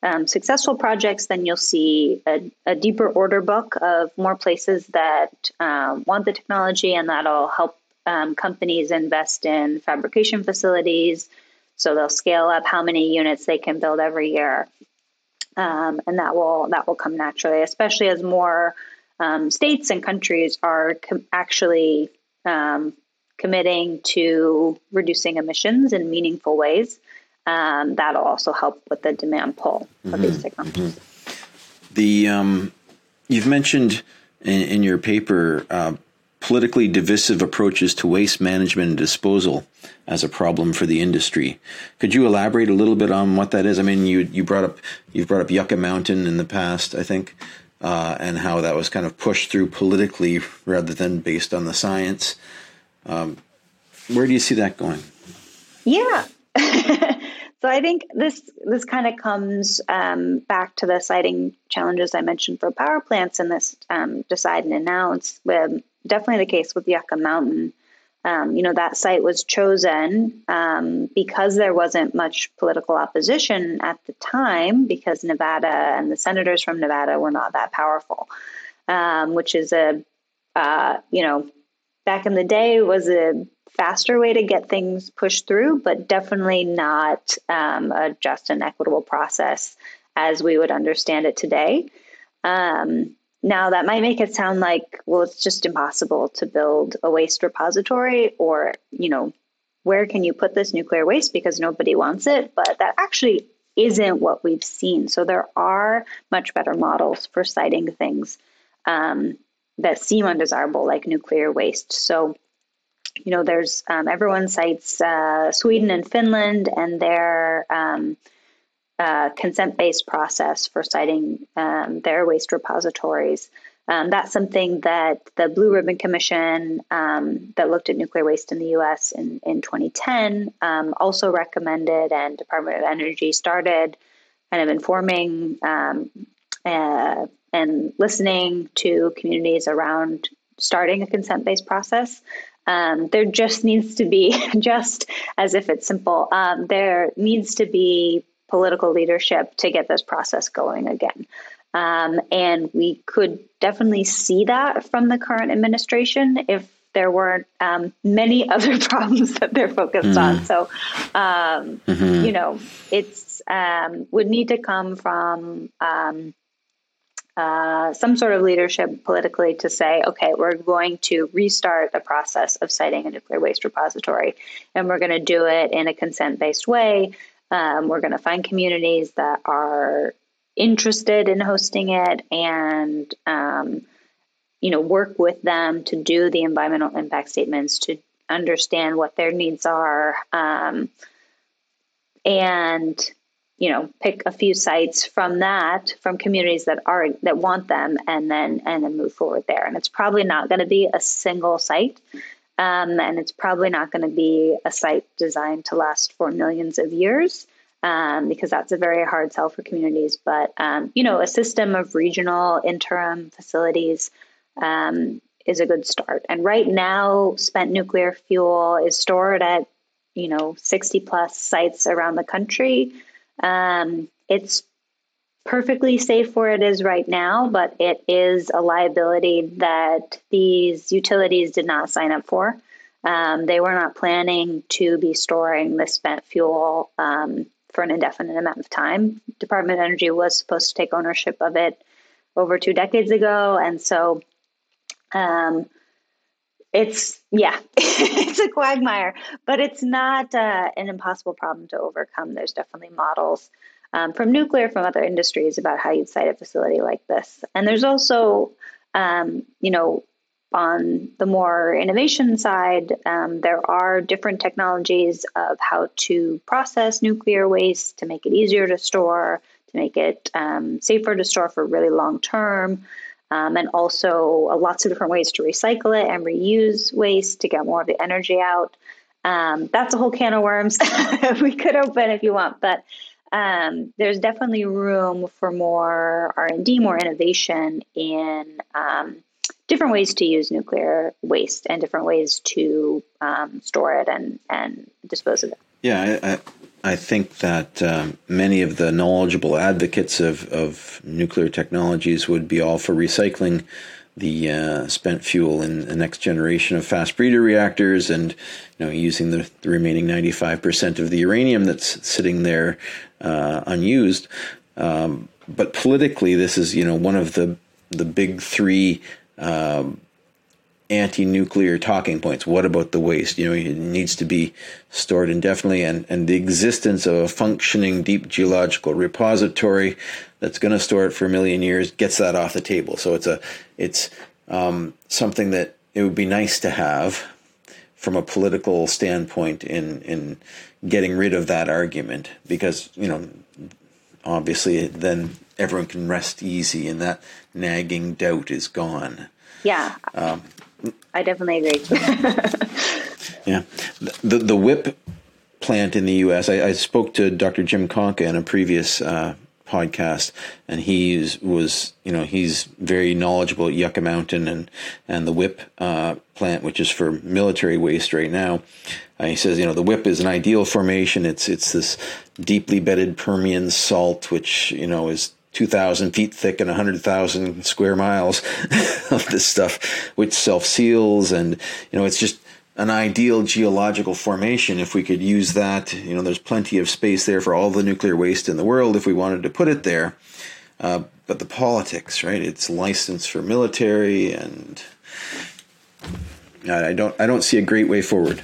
um, 0.02 0.26
successful 0.26 0.76
projects, 0.76 1.26
then 1.26 1.44
you'll 1.44 1.56
see 1.56 2.22
a, 2.26 2.50
a, 2.66 2.74
deeper 2.76 3.08
order 3.08 3.40
book 3.40 3.76
of 3.80 4.10
more 4.16 4.36
places 4.36 4.86
that 4.88 5.50
um, 5.58 6.04
want 6.06 6.24
the 6.24 6.32
technology, 6.32 6.94
and 6.94 7.08
that'll 7.08 7.48
help 7.48 7.76
um, 8.06 8.34
companies 8.34 8.90
invest 8.90 9.44
in 9.44 9.80
fabrication 9.80 10.44
facilities. 10.44 11.28
So 11.76 11.94
they'll 11.94 12.08
scale 12.08 12.46
up 12.46 12.64
how 12.64 12.82
many 12.82 13.14
units 13.14 13.46
they 13.46 13.58
can 13.58 13.80
build 13.80 13.98
every 13.98 14.32
year, 14.32 14.68
um, 15.56 16.00
and 16.06 16.18
that 16.18 16.34
will 16.34 16.68
that 16.70 16.86
will 16.86 16.94
come 16.94 17.16
naturally, 17.16 17.62
especially 17.62 18.08
as 18.08 18.22
more 18.22 18.74
um, 19.20 19.50
states 19.50 19.90
and 19.90 20.02
countries 20.02 20.58
are 20.62 20.94
com- 20.94 21.24
actually 21.32 22.10
um, 22.44 22.92
committing 23.36 24.00
to 24.02 24.78
reducing 24.92 25.36
emissions 25.36 25.92
in 25.92 26.10
meaningful 26.10 26.56
ways 26.56 26.98
um, 27.48 27.94
that'll 27.94 28.22
also 28.22 28.52
help 28.52 28.82
with 28.90 29.02
the 29.02 29.14
demand 29.14 29.56
pull 29.56 29.88
mm-hmm. 30.04 30.14
of 30.14 30.20
these 30.20 30.42
technologies. 30.42 30.94
Mm-hmm. 30.94 31.94
The 31.94 32.28
um, 32.28 32.72
you've 33.28 33.46
mentioned 33.46 34.02
in, 34.42 34.62
in 34.62 34.82
your 34.82 34.98
paper 34.98 35.66
uh, 35.70 35.94
politically 36.40 36.88
divisive 36.88 37.40
approaches 37.40 37.94
to 37.96 38.06
waste 38.06 38.40
management 38.40 38.90
and 38.90 38.98
disposal 38.98 39.66
as 40.06 40.22
a 40.22 40.28
problem 40.28 40.72
for 40.72 40.84
the 40.84 41.00
industry. 41.00 41.58
Could 41.98 42.14
you 42.14 42.26
elaborate 42.26 42.68
a 42.68 42.74
little 42.74 42.96
bit 42.96 43.10
on 43.10 43.34
what 43.34 43.50
that 43.52 43.64
is? 43.64 43.78
I 43.78 43.82
mean, 43.82 44.06
you 44.06 44.20
you 44.20 44.44
brought 44.44 44.64
up 44.64 44.78
you've 45.12 45.28
brought 45.28 45.40
up 45.40 45.50
Yucca 45.50 45.76
Mountain 45.76 46.26
in 46.26 46.36
the 46.36 46.44
past, 46.44 46.94
I 46.94 47.02
think. 47.02 47.34
Uh, 47.80 48.16
and 48.18 48.38
how 48.38 48.60
that 48.60 48.74
was 48.74 48.88
kind 48.88 49.06
of 49.06 49.16
pushed 49.16 49.50
through 49.50 49.68
politically 49.68 50.40
rather 50.66 50.94
than 50.94 51.20
based 51.20 51.54
on 51.54 51.64
the 51.64 51.74
science. 51.74 52.36
Um, 53.06 53.38
where 54.08 54.26
do 54.26 54.32
you 54.32 54.38
see 54.38 54.54
that 54.56 54.76
going? 54.76 55.02
Yeah. 55.84 56.26
so 56.58 57.68
I 57.68 57.80
think 57.80 58.04
this 58.14 58.42
this 58.64 58.84
kind 58.84 59.06
of 59.06 59.16
comes 59.16 59.80
um, 59.88 60.40
back 60.40 60.74
to 60.76 60.86
the 60.86 61.00
siting 61.00 61.54
challenges 61.68 62.14
I 62.14 62.20
mentioned 62.20 62.60
for 62.60 62.70
power 62.70 63.00
plants 63.00 63.38
and 63.38 63.50
this 63.50 63.76
um, 63.90 64.22
decide 64.22 64.64
and 64.64 64.72
announce. 64.72 65.40
With 65.44 65.82
definitely 66.06 66.44
the 66.44 66.50
case 66.50 66.74
with 66.74 66.88
Yucca 66.88 67.16
Mountain. 67.16 67.72
Um, 68.24 68.56
you 68.56 68.62
know 68.62 68.72
that 68.72 68.96
site 68.96 69.22
was 69.22 69.44
chosen 69.44 70.42
um, 70.48 71.08
because 71.14 71.56
there 71.56 71.72
wasn't 71.72 72.14
much 72.14 72.50
political 72.58 72.96
opposition 72.96 73.78
at 73.82 73.98
the 74.06 74.12
time 74.14 74.86
because 74.86 75.22
Nevada 75.22 75.68
and 75.68 76.10
the 76.10 76.16
senators 76.16 76.62
from 76.62 76.80
Nevada 76.80 77.18
were 77.18 77.30
not 77.30 77.52
that 77.52 77.72
powerful, 77.72 78.28
um, 78.88 79.34
which 79.34 79.54
is 79.54 79.72
a 79.72 80.02
uh, 80.56 80.98
you 81.10 81.22
know 81.22 81.48
back 82.04 82.26
in 82.26 82.34
the 82.34 82.44
day 82.44 82.80
was 82.82 83.08
a 83.08 83.46
faster 83.76 84.18
way 84.18 84.32
to 84.32 84.42
get 84.42 84.68
things 84.68 85.10
pushed 85.10 85.46
through, 85.46 85.80
but 85.80 86.08
definitely 86.08 86.64
not 86.64 87.36
um, 87.48 87.92
a 87.92 88.16
just 88.20 88.50
and 88.50 88.62
equitable 88.62 89.02
process 89.02 89.76
as 90.16 90.42
we 90.42 90.58
would 90.58 90.72
understand 90.72 91.26
it 91.26 91.36
today. 91.36 91.88
Um, 92.42 93.14
now, 93.42 93.70
that 93.70 93.86
might 93.86 94.02
make 94.02 94.20
it 94.20 94.34
sound 94.34 94.60
like, 94.60 95.00
well, 95.06 95.22
it's 95.22 95.42
just 95.42 95.64
impossible 95.64 96.28
to 96.30 96.46
build 96.46 96.96
a 97.02 97.10
waste 97.10 97.42
repository, 97.42 98.34
or, 98.38 98.74
you 98.90 99.08
know, 99.08 99.32
where 99.84 100.06
can 100.06 100.24
you 100.24 100.32
put 100.32 100.54
this 100.54 100.74
nuclear 100.74 101.06
waste 101.06 101.32
because 101.32 101.60
nobody 101.60 101.94
wants 101.94 102.26
it? 102.26 102.52
But 102.54 102.76
that 102.78 102.94
actually 102.98 103.46
isn't 103.76 104.20
what 104.20 104.42
we've 104.42 104.64
seen. 104.64 105.08
So 105.08 105.24
there 105.24 105.46
are 105.54 106.04
much 106.32 106.52
better 106.52 106.74
models 106.74 107.26
for 107.26 107.44
siting 107.44 107.92
things 107.92 108.38
um, 108.86 109.38
that 109.78 110.00
seem 110.00 110.26
undesirable, 110.26 110.84
like 110.84 111.06
nuclear 111.06 111.52
waste. 111.52 111.92
So 111.92 112.34
you 113.24 113.32
know, 113.32 113.42
there's 113.42 113.82
um, 113.88 114.08
everyone 114.08 114.48
cites 114.48 115.00
uh, 115.00 115.52
Sweden 115.52 115.90
and 115.90 116.08
Finland 116.08 116.68
and 116.74 117.00
their 117.00 117.66
um, 117.70 118.16
uh, 118.98 119.30
consent-based 119.30 120.06
process 120.06 120.66
for 120.66 120.82
siting 120.82 121.46
um, 121.56 122.00
their 122.00 122.26
waste 122.26 122.52
repositories. 122.52 123.50
Um, 123.86 124.10
that's 124.10 124.32
something 124.32 124.80
that 124.80 125.22
the 125.36 125.48
Blue 125.48 125.72
Ribbon 125.72 125.96
Commission 125.96 126.82
um, 126.90 127.54
that 127.56 127.70
looked 127.70 127.88
at 127.88 127.96
nuclear 127.96 128.24
waste 128.24 128.52
in 128.52 128.58
the 128.58 128.70
U.S. 128.70 129.12
in 129.12 129.40
in 129.46 129.62
2010 129.62 130.52
um, 130.60 130.94
also 130.98 131.30
recommended, 131.30 132.12
and 132.12 132.36
Department 132.36 132.78
of 132.78 132.82
Energy 132.82 133.32
started 133.32 133.96
kind 134.50 134.62
of 134.62 134.68
informing 134.68 135.58
uh, 135.62 137.26
and 137.52 137.92
listening 137.98 138.68
to 138.74 139.12
communities 139.16 139.68
around 139.68 140.28
starting 140.58 141.02
a 141.02 141.06
consent-based 141.06 141.66
process. 141.66 142.20
Um, 142.66 143.08
there 143.08 143.24
just 143.24 143.64
needs 143.64 143.94
to 143.96 144.04
be, 144.04 144.36
just 144.58 145.06
as 145.38 145.54
if 145.54 145.70
it's 145.70 145.86
simple, 145.86 146.28
um, 146.30 146.66
there 146.66 147.10
needs 147.16 147.54
to 147.56 147.66
be 147.66 148.24
political 148.48 148.92
leadership 148.92 149.54
to 149.56 149.70
get 149.70 149.88
this 149.88 150.02
process 150.02 150.48
going 150.48 150.88
again. 150.88 151.26
Um, 151.74 152.20
and 152.32 152.70
we 152.72 152.96
could 153.06 153.40
definitely 153.60 154.04
see 154.04 154.44
that 154.44 154.90
from 154.90 155.08
the 155.08 155.18
current 155.18 155.52
administration 155.52 156.46
if 156.48 156.68
there 156.94 157.10
weren't 157.10 157.46
um, 157.60 157.92
many 158.02 158.48
other 158.50 158.78
problems 158.78 159.34
that 159.34 159.52
they're 159.52 159.68
focused 159.68 160.08
mm. 160.08 160.22
on. 160.22 160.44
So, 160.44 160.62
um, 161.14 161.80
mm-hmm. 161.86 162.24
you 162.24 162.32
know, 162.32 162.58
it's 162.90 163.42
um, 163.46 164.06
would 164.10 164.28
need 164.28 164.48
to 164.48 164.58
come 164.58 164.96
from 164.96 165.70
uh, 167.38 167.92
some 167.92 168.16
sort 168.16 168.32
of 168.32 168.42
leadership 168.42 169.04
politically 169.04 169.54
to 169.54 169.70
say, 169.70 170.02
okay, 170.04 170.34
we're 170.36 170.56
going 170.56 170.98
to 170.98 171.30
restart 171.32 171.92
the 171.92 172.00
process 172.00 172.56
of 172.56 172.72
siting 172.72 173.06
a 173.06 173.10
nuclear 173.10 173.38
waste 173.38 173.62
repository, 173.62 174.34
and 174.74 174.88
we're 174.88 174.98
going 174.98 175.12
to 175.12 175.20
do 175.20 175.46
it 175.46 175.70
in 175.70 175.86
a 175.86 175.94
consent 175.94 176.40
based 176.40 176.66
way. 176.66 177.12
Um, 177.50 177.88
we're 177.88 178.00
going 178.00 178.12
to 178.12 178.18
find 178.18 178.44
communities 178.44 179.12
that 179.12 179.40
are 179.44 180.14
interested 180.56 181.28
in 181.28 181.40
hosting 181.40 181.90
it 181.90 182.26
and 182.32 183.14
um, 183.26 183.82
you 184.60 184.70
know 184.70 184.80
work 184.80 185.18
with 185.18 185.40
them 185.42 185.84
to 185.84 186.02
do 186.02 186.30
the 186.30 186.42
environmental 186.42 186.96
impact 186.96 187.30
statements 187.30 187.78
to 187.78 187.96
understand 188.28 188.96
what 188.96 189.16
their 189.16 189.30
needs 189.32 189.64
are 189.64 190.16
um, 190.32 190.88
and 192.24 193.10
you 193.56 193.70
know 193.70 193.88
pick 194.00 194.22
a 194.26 194.32
few 194.32 194.54
sites 194.54 195.06
from 195.06 195.38
that 195.40 195.94
from 196.00 196.18
communities 196.18 196.64
that 196.64 196.82
are 196.86 197.08
that 197.22 197.38
want 197.38 197.68
them 197.68 197.96
and 198.06 198.30
then 198.30 198.62
and 198.66 198.84
then 198.84 198.96
move 198.96 199.12
forward 199.12 199.44
there. 199.46 199.64
And 199.64 199.76
it's 199.76 199.88
probably 199.88 200.24
not 200.24 200.48
going 200.48 200.60
to 200.60 200.66
be 200.66 200.88
a 200.92 201.00
single 201.00 201.58
site 201.58 202.00
um, 202.58 202.98
and 202.98 203.18
it's 203.18 203.32
probably 203.32 203.70
not 203.70 203.90
going 203.90 204.02
to 204.02 204.14
be 204.14 204.58
a 204.64 204.72
site 204.72 205.04
designed 205.16 205.64
to 205.66 205.76
last 205.76 206.12
for 206.14 206.30
millions 206.30 206.78
of 206.78 206.92
years 206.92 207.46
um, 207.82 208.28
because 208.28 208.50
that's 208.50 208.72
a 208.72 208.76
very 208.76 209.04
hard 209.04 209.32
sell 209.32 209.48
for 209.48 209.62
communities. 209.62 210.18
But 210.22 210.52
um, 210.56 210.90
you 210.94 211.04
know 211.04 211.20
a 211.20 211.26
system 211.26 211.74
of 211.74 211.94
regional 211.94 212.60
interim 212.64 213.30
facilities 213.30 214.10
um, 214.60 215.20
is 215.46 215.60
a 215.60 215.66
good 215.66 215.86
start. 215.86 216.26
And 216.28 216.44
right 216.44 216.66
now 216.66 217.34
spent 217.36 217.70
nuclear 217.70 218.12
fuel 218.12 218.76
is 218.76 218.98
stored 218.98 219.42
at 219.42 219.66
you 220.14 220.28
know 220.28 220.56
60 220.58 221.00
plus 221.00 221.38
sites 221.38 221.86
around 221.86 222.16
the 222.16 222.24
country. 222.24 222.92
Um, 223.40 224.08
it's 224.28 224.64
perfectly 225.48 225.96
safe 225.96 226.36
where 226.36 226.52
it 226.52 226.62
is 226.62 226.82
right 226.82 227.08
now, 227.08 227.48
but 227.48 227.74
it 227.80 228.04
is 228.06 228.50
a 228.52 228.60
liability 228.60 229.50
that 229.56 230.20
these 230.28 230.92
utilities 230.92 231.52
did 231.52 231.64
not 231.64 231.88
sign 231.88 232.12
up 232.12 232.26
for. 232.26 232.54
Um, 233.02 233.46
they 233.46 233.58
were 233.58 233.74
not 233.74 233.94
planning 233.94 234.62
to 234.68 234.98
be 234.98 235.14
storing 235.14 235.78
the 235.78 235.86
spent 235.86 236.22
fuel 236.26 236.90
um, 236.98 237.46
for 237.72 237.82
an 237.82 237.90
indefinite 237.90 238.36
amount 238.36 238.58
of 238.58 238.68
time. 238.68 239.22
Department 239.38 239.78
of 239.78 239.84
Energy 239.86 240.10
was 240.10 240.36
supposed 240.36 240.68
to 240.68 240.74
take 240.74 240.92
ownership 240.92 241.38
of 241.40 241.56
it 241.56 241.80
over 242.36 242.58
two 242.58 242.74
decades 242.74 243.10
ago, 243.10 243.56
and 243.56 243.80
so 243.80 244.20
um, 245.12 245.64
it's 246.74 247.22
yeah, 247.30 247.58
it's 247.78 248.38
a 248.38 248.50
quagmire, 248.50 249.14
but 249.46 249.60
it's 249.60 249.82
not 249.82 250.34
uh, 250.34 250.70
an 250.76 250.90
impossible 250.90 251.32
problem 251.32 251.68
to 251.68 251.80
overcome. 251.80 252.34
There's 252.34 252.52
definitely 252.52 252.90
models 252.94 253.48
um, 253.92 254.12
from 254.12 254.32
nuclear, 254.32 254.68
from 254.68 254.84
other 254.84 255.02
industries 255.02 255.58
about 255.58 255.78
how 255.78 255.90
you'd 255.90 256.08
site 256.08 256.28
a 256.28 256.34
facility 256.34 256.80
like 256.80 257.06
this, 257.06 257.44
and 257.54 257.66
there's 257.66 257.84
also, 257.84 258.52
um, 258.94 259.42
you 259.60 259.70
know, 259.70 260.04
on 260.52 261.10
the 261.18 261.26
more 261.26 261.74
innovation 261.74 262.38
side, 262.38 262.94
um, 263.04 263.40
there 263.42 263.60
are 263.70 264.00
different 264.00 264.40
technologies 264.40 265.26
of 265.36 265.58
how 265.60 265.90
to 265.96 266.40
process 266.46 267.02
nuclear 267.02 267.46
waste 267.46 267.98
to 267.98 268.06
make 268.06 268.24
it 268.24 268.32
easier 268.32 268.66
to 268.66 268.78
store, 268.78 269.42
to 269.70 269.76
make 269.76 269.98
it 269.98 270.30
um, 270.34 270.80
safer 270.80 271.14
to 271.14 271.24
store 271.24 271.50
for 271.50 271.66
really 271.66 271.90
long 271.90 272.18
term 272.18 272.84
um, 273.30 273.56
and 273.56 273.68
also 273.74 274.48
uh, 274.50 274.56
lots 274.56 274.84
of 274.84 274.90
different 274.90 275.10
ways 275.10 275.32
to 275.32 275.42
recycle 275.42 275.98
it 275.98 276.08
and 276.08 276.24
reuse 276.24 276.92
waste 276.92 277.40
to 277.40 277.48
get 277.48 277.66
more 277.66 277.82
of 277.82 277.86
the 277.86 278.00
energy 278.02 278.40
out. 278.40 278.76
Um, 279.24 279.68
that's 279.72 279.94
a 279.94 279.98
whole 279.98 280.10
can 280.10 280.32
of 280.32 280.42
worms 280.42 280.78
we 281.42 281.54
could 281.54 281.76
open 281.76 282.10
if 282.10 282.22
you 282.22 282.32
want, 282.32 282.60
but 282.60 282.84
um, 283.32 283.92
there's 283.98 284.18
definitely 284.18 284.64
room 284.64 285.28
for 285.34 285.50
more 285.50 286.32
R&D, 286.36 286.78
more 286.78 286.96
innovation 286.96 287.82
in 287.94 288.58
um, 288.74 289.16
different 289.66 289.92
ways 289.92 290.14
to 290.14 290.24
use 290.24 290.50
nuclear 290.50 291.14
waste 291.22 291.66
and 291.68 291.80
different 291.80 292.06
ways 292.06 292.40
to 292.40 293.02
um, 293.20 293.60
store 293.62 294.00
it 294.00 294.08
and, 294.08 294.38
and 294.48 294.90
dispose 295.06 295.42
of 295.42 295.52
it. 295.52 295.58
Yeah, 295.82 296.18
I, 296.22 296.92
I 296.92 296.96
think 296.96 297.38
that 297.38 297.82
um, 297.82 298.18
many 298.28 298.62
of 298.62 298.76
the 298.76 298.90
knowledgeable 298.90 299.56
advocates 299.56 300.20
of, 300.20 300.48
of 300.52 301.00
nuclear 301.04 301.48
technologies 301.48 302.28
would 302.28 302.48
be 302.48 302.60
all 302.60 302.78
for 302.78 302.94
recycling 302.94 303.64
the 304.18 304.50
uh, 304.50 304.86
spent 304.88 305.24
fuel 305.24 305.62
in 305.62 305.86
the 305.86 305.96
next 305.96 306.18
generation 306.18 306.76
of 306.76 306.84
fast 306.86 307.16
breeder 307.16 307.40
reactors 307.40 308.10
and 308.10 308.34
you 308.78 308.86
know 308.86 308.90
using 308.90 309.30
the, 309.30 309.50
the 309.62 309.68
remaining 309.68 310.06
95% 310.06 310.98
of 310.98 311.10
the 311.10 311.18
uranium 311.18 311.64
that's 311.64 312.06
sitting 312.06 312.42
there 312.42 312.78
uh, 313.20 313.62
unused 313.66 314.28
um, 314.76 315.28
but 315.48 315.72
politically 315.72 316.34
this 316.34 316.58
is 316.58 316.74
you 316.74 316.84
know 316.84 316.94
one 316.94 317.16
of 317.16 317.34
the 317.34 317.56
the 317.90 318.04
big 318.04 318.42
three 318.42 319.00
um, 319.38 320.00
anti-nuclear 320.90 321.78
talking 321.78 322.20
points. 322.20 322.46
What 322.46 322.64
about 322.64 322.92
the 322.92 323.00
waste? 323.00 323.38
You 323.38 323.48
know, 323.48 323.52
it 323.52 323.76
needs 323.76 324.16
to 324.16 324.24
be 324.24 324.54
stored 324.90 325.30
indefinitely, 325.30 325.84
and 325.84 326.06
and 326.08 326.26
the 326.26 326.36
existence 326.36 327.06
of 327.06 327.14
a 327.14 327.28
functioning 327.28 328.02
deep 328.02 328.28
geological 328.28 328.94
repository 328.94 329.96
that's 330.40 330.58
going 330.58 330.72
to 330.72 330.78
store 330.78 331.06
it 331.06 331.12
for 331.12 331.26
a 331.26 331.28
million 331.28 331.62
years 331.62 331.90
gets 331.90 332.18
that 332.18 332.34
off 332.34 332.52
the 332.52 332.60
table. 332.60 332.96
So 332.96 333.14
it's 333.14 333.26
a 333.26 333.40
it's 333.76 334.10
um, 334.48 334.94
something 335.08 335.50
that 335.50 335.76
it 335.94 336.02
would 336.02 336.14
be 336.14 336.26
nice 336.26 336.60
to 336.60 336.70
have 336.70 337.24
from 337.96 338.16
a 338.16 338.22
political 338.22 338.86
standpoint 338.86 339.64
in 339.64 340.02
in 340.02 340.36
getting 340.86 341.16
rid 341.16 341.34
of 341.34 341.46
that 341.48 341.68
argument 341.68 342.30
because 342.46 342.90
you 342.94 343.08
know 343.08 343.28
obviously 344.24 344.86
then 344.86 345.36
everyone 345.58 345.86
can 345.86 346.08
rest 346.08 346.42
easy 346.42 346.86
and 346.86 347.00
that 347.00 347.22
nagging 347.52 348.14
doubt 348.14 348.50
is 348.50 348.68
gone. 348.68 349.28
Yeah. 349.64 349.96
Um, 350.14 350.42
I 351.12 351.22
definitely 351.24 351.58
agree. 351.58 351.78
yeah. 353.44 353.62
The, 354.00 354.38
the 354.38 354.56
WIPP 354.56 354.96
plant 355.60 355.96
in 355.96 356.06
the 356.06 356.12
U.S., 356.14 356.48
I, 356.48 356.68
I 356.68 356.72
spoke 356.72 357.14
to 357.14 357.30
Dr. 357.30 357.64
Jim 357.64 357.88
Conca 357.88 358.20
in 358.20 358.36
a 358.36 358.42
previous 358.42 359.00
uh, 359.00 359.34
podcast, 359.68 360.32
and 360.66 360.80
he 360.80 361.18
was, 361.42 361.92
you 362.04 362.12
know, 362.12 362.24
he's 362.24 362.64
very 362.78 363.14
knowledgeable 363.14 363.68
at 363.68 363.74
Yucca 363.74 364.00
Mountain 364.00 364.48
and, 364.48 364.70
and 365.06 365.26
the 365.26 365.32
WIPP 365.32 365.60
uh, 365.78 366.14
plant, 366.34 366.62
which 366.62 366.80
is 366.80 366.90
for 366.90 367.12
military 367.12 367.76
waste 367.76 368.12
right 368.12 368.30
now. 368.30 368.62
Uh, 369.20 369.26
he 369.26 369.36
says, 369.36 369.58
you 369.58 369.66
know, 369.66 369.72
the 369.72 369.82
WIPP 369.82 370.06
is 370.06 370.20
an 370.20 370.26
ideal 370.26 370.64
formation. 370.64 371.26
It's 371.26 371.48
it's 371.48 371.72
this 371.72 371.98
deeply 372.40 372.80
bedded 372.80 373.16
Permian 373.16 373.70
salt, 373.70 374.30
which 374.30 374.70
you 374.72 374.86
know 374.86 375.08
is 375.08 375.32
2,000 375.52 376.12
feet 376.12 376.32
thick 376.32 376.60
and 376.60 376.68
100,000 376.68 377.64
square 377.64 377.96
miles 377.96 378.38
of 379.10 379.26
this 379.30 379.44
stuff, 379.44 379.82
which 380.14 380.32
self 380.32 380.64
seals. 380.64 381.32
And, 381.32 381.54
you 381.90 381.98
know, 381.98 382.04
it's 382.04 382.18
just 382.18 382.38
an 382.78 382.88
ideal 382.88 383.42
geological 383.42 384.14
formation. 384.14 384.78
If 384.78 384.94
we 384.94 385.02
could 385.02 385.20
use 385.20 385.52
that, 385.52 385.92
you 385.92 386.14
know, 386.14 386.22
there's 386.22 386.38
plenty 386.38 386.78
of 386.78 386.88
space 386.88 387.26
there 387.26 387.42
for 387.42 387.54
all 387.54 387.70
the 387.70 387.82
nuclear 387.82 388.16
waste 388.16 388.48
in 388.48 388.56
the 388.56 388.64
world 388.64 388.96
if 388.96 389.04
we 389.04 389.12
wanted 389.12 389.42
to 389.42 389.50
put 389.50 389.68
it 389.68 389.82
there. 389.82 390.16
Uh, 390.80 391.02
but 391.26 391.40
the 391.40 391.44
politics, 391.44 392.24
right? 392.24 392.40
It's 392.40 392.70
licensed 392.70 393.30
for 393.30 393.42
military, 393.42 394.32
and 394.32 394.82
I 396.70 396.94
don't, 396.94 397.20
I 397.20 397.26
don't 397.26 397.42
see 397.42 397.58
a 397.58 397.62
great 397.62 397.88
way 397.88 398.00
forward. 398.00 398.40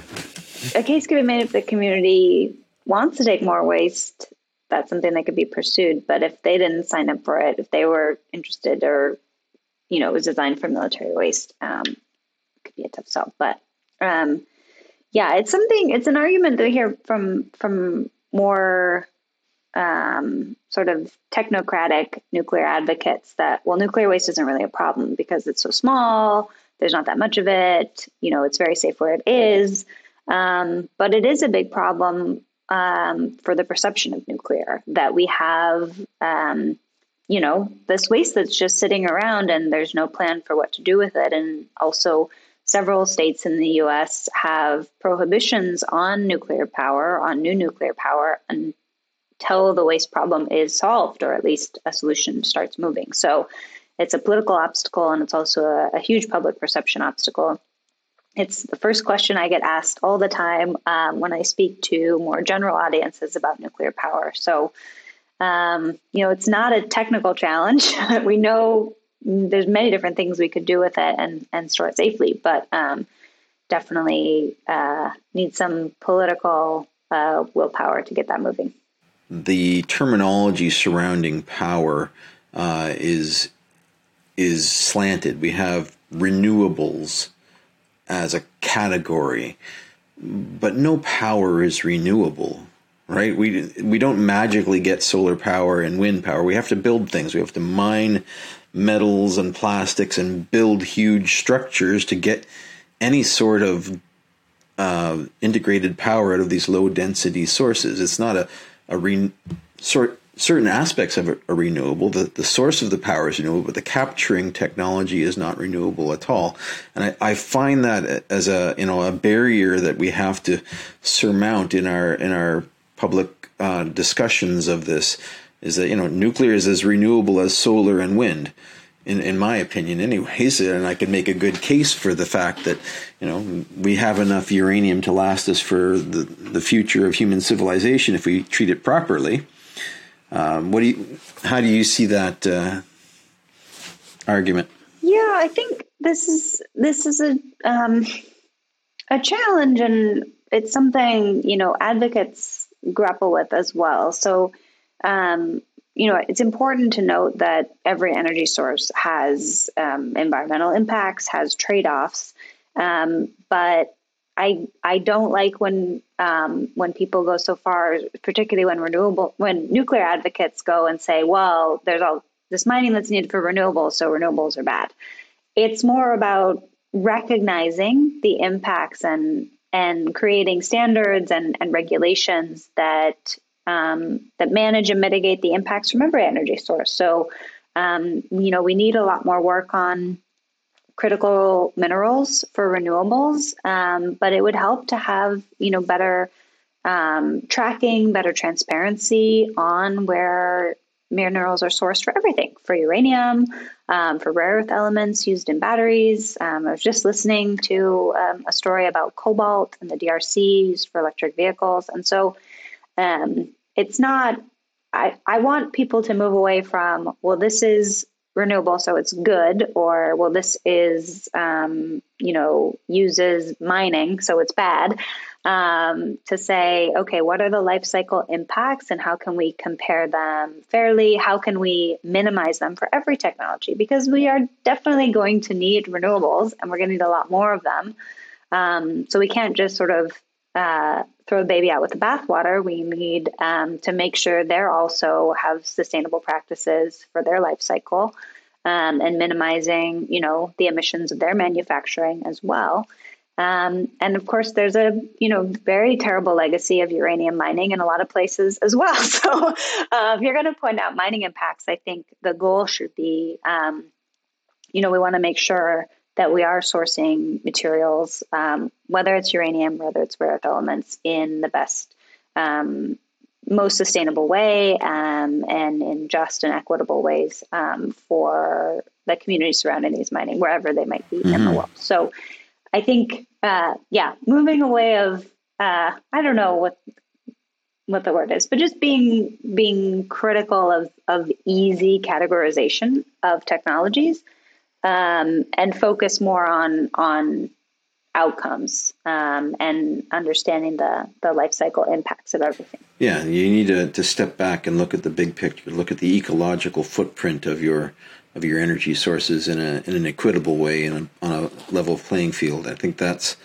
A 0.75 0.83
case 0.83 1.07
could 1.07 1.15
be 1.15 1.23
made 1.23 1.41
if 1.41 1.51
the 1.53 1.61
community 1.61 2.55
wants 2.85 3.17
to 3.17 3.23
take 3.23 3.41
more 3.41 3.63
waste 3.63 4.27
that's 4.69 4.89
something 4.89 5.13
that 5.13 5.25
could 5.25 5.35
be 5.35 5.45
pursued. 5.45 6.07
But 6.07 6.23
if 6.23 6.41
they 6.41 6.57
didn't 6.57 6.85
sign 6.85 7.09
up 7.09 7.23
for 7.23 7.39
it, 7.39 7.59
if 7.59 7.69
they 7.71 7.85
were 7.85 8.19
interested 8.31 8.83
or, 8.83 9.17
you 9.89 9.99
know, 9.99 10.09
it 10.09 10.13
was 10.13 10.25
designed 10.25 10.59
for 10.59 10.67
military 10.67 11.13
waste, 11.13 11.53
um, 11.61 11.83
it 11.85 12.63
could 12.63 12.75
be 12.75 12.83
a 12.83 12.89
tough 12.89 13.07
sell. 13.07 13.33
But 13.37 13.59
um, 14.01 14.41
yeah, 15.11 15.35
it's 15.35 15.51
something. 15.51 15.91
It's 15.91 16.07
an 16.07 16.17
argument 16.17 16.57
that 16.57 16.63
we 16.63 16.71
hear 16.71 16.97
from 17.05 17.45
from 17.53 18.09
more 18.31 19.07
um, 19.73 20.55
sort 20.69 20.89
of 20.89 21.11
technocratic 21.31 22.21
nuclear 22.31 22.65
advocates 22.65 23.33
that 23.33 23.61
well, 23.65 23.77
nuclear 23.77 24.09
waste 24.09 24.29
isn't 24.29 24.45
really 24.45 24.63
a 24.63 24.69
problem 24.69 25.15
because 25.15 25.47
it's 25.47 25.61
so 25.61 25.71
small. 25.71 26.51
There's 26.79 26.93
not 26.93 27.05
that 27.05 27.17
much 27.17 27.37
of 27.37 27.47
it. 27.47 28.07
You 28.21 28.31
know, 28.31 28.43
it's 28.43 28.57
very 28.57 28.75
safe 28.75 28.99
where 28.99 29.13
it 29.13 29.23
is. 29.25 29.85
Um, 30.27 30.89
but 30.97 31.13
it 31.13 31.25
is 31.25 31.43
a 31.43 31.49
big 31.49 31.71
problem 31.71 32.41
um, 32.69 33.37
for 33.43 33.55
the 33.55 33.63
perception 33.63 34.13
of 34.13 34.27
nuclear 34.27 34.83
that 34.87 35.13
we 35.13 35.27
have 35.27 35.97
um, 36.19 36.79
you 37.27 37.39
know 37.39 37.71
this 37.87 38.09
waste 38.09 38.35
that's 38.35 38.57
just 38.57 38.79
sitting 38.79 39.09
around 39.09 39.49
and 39.49 39.71
there's 39.71 39.95
no 39.95 40.07
plan 40.07 40.41
for 40.41 40.55
what 40.55 40.73
to 40.73 40.81
do 40.81 40.97
with 40.97 41.15
it 41.15 41.33
and 41.33 41.65
also 41.77 42.29
several 42.65 43.05
states 43.05 43.45
in 43.45 43.59
the 43.59 43.69
US 43.81 44.27
have 44.33 44.87
prohibitions 44.99 45.83
on 45.83 46.27
nuclear 46.27 46.65
power 46.65 47.19
on 47.21 47.41
new 47.41 47.55
nuclear 47.55 47.93
power 47.93 48.39
until 48.49 49.73
the 49.73 49.85
waste 49.85 50.11
problem 50.11 50.47
is 50.51 50.77
solved 50.77 51.23
or 51.23 51.33
at 51.33 51.43
least 51.43 51.79
a 51.85 51.93
solution 51.93 52.43
starts 52.43 52.77
moving 52.79 53.11
so 53.11 53.47
it's 53.97 54.13
a 54.13 54.19
political 54.19 54.55
obstacle 54.55 55.11
and 55.11 55.21
it's 55.23 55.33
also 55.33 55.63
a, 55.63 55.89
a 55.93 55.99
huge 55.99 56.27
public 56.27 56.59
perception 56.59 57.01
obstacle 57.01 57.61
it's 58.35 58.63
the 58.63 58.75
first 58.75 59.05
question 59.05 59.37
I 59.37 59.47
get 59.47 59.61
asked 59.61 59.99
all 60.03 60.17
the 60.17 60.27
time 60.27 60.75
um, 60.85 61.19
when 61.19 61.31
I 61.31 61.43
speak 61.43 61.81
to 61.83 62.19
more 62.19 62.41
general 62.41 62.75
audiences 62.75 63.35
about 63.35 63.59
nuclear 63.59 63.93
power. 63.93 64.33
So, 64.35 64.73
um, 65.39 65.97
you 66.11 66.23
know, 66.23 66.31
it's 66.31 66.47
not 66.47 66.73
a 66.73 66.81
technical 66.81 67.33
challenge. 67.33 67.93
we 68.25 68.37
know 68.37 68.94
there's 69.25 69.67
many 69.67 69.89
different 69.89 70.15
things 70.15 70.37
we 70.39 70.49
could 70.49 70.65
do 70.65 70.79
with 70.79 70.97
it 70.97 71.15
and, 71.17 71.47
and 71.51 71.71
store 71.71 71.87
it 71.87 71.97
safely, 71.97 72.39
but 72.41 72.67
um, 72.71 73.07
definitely 73.69 74.55
uh, 74.67 75.09
need 75.33 75.55
some 75.55 75.91
political 75.99 76.87
uh, 77.09 77.43
willpower 77.53 78.03
to 78.03 78.13
get 78.13 78.27
that 78.27 78.39
moving. 78.39 78.73
The 79.29 79.81
terminology 79.83 80.69
surrounding 80.69 81.41
power 81.41 82.11
uh, 82.53 82.93
is 82.95 83.49
is 84.37 84.69
slanted. 84.69 85.41
We 85.41 85.51
have 85.51 85.95
renewables 86.13 87.29
as 88.07 88.33
a 88.33 88.41
category, 88.61 89.57
but 90.17 90.75
no 90.75 90.97
power 90.97 91.63
is 91.63 91.83
renewable, 91.83 92.67
right? 93.07 93.35
We 93.35 93.71
we 93.81 93.97
don't 93.97 94.23
magically 94.23 94.79
get 94.79 95.01
solar 95.01 95.35
power 95.35 95.81
and 95.81 95.99
wind 95.99 96.23
power. 96.23 96.43
We 96.43 96.53
have 96.53 96.67
to 96.67 96.75
build 96.75 97.09
things. 97.09 97.33
We 97.33 97.39
have 97.39 97.53
to 97.53 97.59
mine 97.59 98.23
metals 98.75 99.37
and 99.37 99.55
plastics 99.55 100.17
and 100.17 100.49
build 100.51 100.83
huge 100.83 101.35
structures 101.37 102.05
to 102.05 102.15
get 102.15 102.45
any 103.01 103.23
sort 103.23 103.61
of 103.61 103.99
uh, 104.77 105.23
integrated 105.41 105.97
power 105.97 106.33
out 106.33 106.39
of 106.39 106.49
these 106.49 106.67
low 106.67 106.89
density 106.89 107.45
sources. 107.45 108.01
It's 108.01 108.19
not 108.19 108.35
a 108.35 108.47
a 108.87 108.97
re- 108.97 109.31
sort 109.79 110.19
certain 110.37 110.67
aspects 110.67 111.17
of 111.17 111.29
it 111.29 111.41
are 111.47 111.55
renewable. 111.55 112.09
The, 112.09 112.25
the 112.25 112.43
source 112.43 112.81
of 112.81 112.89
the 112.89 112.97
power 112.97 113.29
is 113.29 113.39
renewable, 113.39 113.63
but 113.63 113.75
the 113.75 113.81
capturing 113.81 114.51
technology 114.51 115.23
is 115.23 115.37
not 115.37 115.57
renewable 115.57 116.11
at 116.11 116.29
all. 116.29 116.57
And 116.93 117.05
I, 117.05 117.31
I 117.31 117.35
find 117.35 117.85
that 117.85 118.25
as 118.29 118.47
a 118.47 118.75
you 118.77 118.85
know 118.85 119.01
a 119.03 119.11
barrier 119.11 119.79
that 119.79 119.97
we 119.97 120.11
have 120.11 120.43
to 120.43 120.61
surmount 121.01 121.73
in 121.73 121.87
our 121.87 122.13
in 122.13 122.31
our 122.31 122.65
public 122.95 123.49
uh, 123.59 123.85
discussions 123.85 124.67
of 124.67 124.85
this 124.85 125.17
is 125.65 125.75
that 125.75 125.89
you 125.89 125.95
know 125.97 126.07
nuclear 126.07 126.53
is 126.53 126.67
as 126.67 126.85
renewable 126.85 127.41
as 127.41 127.57
solar 127.57 127.99
and 127.99 128.17
wind. 128.17 128.53
In, 129.05 129.21
in 129.21 129.37
my 129.37 129.57
opinion, 129.57 129.99
anyways, 129.99 130.59
and 130.61 130.87
I 130.87 130.95
could 130.95 131.09
make 131.09 131.27
a 131.27 131.33
good 131.35 131.61
case 131.61 131.93
for 131.93 132.15
the 132.15 132.25
fact 132.25 132.63
that 132.65 132.79
you 133.19 133.27
know 133.27 133.65
we 133.77 133.97
have 133.97 134.17
enough 134.17 134.51
uranium 134.51 135.01
to 135.01 135.11
last 135.11 135.47
us 135.47 135.59
for 135.59 135.97
the, 135.97 136.23
the 136.23 136.61
future 136.61 137.05
of 137.05 137.13
human 137.13 137.39
civilization 137.39 138.15
if 138.15 138.25
we 138.25 138.41
treat 138.41 138.71
it 138.71 138.83
properly 138.83 139.45
um, 140.31 140.71
what 140.71 140.81
do 140.81 140.87
you? 140.87 141.19
How 141.43 141.61
do 141.61 141.67
you 141.67 141.83
see 141.83 142.07
that 142.07 142.45
uh, 142.45 142.81
argument? 144.27 144.69
Yeah, 145.01 145.33
I 145.35 145.47
think 145.47 145.85
this 145.99 146.27
is 146.27 146.61
this 146.73 147.05
is 147.05 147.21
a 147.21 147.37
um, 147.63 148.05
a 149.09 149.19
challenge, 149.19 149.79
and 149.79 150.25
it's 150.51 150.73
something 150.73 151.47
you 151.47 151.57
know 151.57 151.75
advocates 151.79 152.67
grapple 152.91 153.31
with 153.31 153.53
as 153.53 153.73
well. 153.73 154.11
So, 154.11 154.51
um, 155.05 155.61
you 155.93 156.11
know, 156.11 156.21
it's 156.27 156.41
important 156.41 156.93
to 156.93 157.01
note 157.01 157.37
that 157.37 157.75
every 157.85 158.13
energy 158.13 158.45
source 158.45 158.91
has 158.95 159.69
um, 159.77 160.17
environmental 160.17 160.71
impacts, 160.71 161.29
has 161.29 161.55
trade 161.55 161.87
offs, 161.87 162.33
um, 162.75 163.29
but 163.49 163.95
I 164.35 164.67
I 164.83 164.97
don't 164.97 165.31
like 165.31 165.61
when 165.61 166.01
um, 166.19 166.69
when 166.75 166.91
people 166.91 167.23
go 167.23 167.37
so 167.37 167.55
far, 167.55 167.97
particularly 168.23 168.65
when 168.65 168.81
renewable 168.81 169.33
when 169.37 169.71
nuclear 169.71 170.01
advocates 170.01 170.61
go 170.61 170.87
and 170.87 170.99
say, 170.99 171.23
well, 171.23 171.81
there's 171.85 172.01
all 172.01 172.23
this 172.49 172.65
mining 172.65 172.93
that's 172.93 173.09
needed 173.09 173.31
for 173.31 173.41
renewables, 173.41 173.93
so 173.93 174.11
renewables 174.11 174.57
are 174.57 174.63
bad. 174.63 174.91
It's 175.55 175.83
more 175.83 176.13
about 176.13 176.63
recognizing 176.91 178.19
the 178.21 178.39
impacts 178.39 179.05
and 179.05 179.49
and 179.71 180.13
creating 180.15 180.61
standards 180.61 181.31
and, 181.31 181.57
and 181.59 181.73
regulations 181.73 182.69
that 182.75 183.37
um, 183.67 184.21
that 184.39 184.51
manage 184.51 184.89
and 184.89 185.01
mitigate 185.01 185.41
the 185.41 185.53
impacts 185.53 185.91
from 185.91 186.01
every 186.01 186.25
energy 186.25 186.57
source. 186.57 186.91
So, 186.91 187.31
um, 187.75 188.23
you 188.31 188.51
know, 188.51 188.63
we 188.63 188.75
need 188.75 188.95
a 188.95 189.05
lot 189.05 189.25
more 189.25 189.41
work 189.41 189.73
on 189.73 190.17
critical 190.95 191.73
minerals 191.75 192.45
for 192.53 192.71
renewables, 192.71 193.53
um, 193.65 194.13
but 194.13 194.33
it 194.33 194.41
would 194.41 194.55
help 194.55 194.87
to 194.87 194.97
have 194.97 195.43
you 195.59 195.71
know 195.71 195.81
better 195.81 196.29
um, 196.85 197.41
tracking, 197.47 198.11
better 198.11 198.31
transparency 198.31 199.49
on 199.57 200.05
where 200.05 200.75
minerals 201.11 201.63
are 201.63 201.69
sourced 201.69 202.03
for 202.03 202.15
everything 202.17 202.53
for 202.63 202.75
uranium, 202.75 203.45
um, 203.89 204.19
for 204.19 204.31
rare 204.31 204.57
earth 204.57 204.71
elements 204.71 205.27
used 205.27 205.49
in 205.49 205.59
batteries. 205.59 206.37
Um, 206.39 206.67
I 206.67 206.71
was 206.71 206.81
just 206.81 207.05
listening 207.05 207.57
to 207.57 208.13
um, 208.17 208.45
a 208.47 208.53
story 208.53 208.87
about 208.87 209.15
cobalt 209.15 209.75
and 209.81 209.89
the 209.89 209.97
DRC 209.97 210.67
used 210.69 210.89
for 210.89 211.01
electric 211.01 211.35
vehicles, 211.35 211.89
and 211.89 212.05
so 212.05 212.37
um, 212.97 213.49
it's 213.75 213.99
not. 213.99 214.41
I, 214.93 215.17
I 215.27 215.39
want 215.39 215.73
people 215.73 216.03
to 216.03 216.13
move 216.13 216.33
away 216.33 216.61
from, 216.61 217.17
well, 217.21 217.35
this 217.35 217.63
is 217.63 218.07
renewable, 218.33 218.79
so 218.79 218.95
it's 218.95 219.13
good, 219.13 219.71
or 219.75 220.15
well, 220.15 220.31
this 220.31 220.57
is, 220.65 221.27
um, 221.33 222.01
you 222.19 222.33
know, 222.33 222.75
uses 222.87 223.59
mining, 223.59 224.19
so 224.19 224.39
it's 224.39 224.53
bad. 224.53 224.99
Um, 225.43 226.17
to 226.25 226.39
say, 226.39 226.91
okay, 226.97 227.21
what 227.21 227.39
are 227.39 227.51
the 227.51 227.61
life 227.61 227.85
cycle 227.85 228.21
impacts 228.21 228.89
and 228.89 228.99
how 228.99 229.15
can 229.15 229.35
we 229.35 229.51
compare 229.51 230.07
them 230.07 230.55
fairly? 230.69 231.13
How 231.13 231.37
can 231.37 231.59
we 231.59 231.99
minimize 232.03 232.57
them 232.57 232.75
for 232.75 232.89
every 232.91 233.15
technology? 233.15 233.75
Because 233.75 234.09
we 234.09 234.27
are 234.27 234.39
definitely 234.63 235.11
going 235.11 235.41
to 235.41 235.53
need 235.53 235.85
renewables 235.85 236.53
and 236.59 236.71
we're 236.71 236.77
going 236.77 236.89
to 236.89 236.95
need 236.95 237.03
a 237.03 237.09
lot 237.09 237.29
more 237.29 237.53
of 237.53 237.61
them. 237.61 237.95
Um, 238.51 239.07
so 239.07 239.19
we 239.19 239.27
can't 239.27 239.55
just 239.55 239.75
sort 239.75 239.91
of 239.91 240.11
uh, 240.55 241.03
throw 241.27 241.39
the 241.39 241.47
baby 241.47 241.69
out 241.69 241.81
with 241.81 241.91
the 241.91 241.97
bathwater. 241.97 242.63
We 242.63 242.81
need 242.83 243.29
um, 243.39 243.77
to 243.79 243.91
make 243.91 244.15
sure 244.15 244.43
they're 244.43 244.71
also 244.71 245.33
have 245.33 245.65
sustainable 245.65 246.21
practices 246.21 247.05
for 247.11 247.23
their 247.23 247.41
life 247.41 247.61
cycle 247.61 248.15
um, 248.63 249.01
and 249.01 249.17
minimizing, 249.17 250.07
you 250.09 250.21
know, 250.21 250.53
the 250.57 250.67
emissions 250.67 251.11
of 251.11 251.19
their 251.19 251.35
manufacturing 251.35 252.25
as 252.25 252.41
well. 252.41 252.87
Um, 253.37 253.89
and 253.99 254.15
of 254.15 254.25
course, 254.25 254.53
there's 254.53 254.77
a 254.77 255.01
you 255.19 255.27
know 255.27 255.43
very 255.43 255.97
terrible 255.97 256.35
legacy 256.35 256.79
of 256.81 256.91
uranium 256.91 257.35
mining 257.35 257.71
in 257.71 257.81
a 257.81 257.85
lot 257.85 257.99
of 257.99 258.07
places 258.07 258.57
as 258.59 258.75
well. 258.75 258.95
So, 259.03 259.49
uh, 259.49 260.15
if 260.15 260.21
you're 260.21 260.33
going 260.33 260.45
to 260.45 260.59
point 260.59 260.79
out 260.79 260.95
mining 260.95 261.23
impacts, 261.23 261.65
I 261.67 261.75
think 261.75 262.05
the 262.21 262.33
goal 262.33 262.65
should 262.65 262.95
be, 262.95 263.37
um, 263.45 263.85
you 264.71 264.81
know, 264.81 264.89
we 264.89 264.99
want 264.99 265.15
to 265.15 265.19
make 265.19 265.37
sure 265.37 265.87
that 266.15 266.33
we 266.33 266.43
are 266.43 266.61
sourcing 266.61 267.43
materials, 267.43 268.23
um, 268.31 268.71
whether 268.87 269.15
it's 269.15 269.33
uranium, 269.33 269.77
whether 269.77 270.01
it's 270.01 270.19
rare 270.19 270.35
earth 270.35 270.45
elements, 270.45 270.97
in 271.03 271.41
the 271.41 271.49
best, 271.49 271.93
um, 272.35 272.97
most 273.47 273.77
sustainable 273.77 274.27
way, 274.27 274.77
um, 274.77 275.45
and 275.47 275.81
in 275.81 276.07
just 276.07 276.43
and 276.43 276.53
equitable 276.53 277.01
ways 277.01 277.43
um, 277.51 277.91
for 277.91 278.83
the 279.05 279.15
communities 279.15 279.59
surrounding 279.59 279.93
these 279.93 280.11
mining, 280.11 280.39
wherever 280.39 280.73
they 280.73 280.85
might 280.85 281.07
be 281.09 281.17
mm-hmm. 281.17 281.33
in 281.33 281.43
the 281.43 281.49
mm-hmm. 281.49 281.57
world. 281.57 281.69
So 281.75 282.11
I 282.73 282.81
think, 282.81 283.27
uh, 283.43 283.75
yeah, 283.89 284.15
moving 284.25 284.61
away 284.61 284.97
of 284.97 285.25
uh, 285.59 285.91
I 286.11 286.21
don't 286.21 286.35
know 286.35 286.55
what 286.55 286.77
what 287.87 288.03
the 288.03 288.13
word 288.13 288.31
is, 288.31 288.47
but 288.47 288.59
just 288.59 288.79
being 288.79 289.37
being 289.53 290.07
critical 290.07 290.71
of 290.71 290.89
of 291.07 291.31
easy 291.45 291.99
categorization 291.99 293.05
of 293.21 293.45
technologies 293.45 294.23
um, 294.85 295.45
and 295.57 295.75
focus 295.75 296.21
more 296.21 296.45
on 296.45 296.89
on 296.93 297.49
outcomes 298.13 298.93
um, 299.05 299.55
and 299.59 300.03
understanding 300.11 300.77
the 300.77 301.09
the 301.21 301.33
life 301.33 301.53
cycle 301.53 301.83
impacts 301.83 302.33
of 302.33 302.41
everything. 302.41 302.79
Yeah, 302.99 303.23
you 303.23 303.49
need 303.49 303.67
to, 303.67 303.89
to 303.89 304.03
step 304.03 304.37
back 304.37 304.67
and 304.67 304.77
look 304.77 304.93
at 304.93 305.03
the 305.03 305.09
big 305.09 305.35
picture, 305.35 305.69
look 305.71 305.91
at 305.91 305.97
the 305.97 306.15
ecological 306.15 306.83
footprint 306.83 307.45
of 307.45 307.61
your 307.61 307.93
of 308.35 308.45
your 308.45 308.59
energy 308.59 308.93
sources 308.93 309.47
in 309.47 309.59
a 309.59 309.81
in 309.85 309.95
an 309.95 310.05
equitable 310.05 310.57
way 310.57 310.85
and 310.85 311.09
on 311.21 311.31
a 311.31 311.73
level 311.73 311.97
playing 311.97 312.31
field. 312.31 312.67
I 312.67 312.75
think 312.75 312.97
that's 312.97 313.35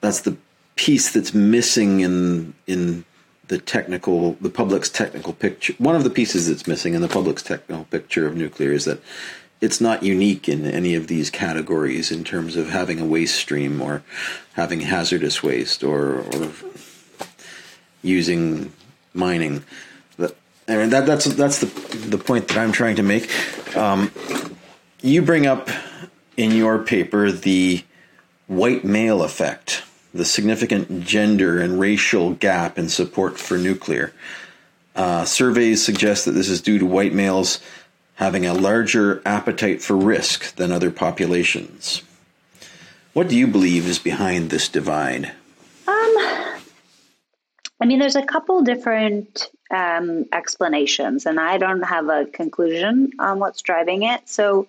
that's 0.00 0.22
the 0.22 0.36
piece 0.74 1.12
that's 1.12 1.32
missing 1.32 2.00
in 2.00 2.54
in 2.66 3.04
the 3.46 3.58
technical 3.58 4.32
the 4.40 4.50
public's 4.50 4.90
technical 4.90 5.32
picture. 5.32 5.74
One 5.78 5.94
of 5.94 6.02
the 6.02 6.10
pieces 6.10 6.48
that's 6.48 6.66
missing 6.66 6.94
in 6.94 7.02
the 7.02 7.08
public's 7.08 7.42
technical 7.42 7.84
picture 7.84 8.26
of 8.26 8.36
nuclear 8.36 8.72
is 8.72 8.84
that 8.86 9.00
it's 9.60 9.80
not 9.80 10.02
unique 10.02 10.48
in 10.48 10.66
any 10.66 10.94
of 10.94 11.06
these 11.06 11.30
categories 11.30 12.10
in 12.10 12.24
terms 12.24 12.56
of 12.56 12.70
having 12.70 12.98
a 12.98 13.04
waste 13.04 13.36
stream 13.36 13.82
or 13.82 14.02
having 14.54 14.80
hazardous 14.80 15.42
waste 15.42 15.84
or, 15.84 16.20
or 16.20 16.52
using 18.02 18.72
mining. 19.12 19.64
And 20.70 20.92
that, 20.92 21.04
that's 21.04 21.24
that's 21.24 21.58
the 21.58 21.66
the 22.06 22.18
point 22.18 22.46
that 22.46 22.56
I'm 22.56 22.70
trying 22.70 22.94
to 22.96 23.02
make. 23.02 23.28
Um, 23.76 24.12
you 25.02 25.20
bring 25.20 25.44
up 25.44 25.68
in 26.36 26.52
your 26.52 26.78
paper 26.78 27.32
the 27.32 27.82
white 28.46 28.84
male 28.84 29.24
effect, 29.24 29.82
the 30.14 30.24
significant 30.24 31.04
gender 31.04 31.60
and 31.60 31.80
racial 31.80 32.34
gap 32.34 32.78
in 32.78 32.88
support 32.88 33.36
for 33.36 33.58
nuclear. 33.58 34.12
Uh, 34.94 35.24
surveys 35.24 35.84
suggest 35.84 36.24
that 36.24 36.32
this 36.32 36.48
is 36.48 36.60
due 36.60 36.78
to 36.78 36.86
white 36.86 37.14
males 37.14 37.60
having 38.20 38.44
a 38.44 38.52
larger 38.52 39.22
appetite 39.24 39.80
for 39.80 39.96
risk 39.96 40.54
than 40.56 40.70
other 40.70 40.90
populations. 40.90 42.02
What 43.14 43.28
do 43.28 43.34
you 43.34 43.46
believe 43.46 43.88
is 43.88 43.98
behind 43.98 44.50
this 44.50 44.68
divide? 44.68 45.24
Um, 45.88 46.14
I 47.80 47.86
mean, 47.86 47.98
there's 47.98 48.16
a 48.16 48.26
couple 48.26 48.60
different 48.60 49.48
um, 49.70 50.26
explanations, 50.34 51.24
and 51.24 51.40
I 51.40 51.56
don't 51.56 51.80
have 51.80 52.10
a 52.10 52.26
conclusion 52.26 53.12
on 53.18 53.38
what's 53.38 53.62
driving 53.62 54.02
it. 54.02 54.28
So 54.28 54.68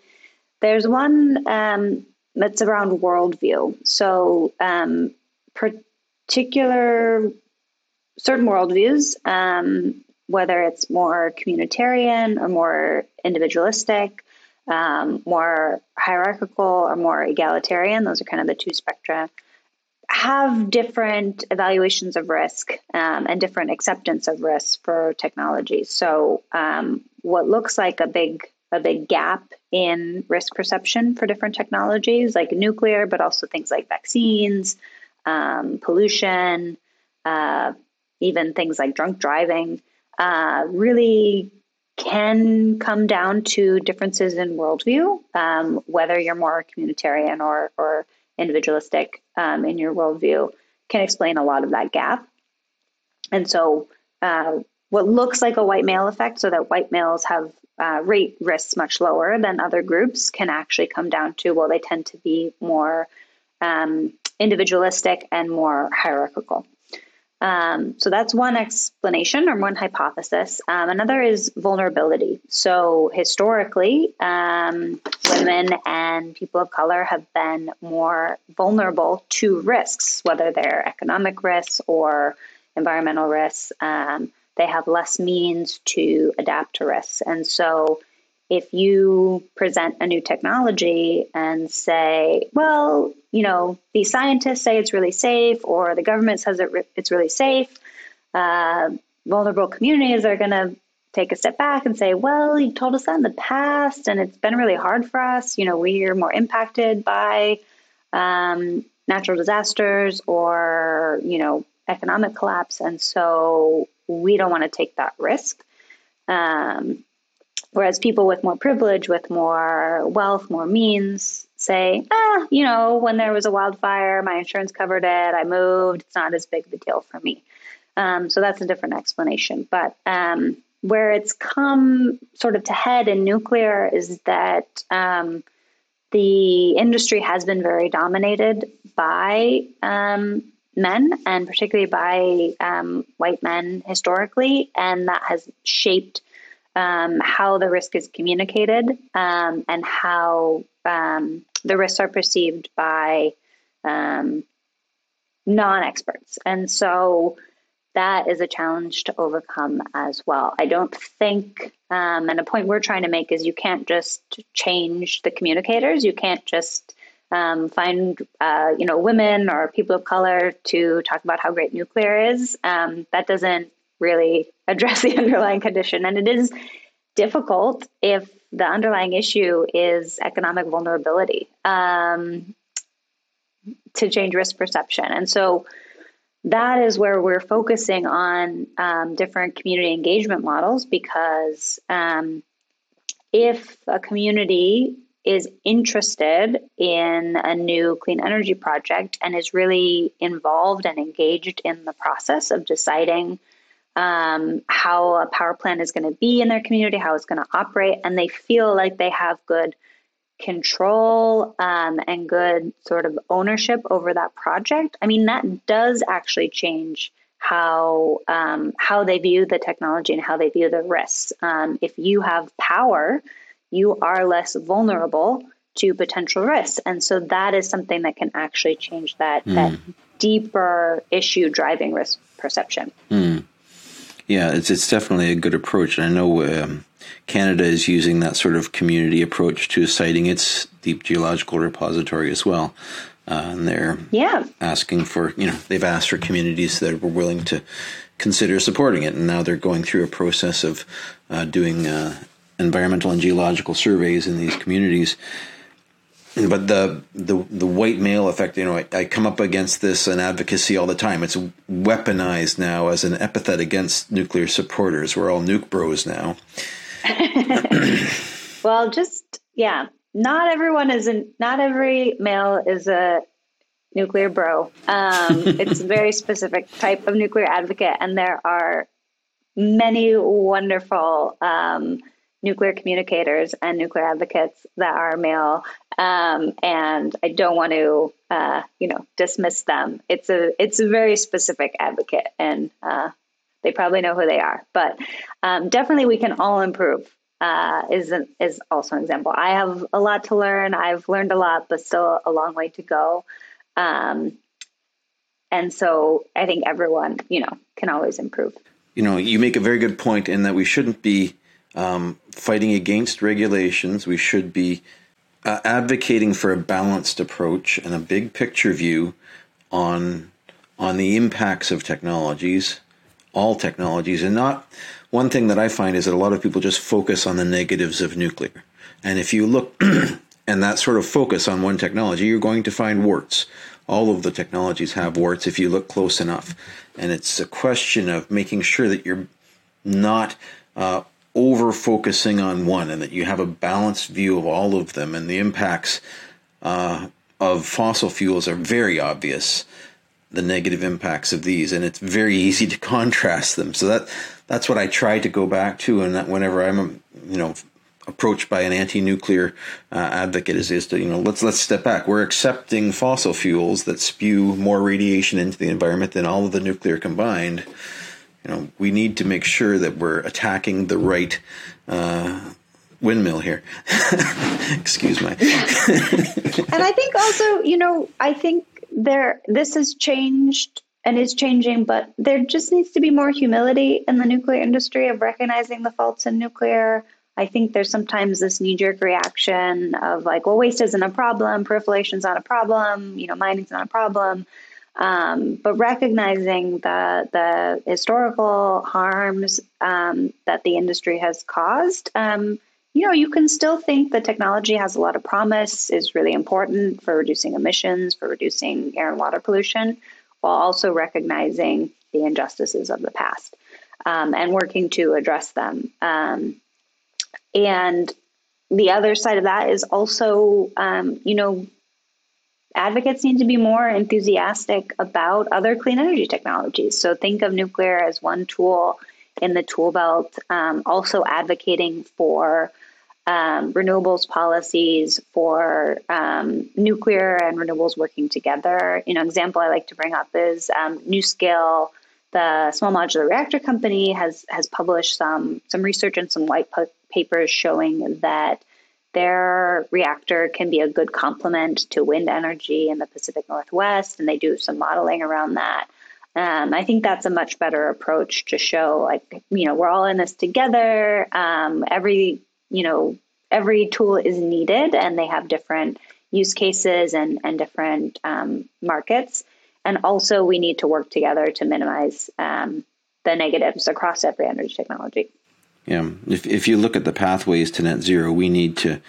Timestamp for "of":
18.42-18.48, 22.18-22.30, 24.28-24.42, 51.64-51.72, 76.62-76.70, 126.66-126.74, 132.56-132.64, 169.96-170.04, 202.50-202.66, 213.06-213.20, 238.56-238.72, 250.64-250.86, 277.08-277.16, 321.70-321.84, 326.34-326.42, 328.02-328.18, 330.98-331.06, 334.10-334.24, 338.10-338.32, 344.38-344.46, 344.76-344.94, 347.40-347.66, 351.34-351.44, 366.46-366.52, 385.08-385.22, 389.96-390.26, 405.16-405.24, 412.90-413.02, 419.38-419.46, 427.42-427.54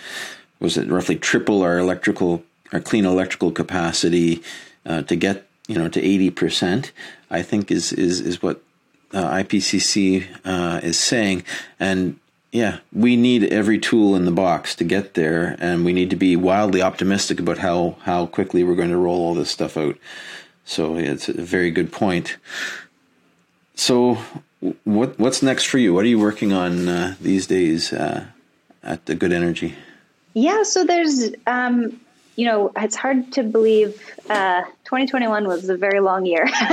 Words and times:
was 0.58 0.76
it 0.76 0.88
roughly 0.88 1.16
triple 1.16 1.62
our 1.62 1.78
electrical 1.78 2.44
our 2.72 2.80
clean 2.80 3.04
electrical 3.04 3.52
capacity 3.52 4.42
uh, 4.86 5.02
to 5.02 5.16
get 5.16 5.46
you 5.68 5.76
know 5.76 5.88
to 5.88 6.00
eighty 6.00 6.30
percent. 6.30 6.92
I 7.30 7.42
think 7.42 7.70
is 7.70 7.92
is 7.92 8.20
is 8.20 8.42
what 8.42 8.62
uh, 9.12 9.30
IPCC 9.30 10.26
uh, 10.44 10.80
is 10.82 10.98
saying, 10.98 11.44
and 11.78 12.18
yeah, 12.52 12.78
we 12.92 13.16
need 13.16 13.44
every 13.44 13.78
tool 13.78 14.14
in 14.14 14.24
the 14.26 14.30
box 14.30 14.74
to 14.76 14.84
get 14.84 15.14
there, 15.14 15.56
and 15.58 15.84
we 15.84 15.92
need 15.92 16.10
to 16.10 16.16
be 16.16 16.36
wildly 16.36 16.82
optimistic 16.82 17.40
about 17.40 17.58
how 17.58 17.96
how 18.02 18.26
quickly 18.26 18.62
we're 18.62 18.74
going 18.74 18.90
to 18.90 18.96
roll 18.96 19.20
all 19.20 19.34
this 19.34 19.50
stuff 19.50 19.76
out. 19.76 19.96
So 20.64 20.96
it's 20.96 21.28
a 21.28 21.42
very 21.42 21.70
good 21.70 21.90
point. 21.92 22.36
So, 23.74 24.18
what 24.84 25.18
what's 25.18 25.42
next 25.42 25.64
for 25.64 25.78
you? 25.78 25.92
What 25.92 26.04
are 26.04 26.08
you 26.08 26.18
working 26.18 26.52
on 26.52 26.88
uh, 26.88 27.16
these 27.20 27.46
days 27.46 27.92
uh, 27.92 28.26
at 28.82 29.06
the 29.06 29.14
Good 29.14 29.32
Energy? 29.32 29.74
Yeah, 30.34 30.62
so 30.62 30.84
there's, 30.84 31.30
um, 31.46 32.00
you 32.36 32.46
know, 32.46 32.72
it's 32.76 32.96
hard 32.96 33.32
to 33.32 33.42
believe. 33.42 34.00
Uh, 34.30 34.62
2021 34.84 35.46
was 35.46 35.68
a 35.68 35.76
very 35.76 36.00
long 36.00 36.24
year, 36.24 36.44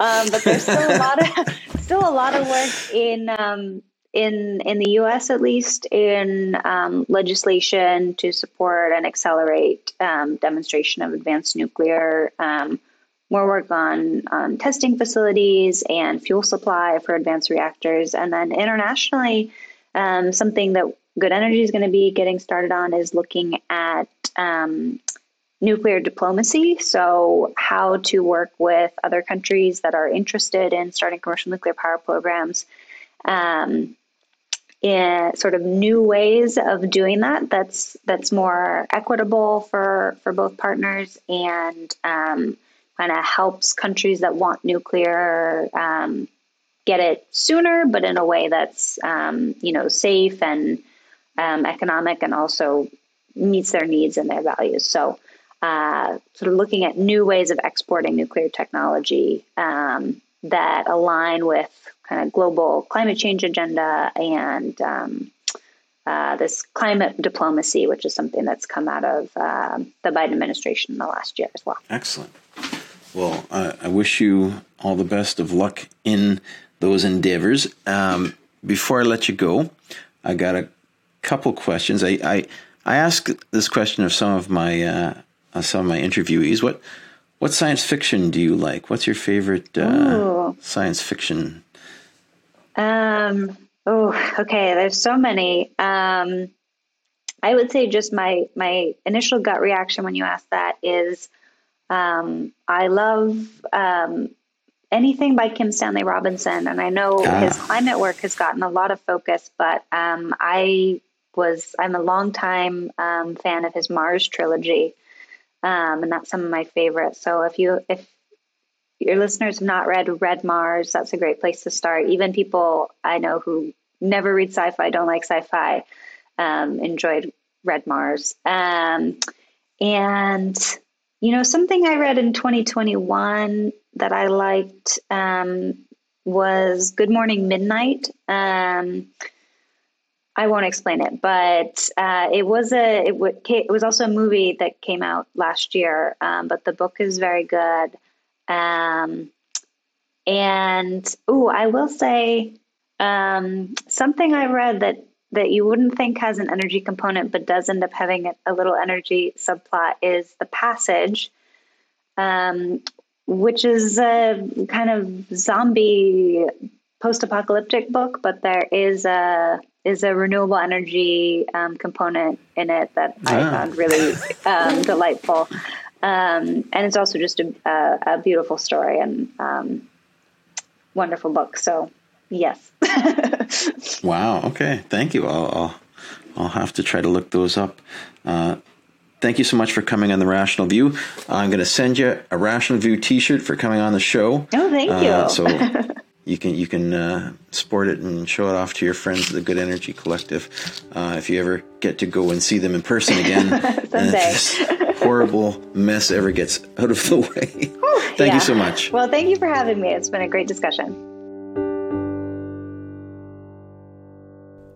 um, 0.00 0.28
but 0.30 0.42
there's 0.44 0.62
still 0.62 0.96
a 0.96 0.98
lot 0.98 1.20
of 1.20 1.54
still 1.80 2.00
a 2.00 2.10
lot 2.10 2.34
of 2.34 2.48
work 2.48 2.94
in 2.94 3.28
um, 3.28 3.82
in 4.12 4.60
in 4.64 4.78
the 4.78 4.90
U.S. 4.92 5.30
at 5.30 5.40
least 5.40 5.86
in 5.90 6.56
um, 6.64 7.04
legislation 7.08 8.14
to 8.14 8.32
support 8.32 8.92
and 8.92 9.04
accelerate 9.04 9.92
um, 10.00 10.36
demonstration 10.36 11.02
of 11.02 11.12
advanced 11.12 11.56
nuclear. 11.56 12.32
Um, 12.38 12.78
more 13.30 13.46
work 13.46 13.70
on, 13.70 14.22
on 14.28 14.56
testing 14.56 14.96
facilities 14.96 15.82
and 15.88 16.22
fuel 16.22 16.42
supply 16.42 16.98
for 17.04 17.14
advanced 17.14 17.50
reactors. 17.50 18.14
And 18.14 18.32
then 18.32 18.52
internationally, 18.52 19.52
um, 19.94 20.32
something 20.32 20.74
that 20.74 20.86
Good 21.18 21.32
Energy 21.32 21.62
is 21.62 21.70
going 21.70 21.84
to 21.84 21.90
be 21.90 22.10
getting 22.10 22.38
started 22.38 22.72
on 22.72 22.94
is 22.94 23.14
looking 23.14 23.60
at 23.68 24.08
um, 24.36 25.00
nuclear 25.60 26.00
diplomacy. 26.00 26.78
So, 26.78 27.52
how 27.56 27.98
to 27.98 28.20
work 28.20 28.50
with 28.58 28.92
other 29.02 29.22
countries 29.22 29.80
that 29.80 29.94
are 29.94 30.08
interested 30.08 30.72
in 30.72 30.92
starting 30.92 31.18
commercial 31.20 31.50
nuclear 31.50 31.74
power 31.74 31.98
programs. 31.98 32.66
Um, 33.24 33.96
in 34.80 35.34
sort 35.34 35.54
of 35.54 35.62
new 35.62 36.00
ways 36.00 36.56
of 36.56 36.88
doing 36.88 37.18
that 37.18 37.50
that's 37.50 37.96
that's 38.04 38.30
more 38.30 38.86
equitable 38.90 39.62
for 39.62 40.16
for 40.22 40.32
both 40.32 40.56
partners 40.56 41.18
and 41.28 41.96
um, 42.04 42.56
kind 42.98 43.12
of 43.12 43.24
helps 43.24 43.72
countries 43.72 44.20
that 44.20 44.34
want 44.34 44.64
nuclear 44.64 45.68
um, 45.72 46.28
get 46.84 47.00
it 47.00 47.26
sooner, 47.30 47.84
but 47.86 48.04
in 48.04 48.18
a 48.18 48.24
way 48.24 48.48
that's 48.48 48.98
um, 49.02 49.54
you 49.60 49.72
know 49.72 49.88
safe 49.88 50.42
and 50.42 50.78
um, 51.38 51.64
economic, 51.64 52.22
and 52.22 52.34
also 52.34 52.88
meets 53.34 53.72
their 53.72 53.86
needs 53.86 54.16
and 54.16 54.28
their 54.28 54.42
values. 54.42 54.84
So, 54.84 55.18
uh, 55.62 56.18
sort 56.34 56.50
of 56.50 56.54
looking 56.54 56.84
at 56.84 56.98
new 56.98 57.24
ways 57.24 57.50
of 57.50 57.60
exporting 57.62 58.16
nuclear 58.16 58.48
technology 58.48 59.44
um, 59.56 60.20
that 60.42 60.88
align 60.88 61.46
with 61.46 61.70
kind 62.08 62.22
of 62.22 62.32
global 62.32 62.82
climate 62.82 63.18
change 63.18 63.44
agenda 63.44 64.10
and 64.16 64.80
um, 64.80 65.30
uh, 66.06 66.36
this 66.36 66.62
climate 66.62 67.20
diplomacy, 67.20 67.86
which 67.86 68.06
is 68.06 68.14
something 68.14 68.46
that's 68.46 68.64
come 68.64 68.88
out 68.88 69.04
of 69.04 69.28
uh, 69.36 69.78
the 70.02 70.10
Biden 70.10 70.32
administration 70.32 70.94
in 70.94 70.98
the 70.98 71.06
last 71.06 71.38
year 71.38 71.48
as 71.54 71.66
well. 71.66 71.76
Excellent. 71.90 72.32
Well, 73.14 73.46
uh, 73.50 73.72
I 73.82 73.88
wish 73.88 74.20
you 74.20 74.62
all 74.80 74.96
the 74.96 75.04
best 75.04 75.40
of 75.40 75.52
luck 75.52 75.88
in 76.04 76.40
those 76.80 77.04
endeavors. 77.04 77.66
Um, 77.86 78.34
before 78.64 79.00
I 79.00 79.04
let 79.04 79.28
you 79.28 79.34
go, 79.34 79.70
I 80.24 80.34
got 80.34 80.54
a 80.54 80.68
couple 81.22 81.52
questions. 81.52 82.04
I 82.04 82.18
I, 82.22 82.46
I 82.84 82.96
ask 82.96 83.28
this 83.50 83.68
question 83.68 84.04
of 84.04 84.12
some 84.12 84.34
of 84.34 84.48
my 84.48 84.82
uh, 84.82 85.14
some 85.62 85.80
of 85.80 85.86
my 85.86 85.98
interviewees. 85.98 86.62
What 86.62 86.80
what 87.38 87.52
science 87.52 87.84
fiction 87.84 88.30
do 88.30 88.40
you 88.40 88.54
like? 88.54 88.90
What's 88.90 89.06
your 89.06 89.16
favorite 89.16 89.76
uh, 89.76 90.52
science 90.60 91.00
fiction? 91.00 91.64
Um. 92.76 93.56
Oh, 93.86 94.12
okay. 94.38 94.74
There's 94.74 95.00
so 95.00 95.16
many. 95.16 95.72
Um, 95.78 96.50
I 97.42 97.54
would 97.54 97.70
say 97.70 97.86
just 97.86 98.12
my 98.12 98.46
my 98.54 98.94
initial 99.06 99.38
gut 99.38 99.60
reaction 99.60 100.04
when 100.04 100.14
you 100.14 100.24
ask 100.24 100.48
that 100.50 100.76
is 100.82 101.28
um, 101.90 102.52
I 102.66 102.88
love 102.88 103.48
um, 103.72 104.30
anything 104.90 105.36
by 105.36 105.48
Kim 105.48 105.72
Stanley 105.72 106.04
Robinson, 106.04 106.68
and 106.68 106.80
I 106.80 106.90
know 106.90 107.24
ah. 107.26 107.40
his 107.40 107.56
climate 107.56 107.98
work 107.98 108.16
has 108.18 108.34
gotten 108.34 108.62
a 108.62 108.68
lot 108.68 108.90
of 108.90 109.00
focus. 109.00 109.50
But 109.56 109.84
um, 109.92 110.34
I 110.38 111.00
was 111.34 111.74
I'm 111.78 111.94
a 111.94 112.00
longtime 112.00 112.90
um, 112.98 113.36
fan 113.36 113.64
of 113.64 113.74
his 113.74 113.90
Mars 113.90 114.26
trilogy, 114.26 114.94
um, 115.62 116.02
and 116.02 116.12
that's 116.12 116.30
some 116.30 116.44
of 116.44 116.50
my 116.50 116.64
favorites. 116.64 117.20
So 117.20 117.42
if 117.42 117.58
you 117.58 117.80
if 117.88 118.06
your 118.98 119.16
listeners 119.16 119.60
have 119.60 119.66
not 119.66 119.86
read 119.86 120.20
Red 120.20 120.44
Mars, 120.44 120.92
that's 120.92 121.12
a 121.12 121.18
great 121.18 121.40
place 121.40 121.62
to 121.62 121.70
start. 121.70 122.08
Even 122.08 122.32
people 122.32 122.90
I 123.02 123.18
know 123.18 123.38
who 123.38 123.72
never 124.00 124.32
read 124.32 124.50
sci-fi, 124.50 124.90
don't 124.90 125.06
like 125.06 125.24
sci-fi, 125.24 125.84
um, 126.36 126.80
enjoyed 126.80 127.32
Red 127.64 127.86
Mars. 127.86 128.34
Um, 128.44 129.18
and 129.80 130.78
you 131.20 131.32
know, 131.32 131.42
something 131.42 131.86
I 131.86 131.96
read 131.96 132.18
in 132.18 132.32
2021 132.32 133.72
that 133.94 134.12
I 134.12 134.28
liked 134.28 134.98
um, 135.10 135.78
was 136.24 136.92
Good 136.92 137.10
Morning 137.10 137.48
Midnight. 137.48 138.08
Um, 138.28 139.08
I 140.36 140.46
won't 140.46 140.66
explain 140.66 141.00
it, 141.00 141.20
but 141.20 141.88
uh, 141.96 142.28
it 142.32 142.46
was 142.46 142.72
a 142.72 143.06
it, 143.06 143.12
w- 143.12 143.36
it, 143.48 143.68
was 143.68 143.82
also 143.82 144.04
a 144.04 144.08
movie 144.08 144.56
that 144.60 144.80
came 144.80 145.02
out 145.02 145.26
last 145.34 145.74
year. 145.74 146.14
Um, 146.20 146.46
but 146.46 146.64
the 146.64 146.72
book 146.72 146.98
is 147.00 147.18
very 147.18 147.42
good. 147.42 147.90
Um, 148.46 149.30
and 150.28 151.16
oh, 151.26 151.48
I 151.48 151.66
will 151.66 151.88
say 151.88 152.54
um, 153.00 153.74
something 153.88 154.32
I 154.32 154.46
read 154.46 154.80
that 154.80 155.07
that 155.32 155.50
you 155.50 155.66
wouldn't 155.66 155.96
think 155.96 156.18
has 156.18 156.38
an 156.38 156.50
energy 156.50 156.80
component 156.80 157.30
but 157.32 157.46
does 157.46 157.68
end 157.68 157.84
up 157.84 157.92
having 157.92 158.30
a, 158.46 158.52
little 158.52 158.74
energy 158.74 159.32
subplot 159.36 159.94
is 160.02 160.34
the 160.40 160.46
passage 160.46 161.30
um, 162.16 162.80
which 163.26 163.64
is 163.64 163.98
a 163.98 164.48
kind 164.68 164.90
of 164.90 165.36
zombie 165.36 166.44
post-apocalyptic 167.00 167.90
book 167.90 168.20
but 168.22 168.42
there 168.42 168.66
is 168.72 169.04
a 169.04 169.60
is 169.84 170.02
a 170.02 170.14
renewable 170.14 170.56
energy 170.56 171.46
um, 171.54 171.76
component 171.76 172.38
in 172.56 172.70
it 172.70 172.90
that 172.94 173.16
i 173.26 173.40
found 173.40 173.76
really 173.76 174.14
um, 174.44 174.82
delightful. 174.92 175.48
Um, 176.02 176.64
and 176.72 176.86
it's 176.86 176.96
also 176.96 177.18
just 177.18 177.40
a, 177.40 177.52
a, 177.64 177.98
a 178.06 178.18
beautiful 178.18 178.56
story 178.56 179.00
and 179.00 179.28
um, 179.38 179.88
wonderful 180.94 181.32
book. 181.32 181.56
So 181.56 181.90
Yes. 182.30 182.72
wow. 184.02 184.42
Okay. 184.42 184.84
Thank 184.88 185.14
you. 185.14 185.26
I'll, 185.26 185.46
I'll, 185.46 185.74
I'll 186.36 186.48
have 186.48 186.72
to 186.74 186.82
try 186.82 187.00
to 187.00 187.08
look 187.08 187.30
those 187.30 187.56
up. 187.56 187.80
Uh, 188.24 188.56
thank 189.20 189.38
you 189.38 189.44
so 189.44 189.56
much 189.56 189.72
for 189.72 189.82
coming 189.82 190.12
on 190.12 190.18
the 190.18 190.26
Rational 190.26 190.66
View. 190.66 190.96
I'm 191.28 191.50
going 191.50 191.58
to 191.58 191.66
send 191.66 191.98
you 191.98 192.20
a 192.30 192.38
Rational 192.38 192.78
View 192.78 192.96
T-shirt 192.96 193.42
for 193.42 193.56
coming 193.56 193.80
on 193.80 193.92
the 193.92 194.00
show. 194.00 194.46
Oh, 194.54 194.70
thank 194.70 194.90
uh, 194.90 195.26
you. 195.26 195.30
so 195.30 195.94
you 196.24 196.38
can 196.38 196.54
you 196.54 196.66
can 196.66 196.92
uh, 196.92 197.32
sport 197.50 197.88
it 197.88 198.00
and 198.00 198.28
show 198.28 198.48
it 198.48 198.54
off 198.54 198.74
to 198.74 198.84
your 198.84 198.94
friends 198.94 199.28
at 199.28 199.34
the 199.34 199.40
Good 199.40 199.58
Energy 199.58 199.92
Collective. 199.92 200.48
Uh, 200.92 201.14
if 201.16 201.30
you 201.30 201.40
ever 201.40 201.62
get 201.80 201.98
to 201.98 202.06
go 202.06 202.30
and 202.30 202.42
see 202.42 202.58
them 202.58 202.74
in 202.74 202.82
person 202.82 203.18
again, 203.18 203.48
someday. 203.88 204.94
horrible 204.98 205.60
mess 205.74 206.10
ever 206.10 206.30
gets 206.30 206.60
out 206.78 206.90
of 206.90 207.08
the 207.08 207.16
way. 207.16 207.46
thank 208.16 208.18
yeah. 208.18 208.34
you 208.34 208.40
so 208.40 208.54
much. 208.54 208.92
Well, 208.92 209.08
thank 209.08 209.28
you 209.28 209.36
for 209.36 209.48
having 209.48 209.80
me. 209.80 209.88
It's 209.88 210.10
been 210.10 210.22
a 210.22 210.28
great 210.28 210.46
discussion. 210.46 211.17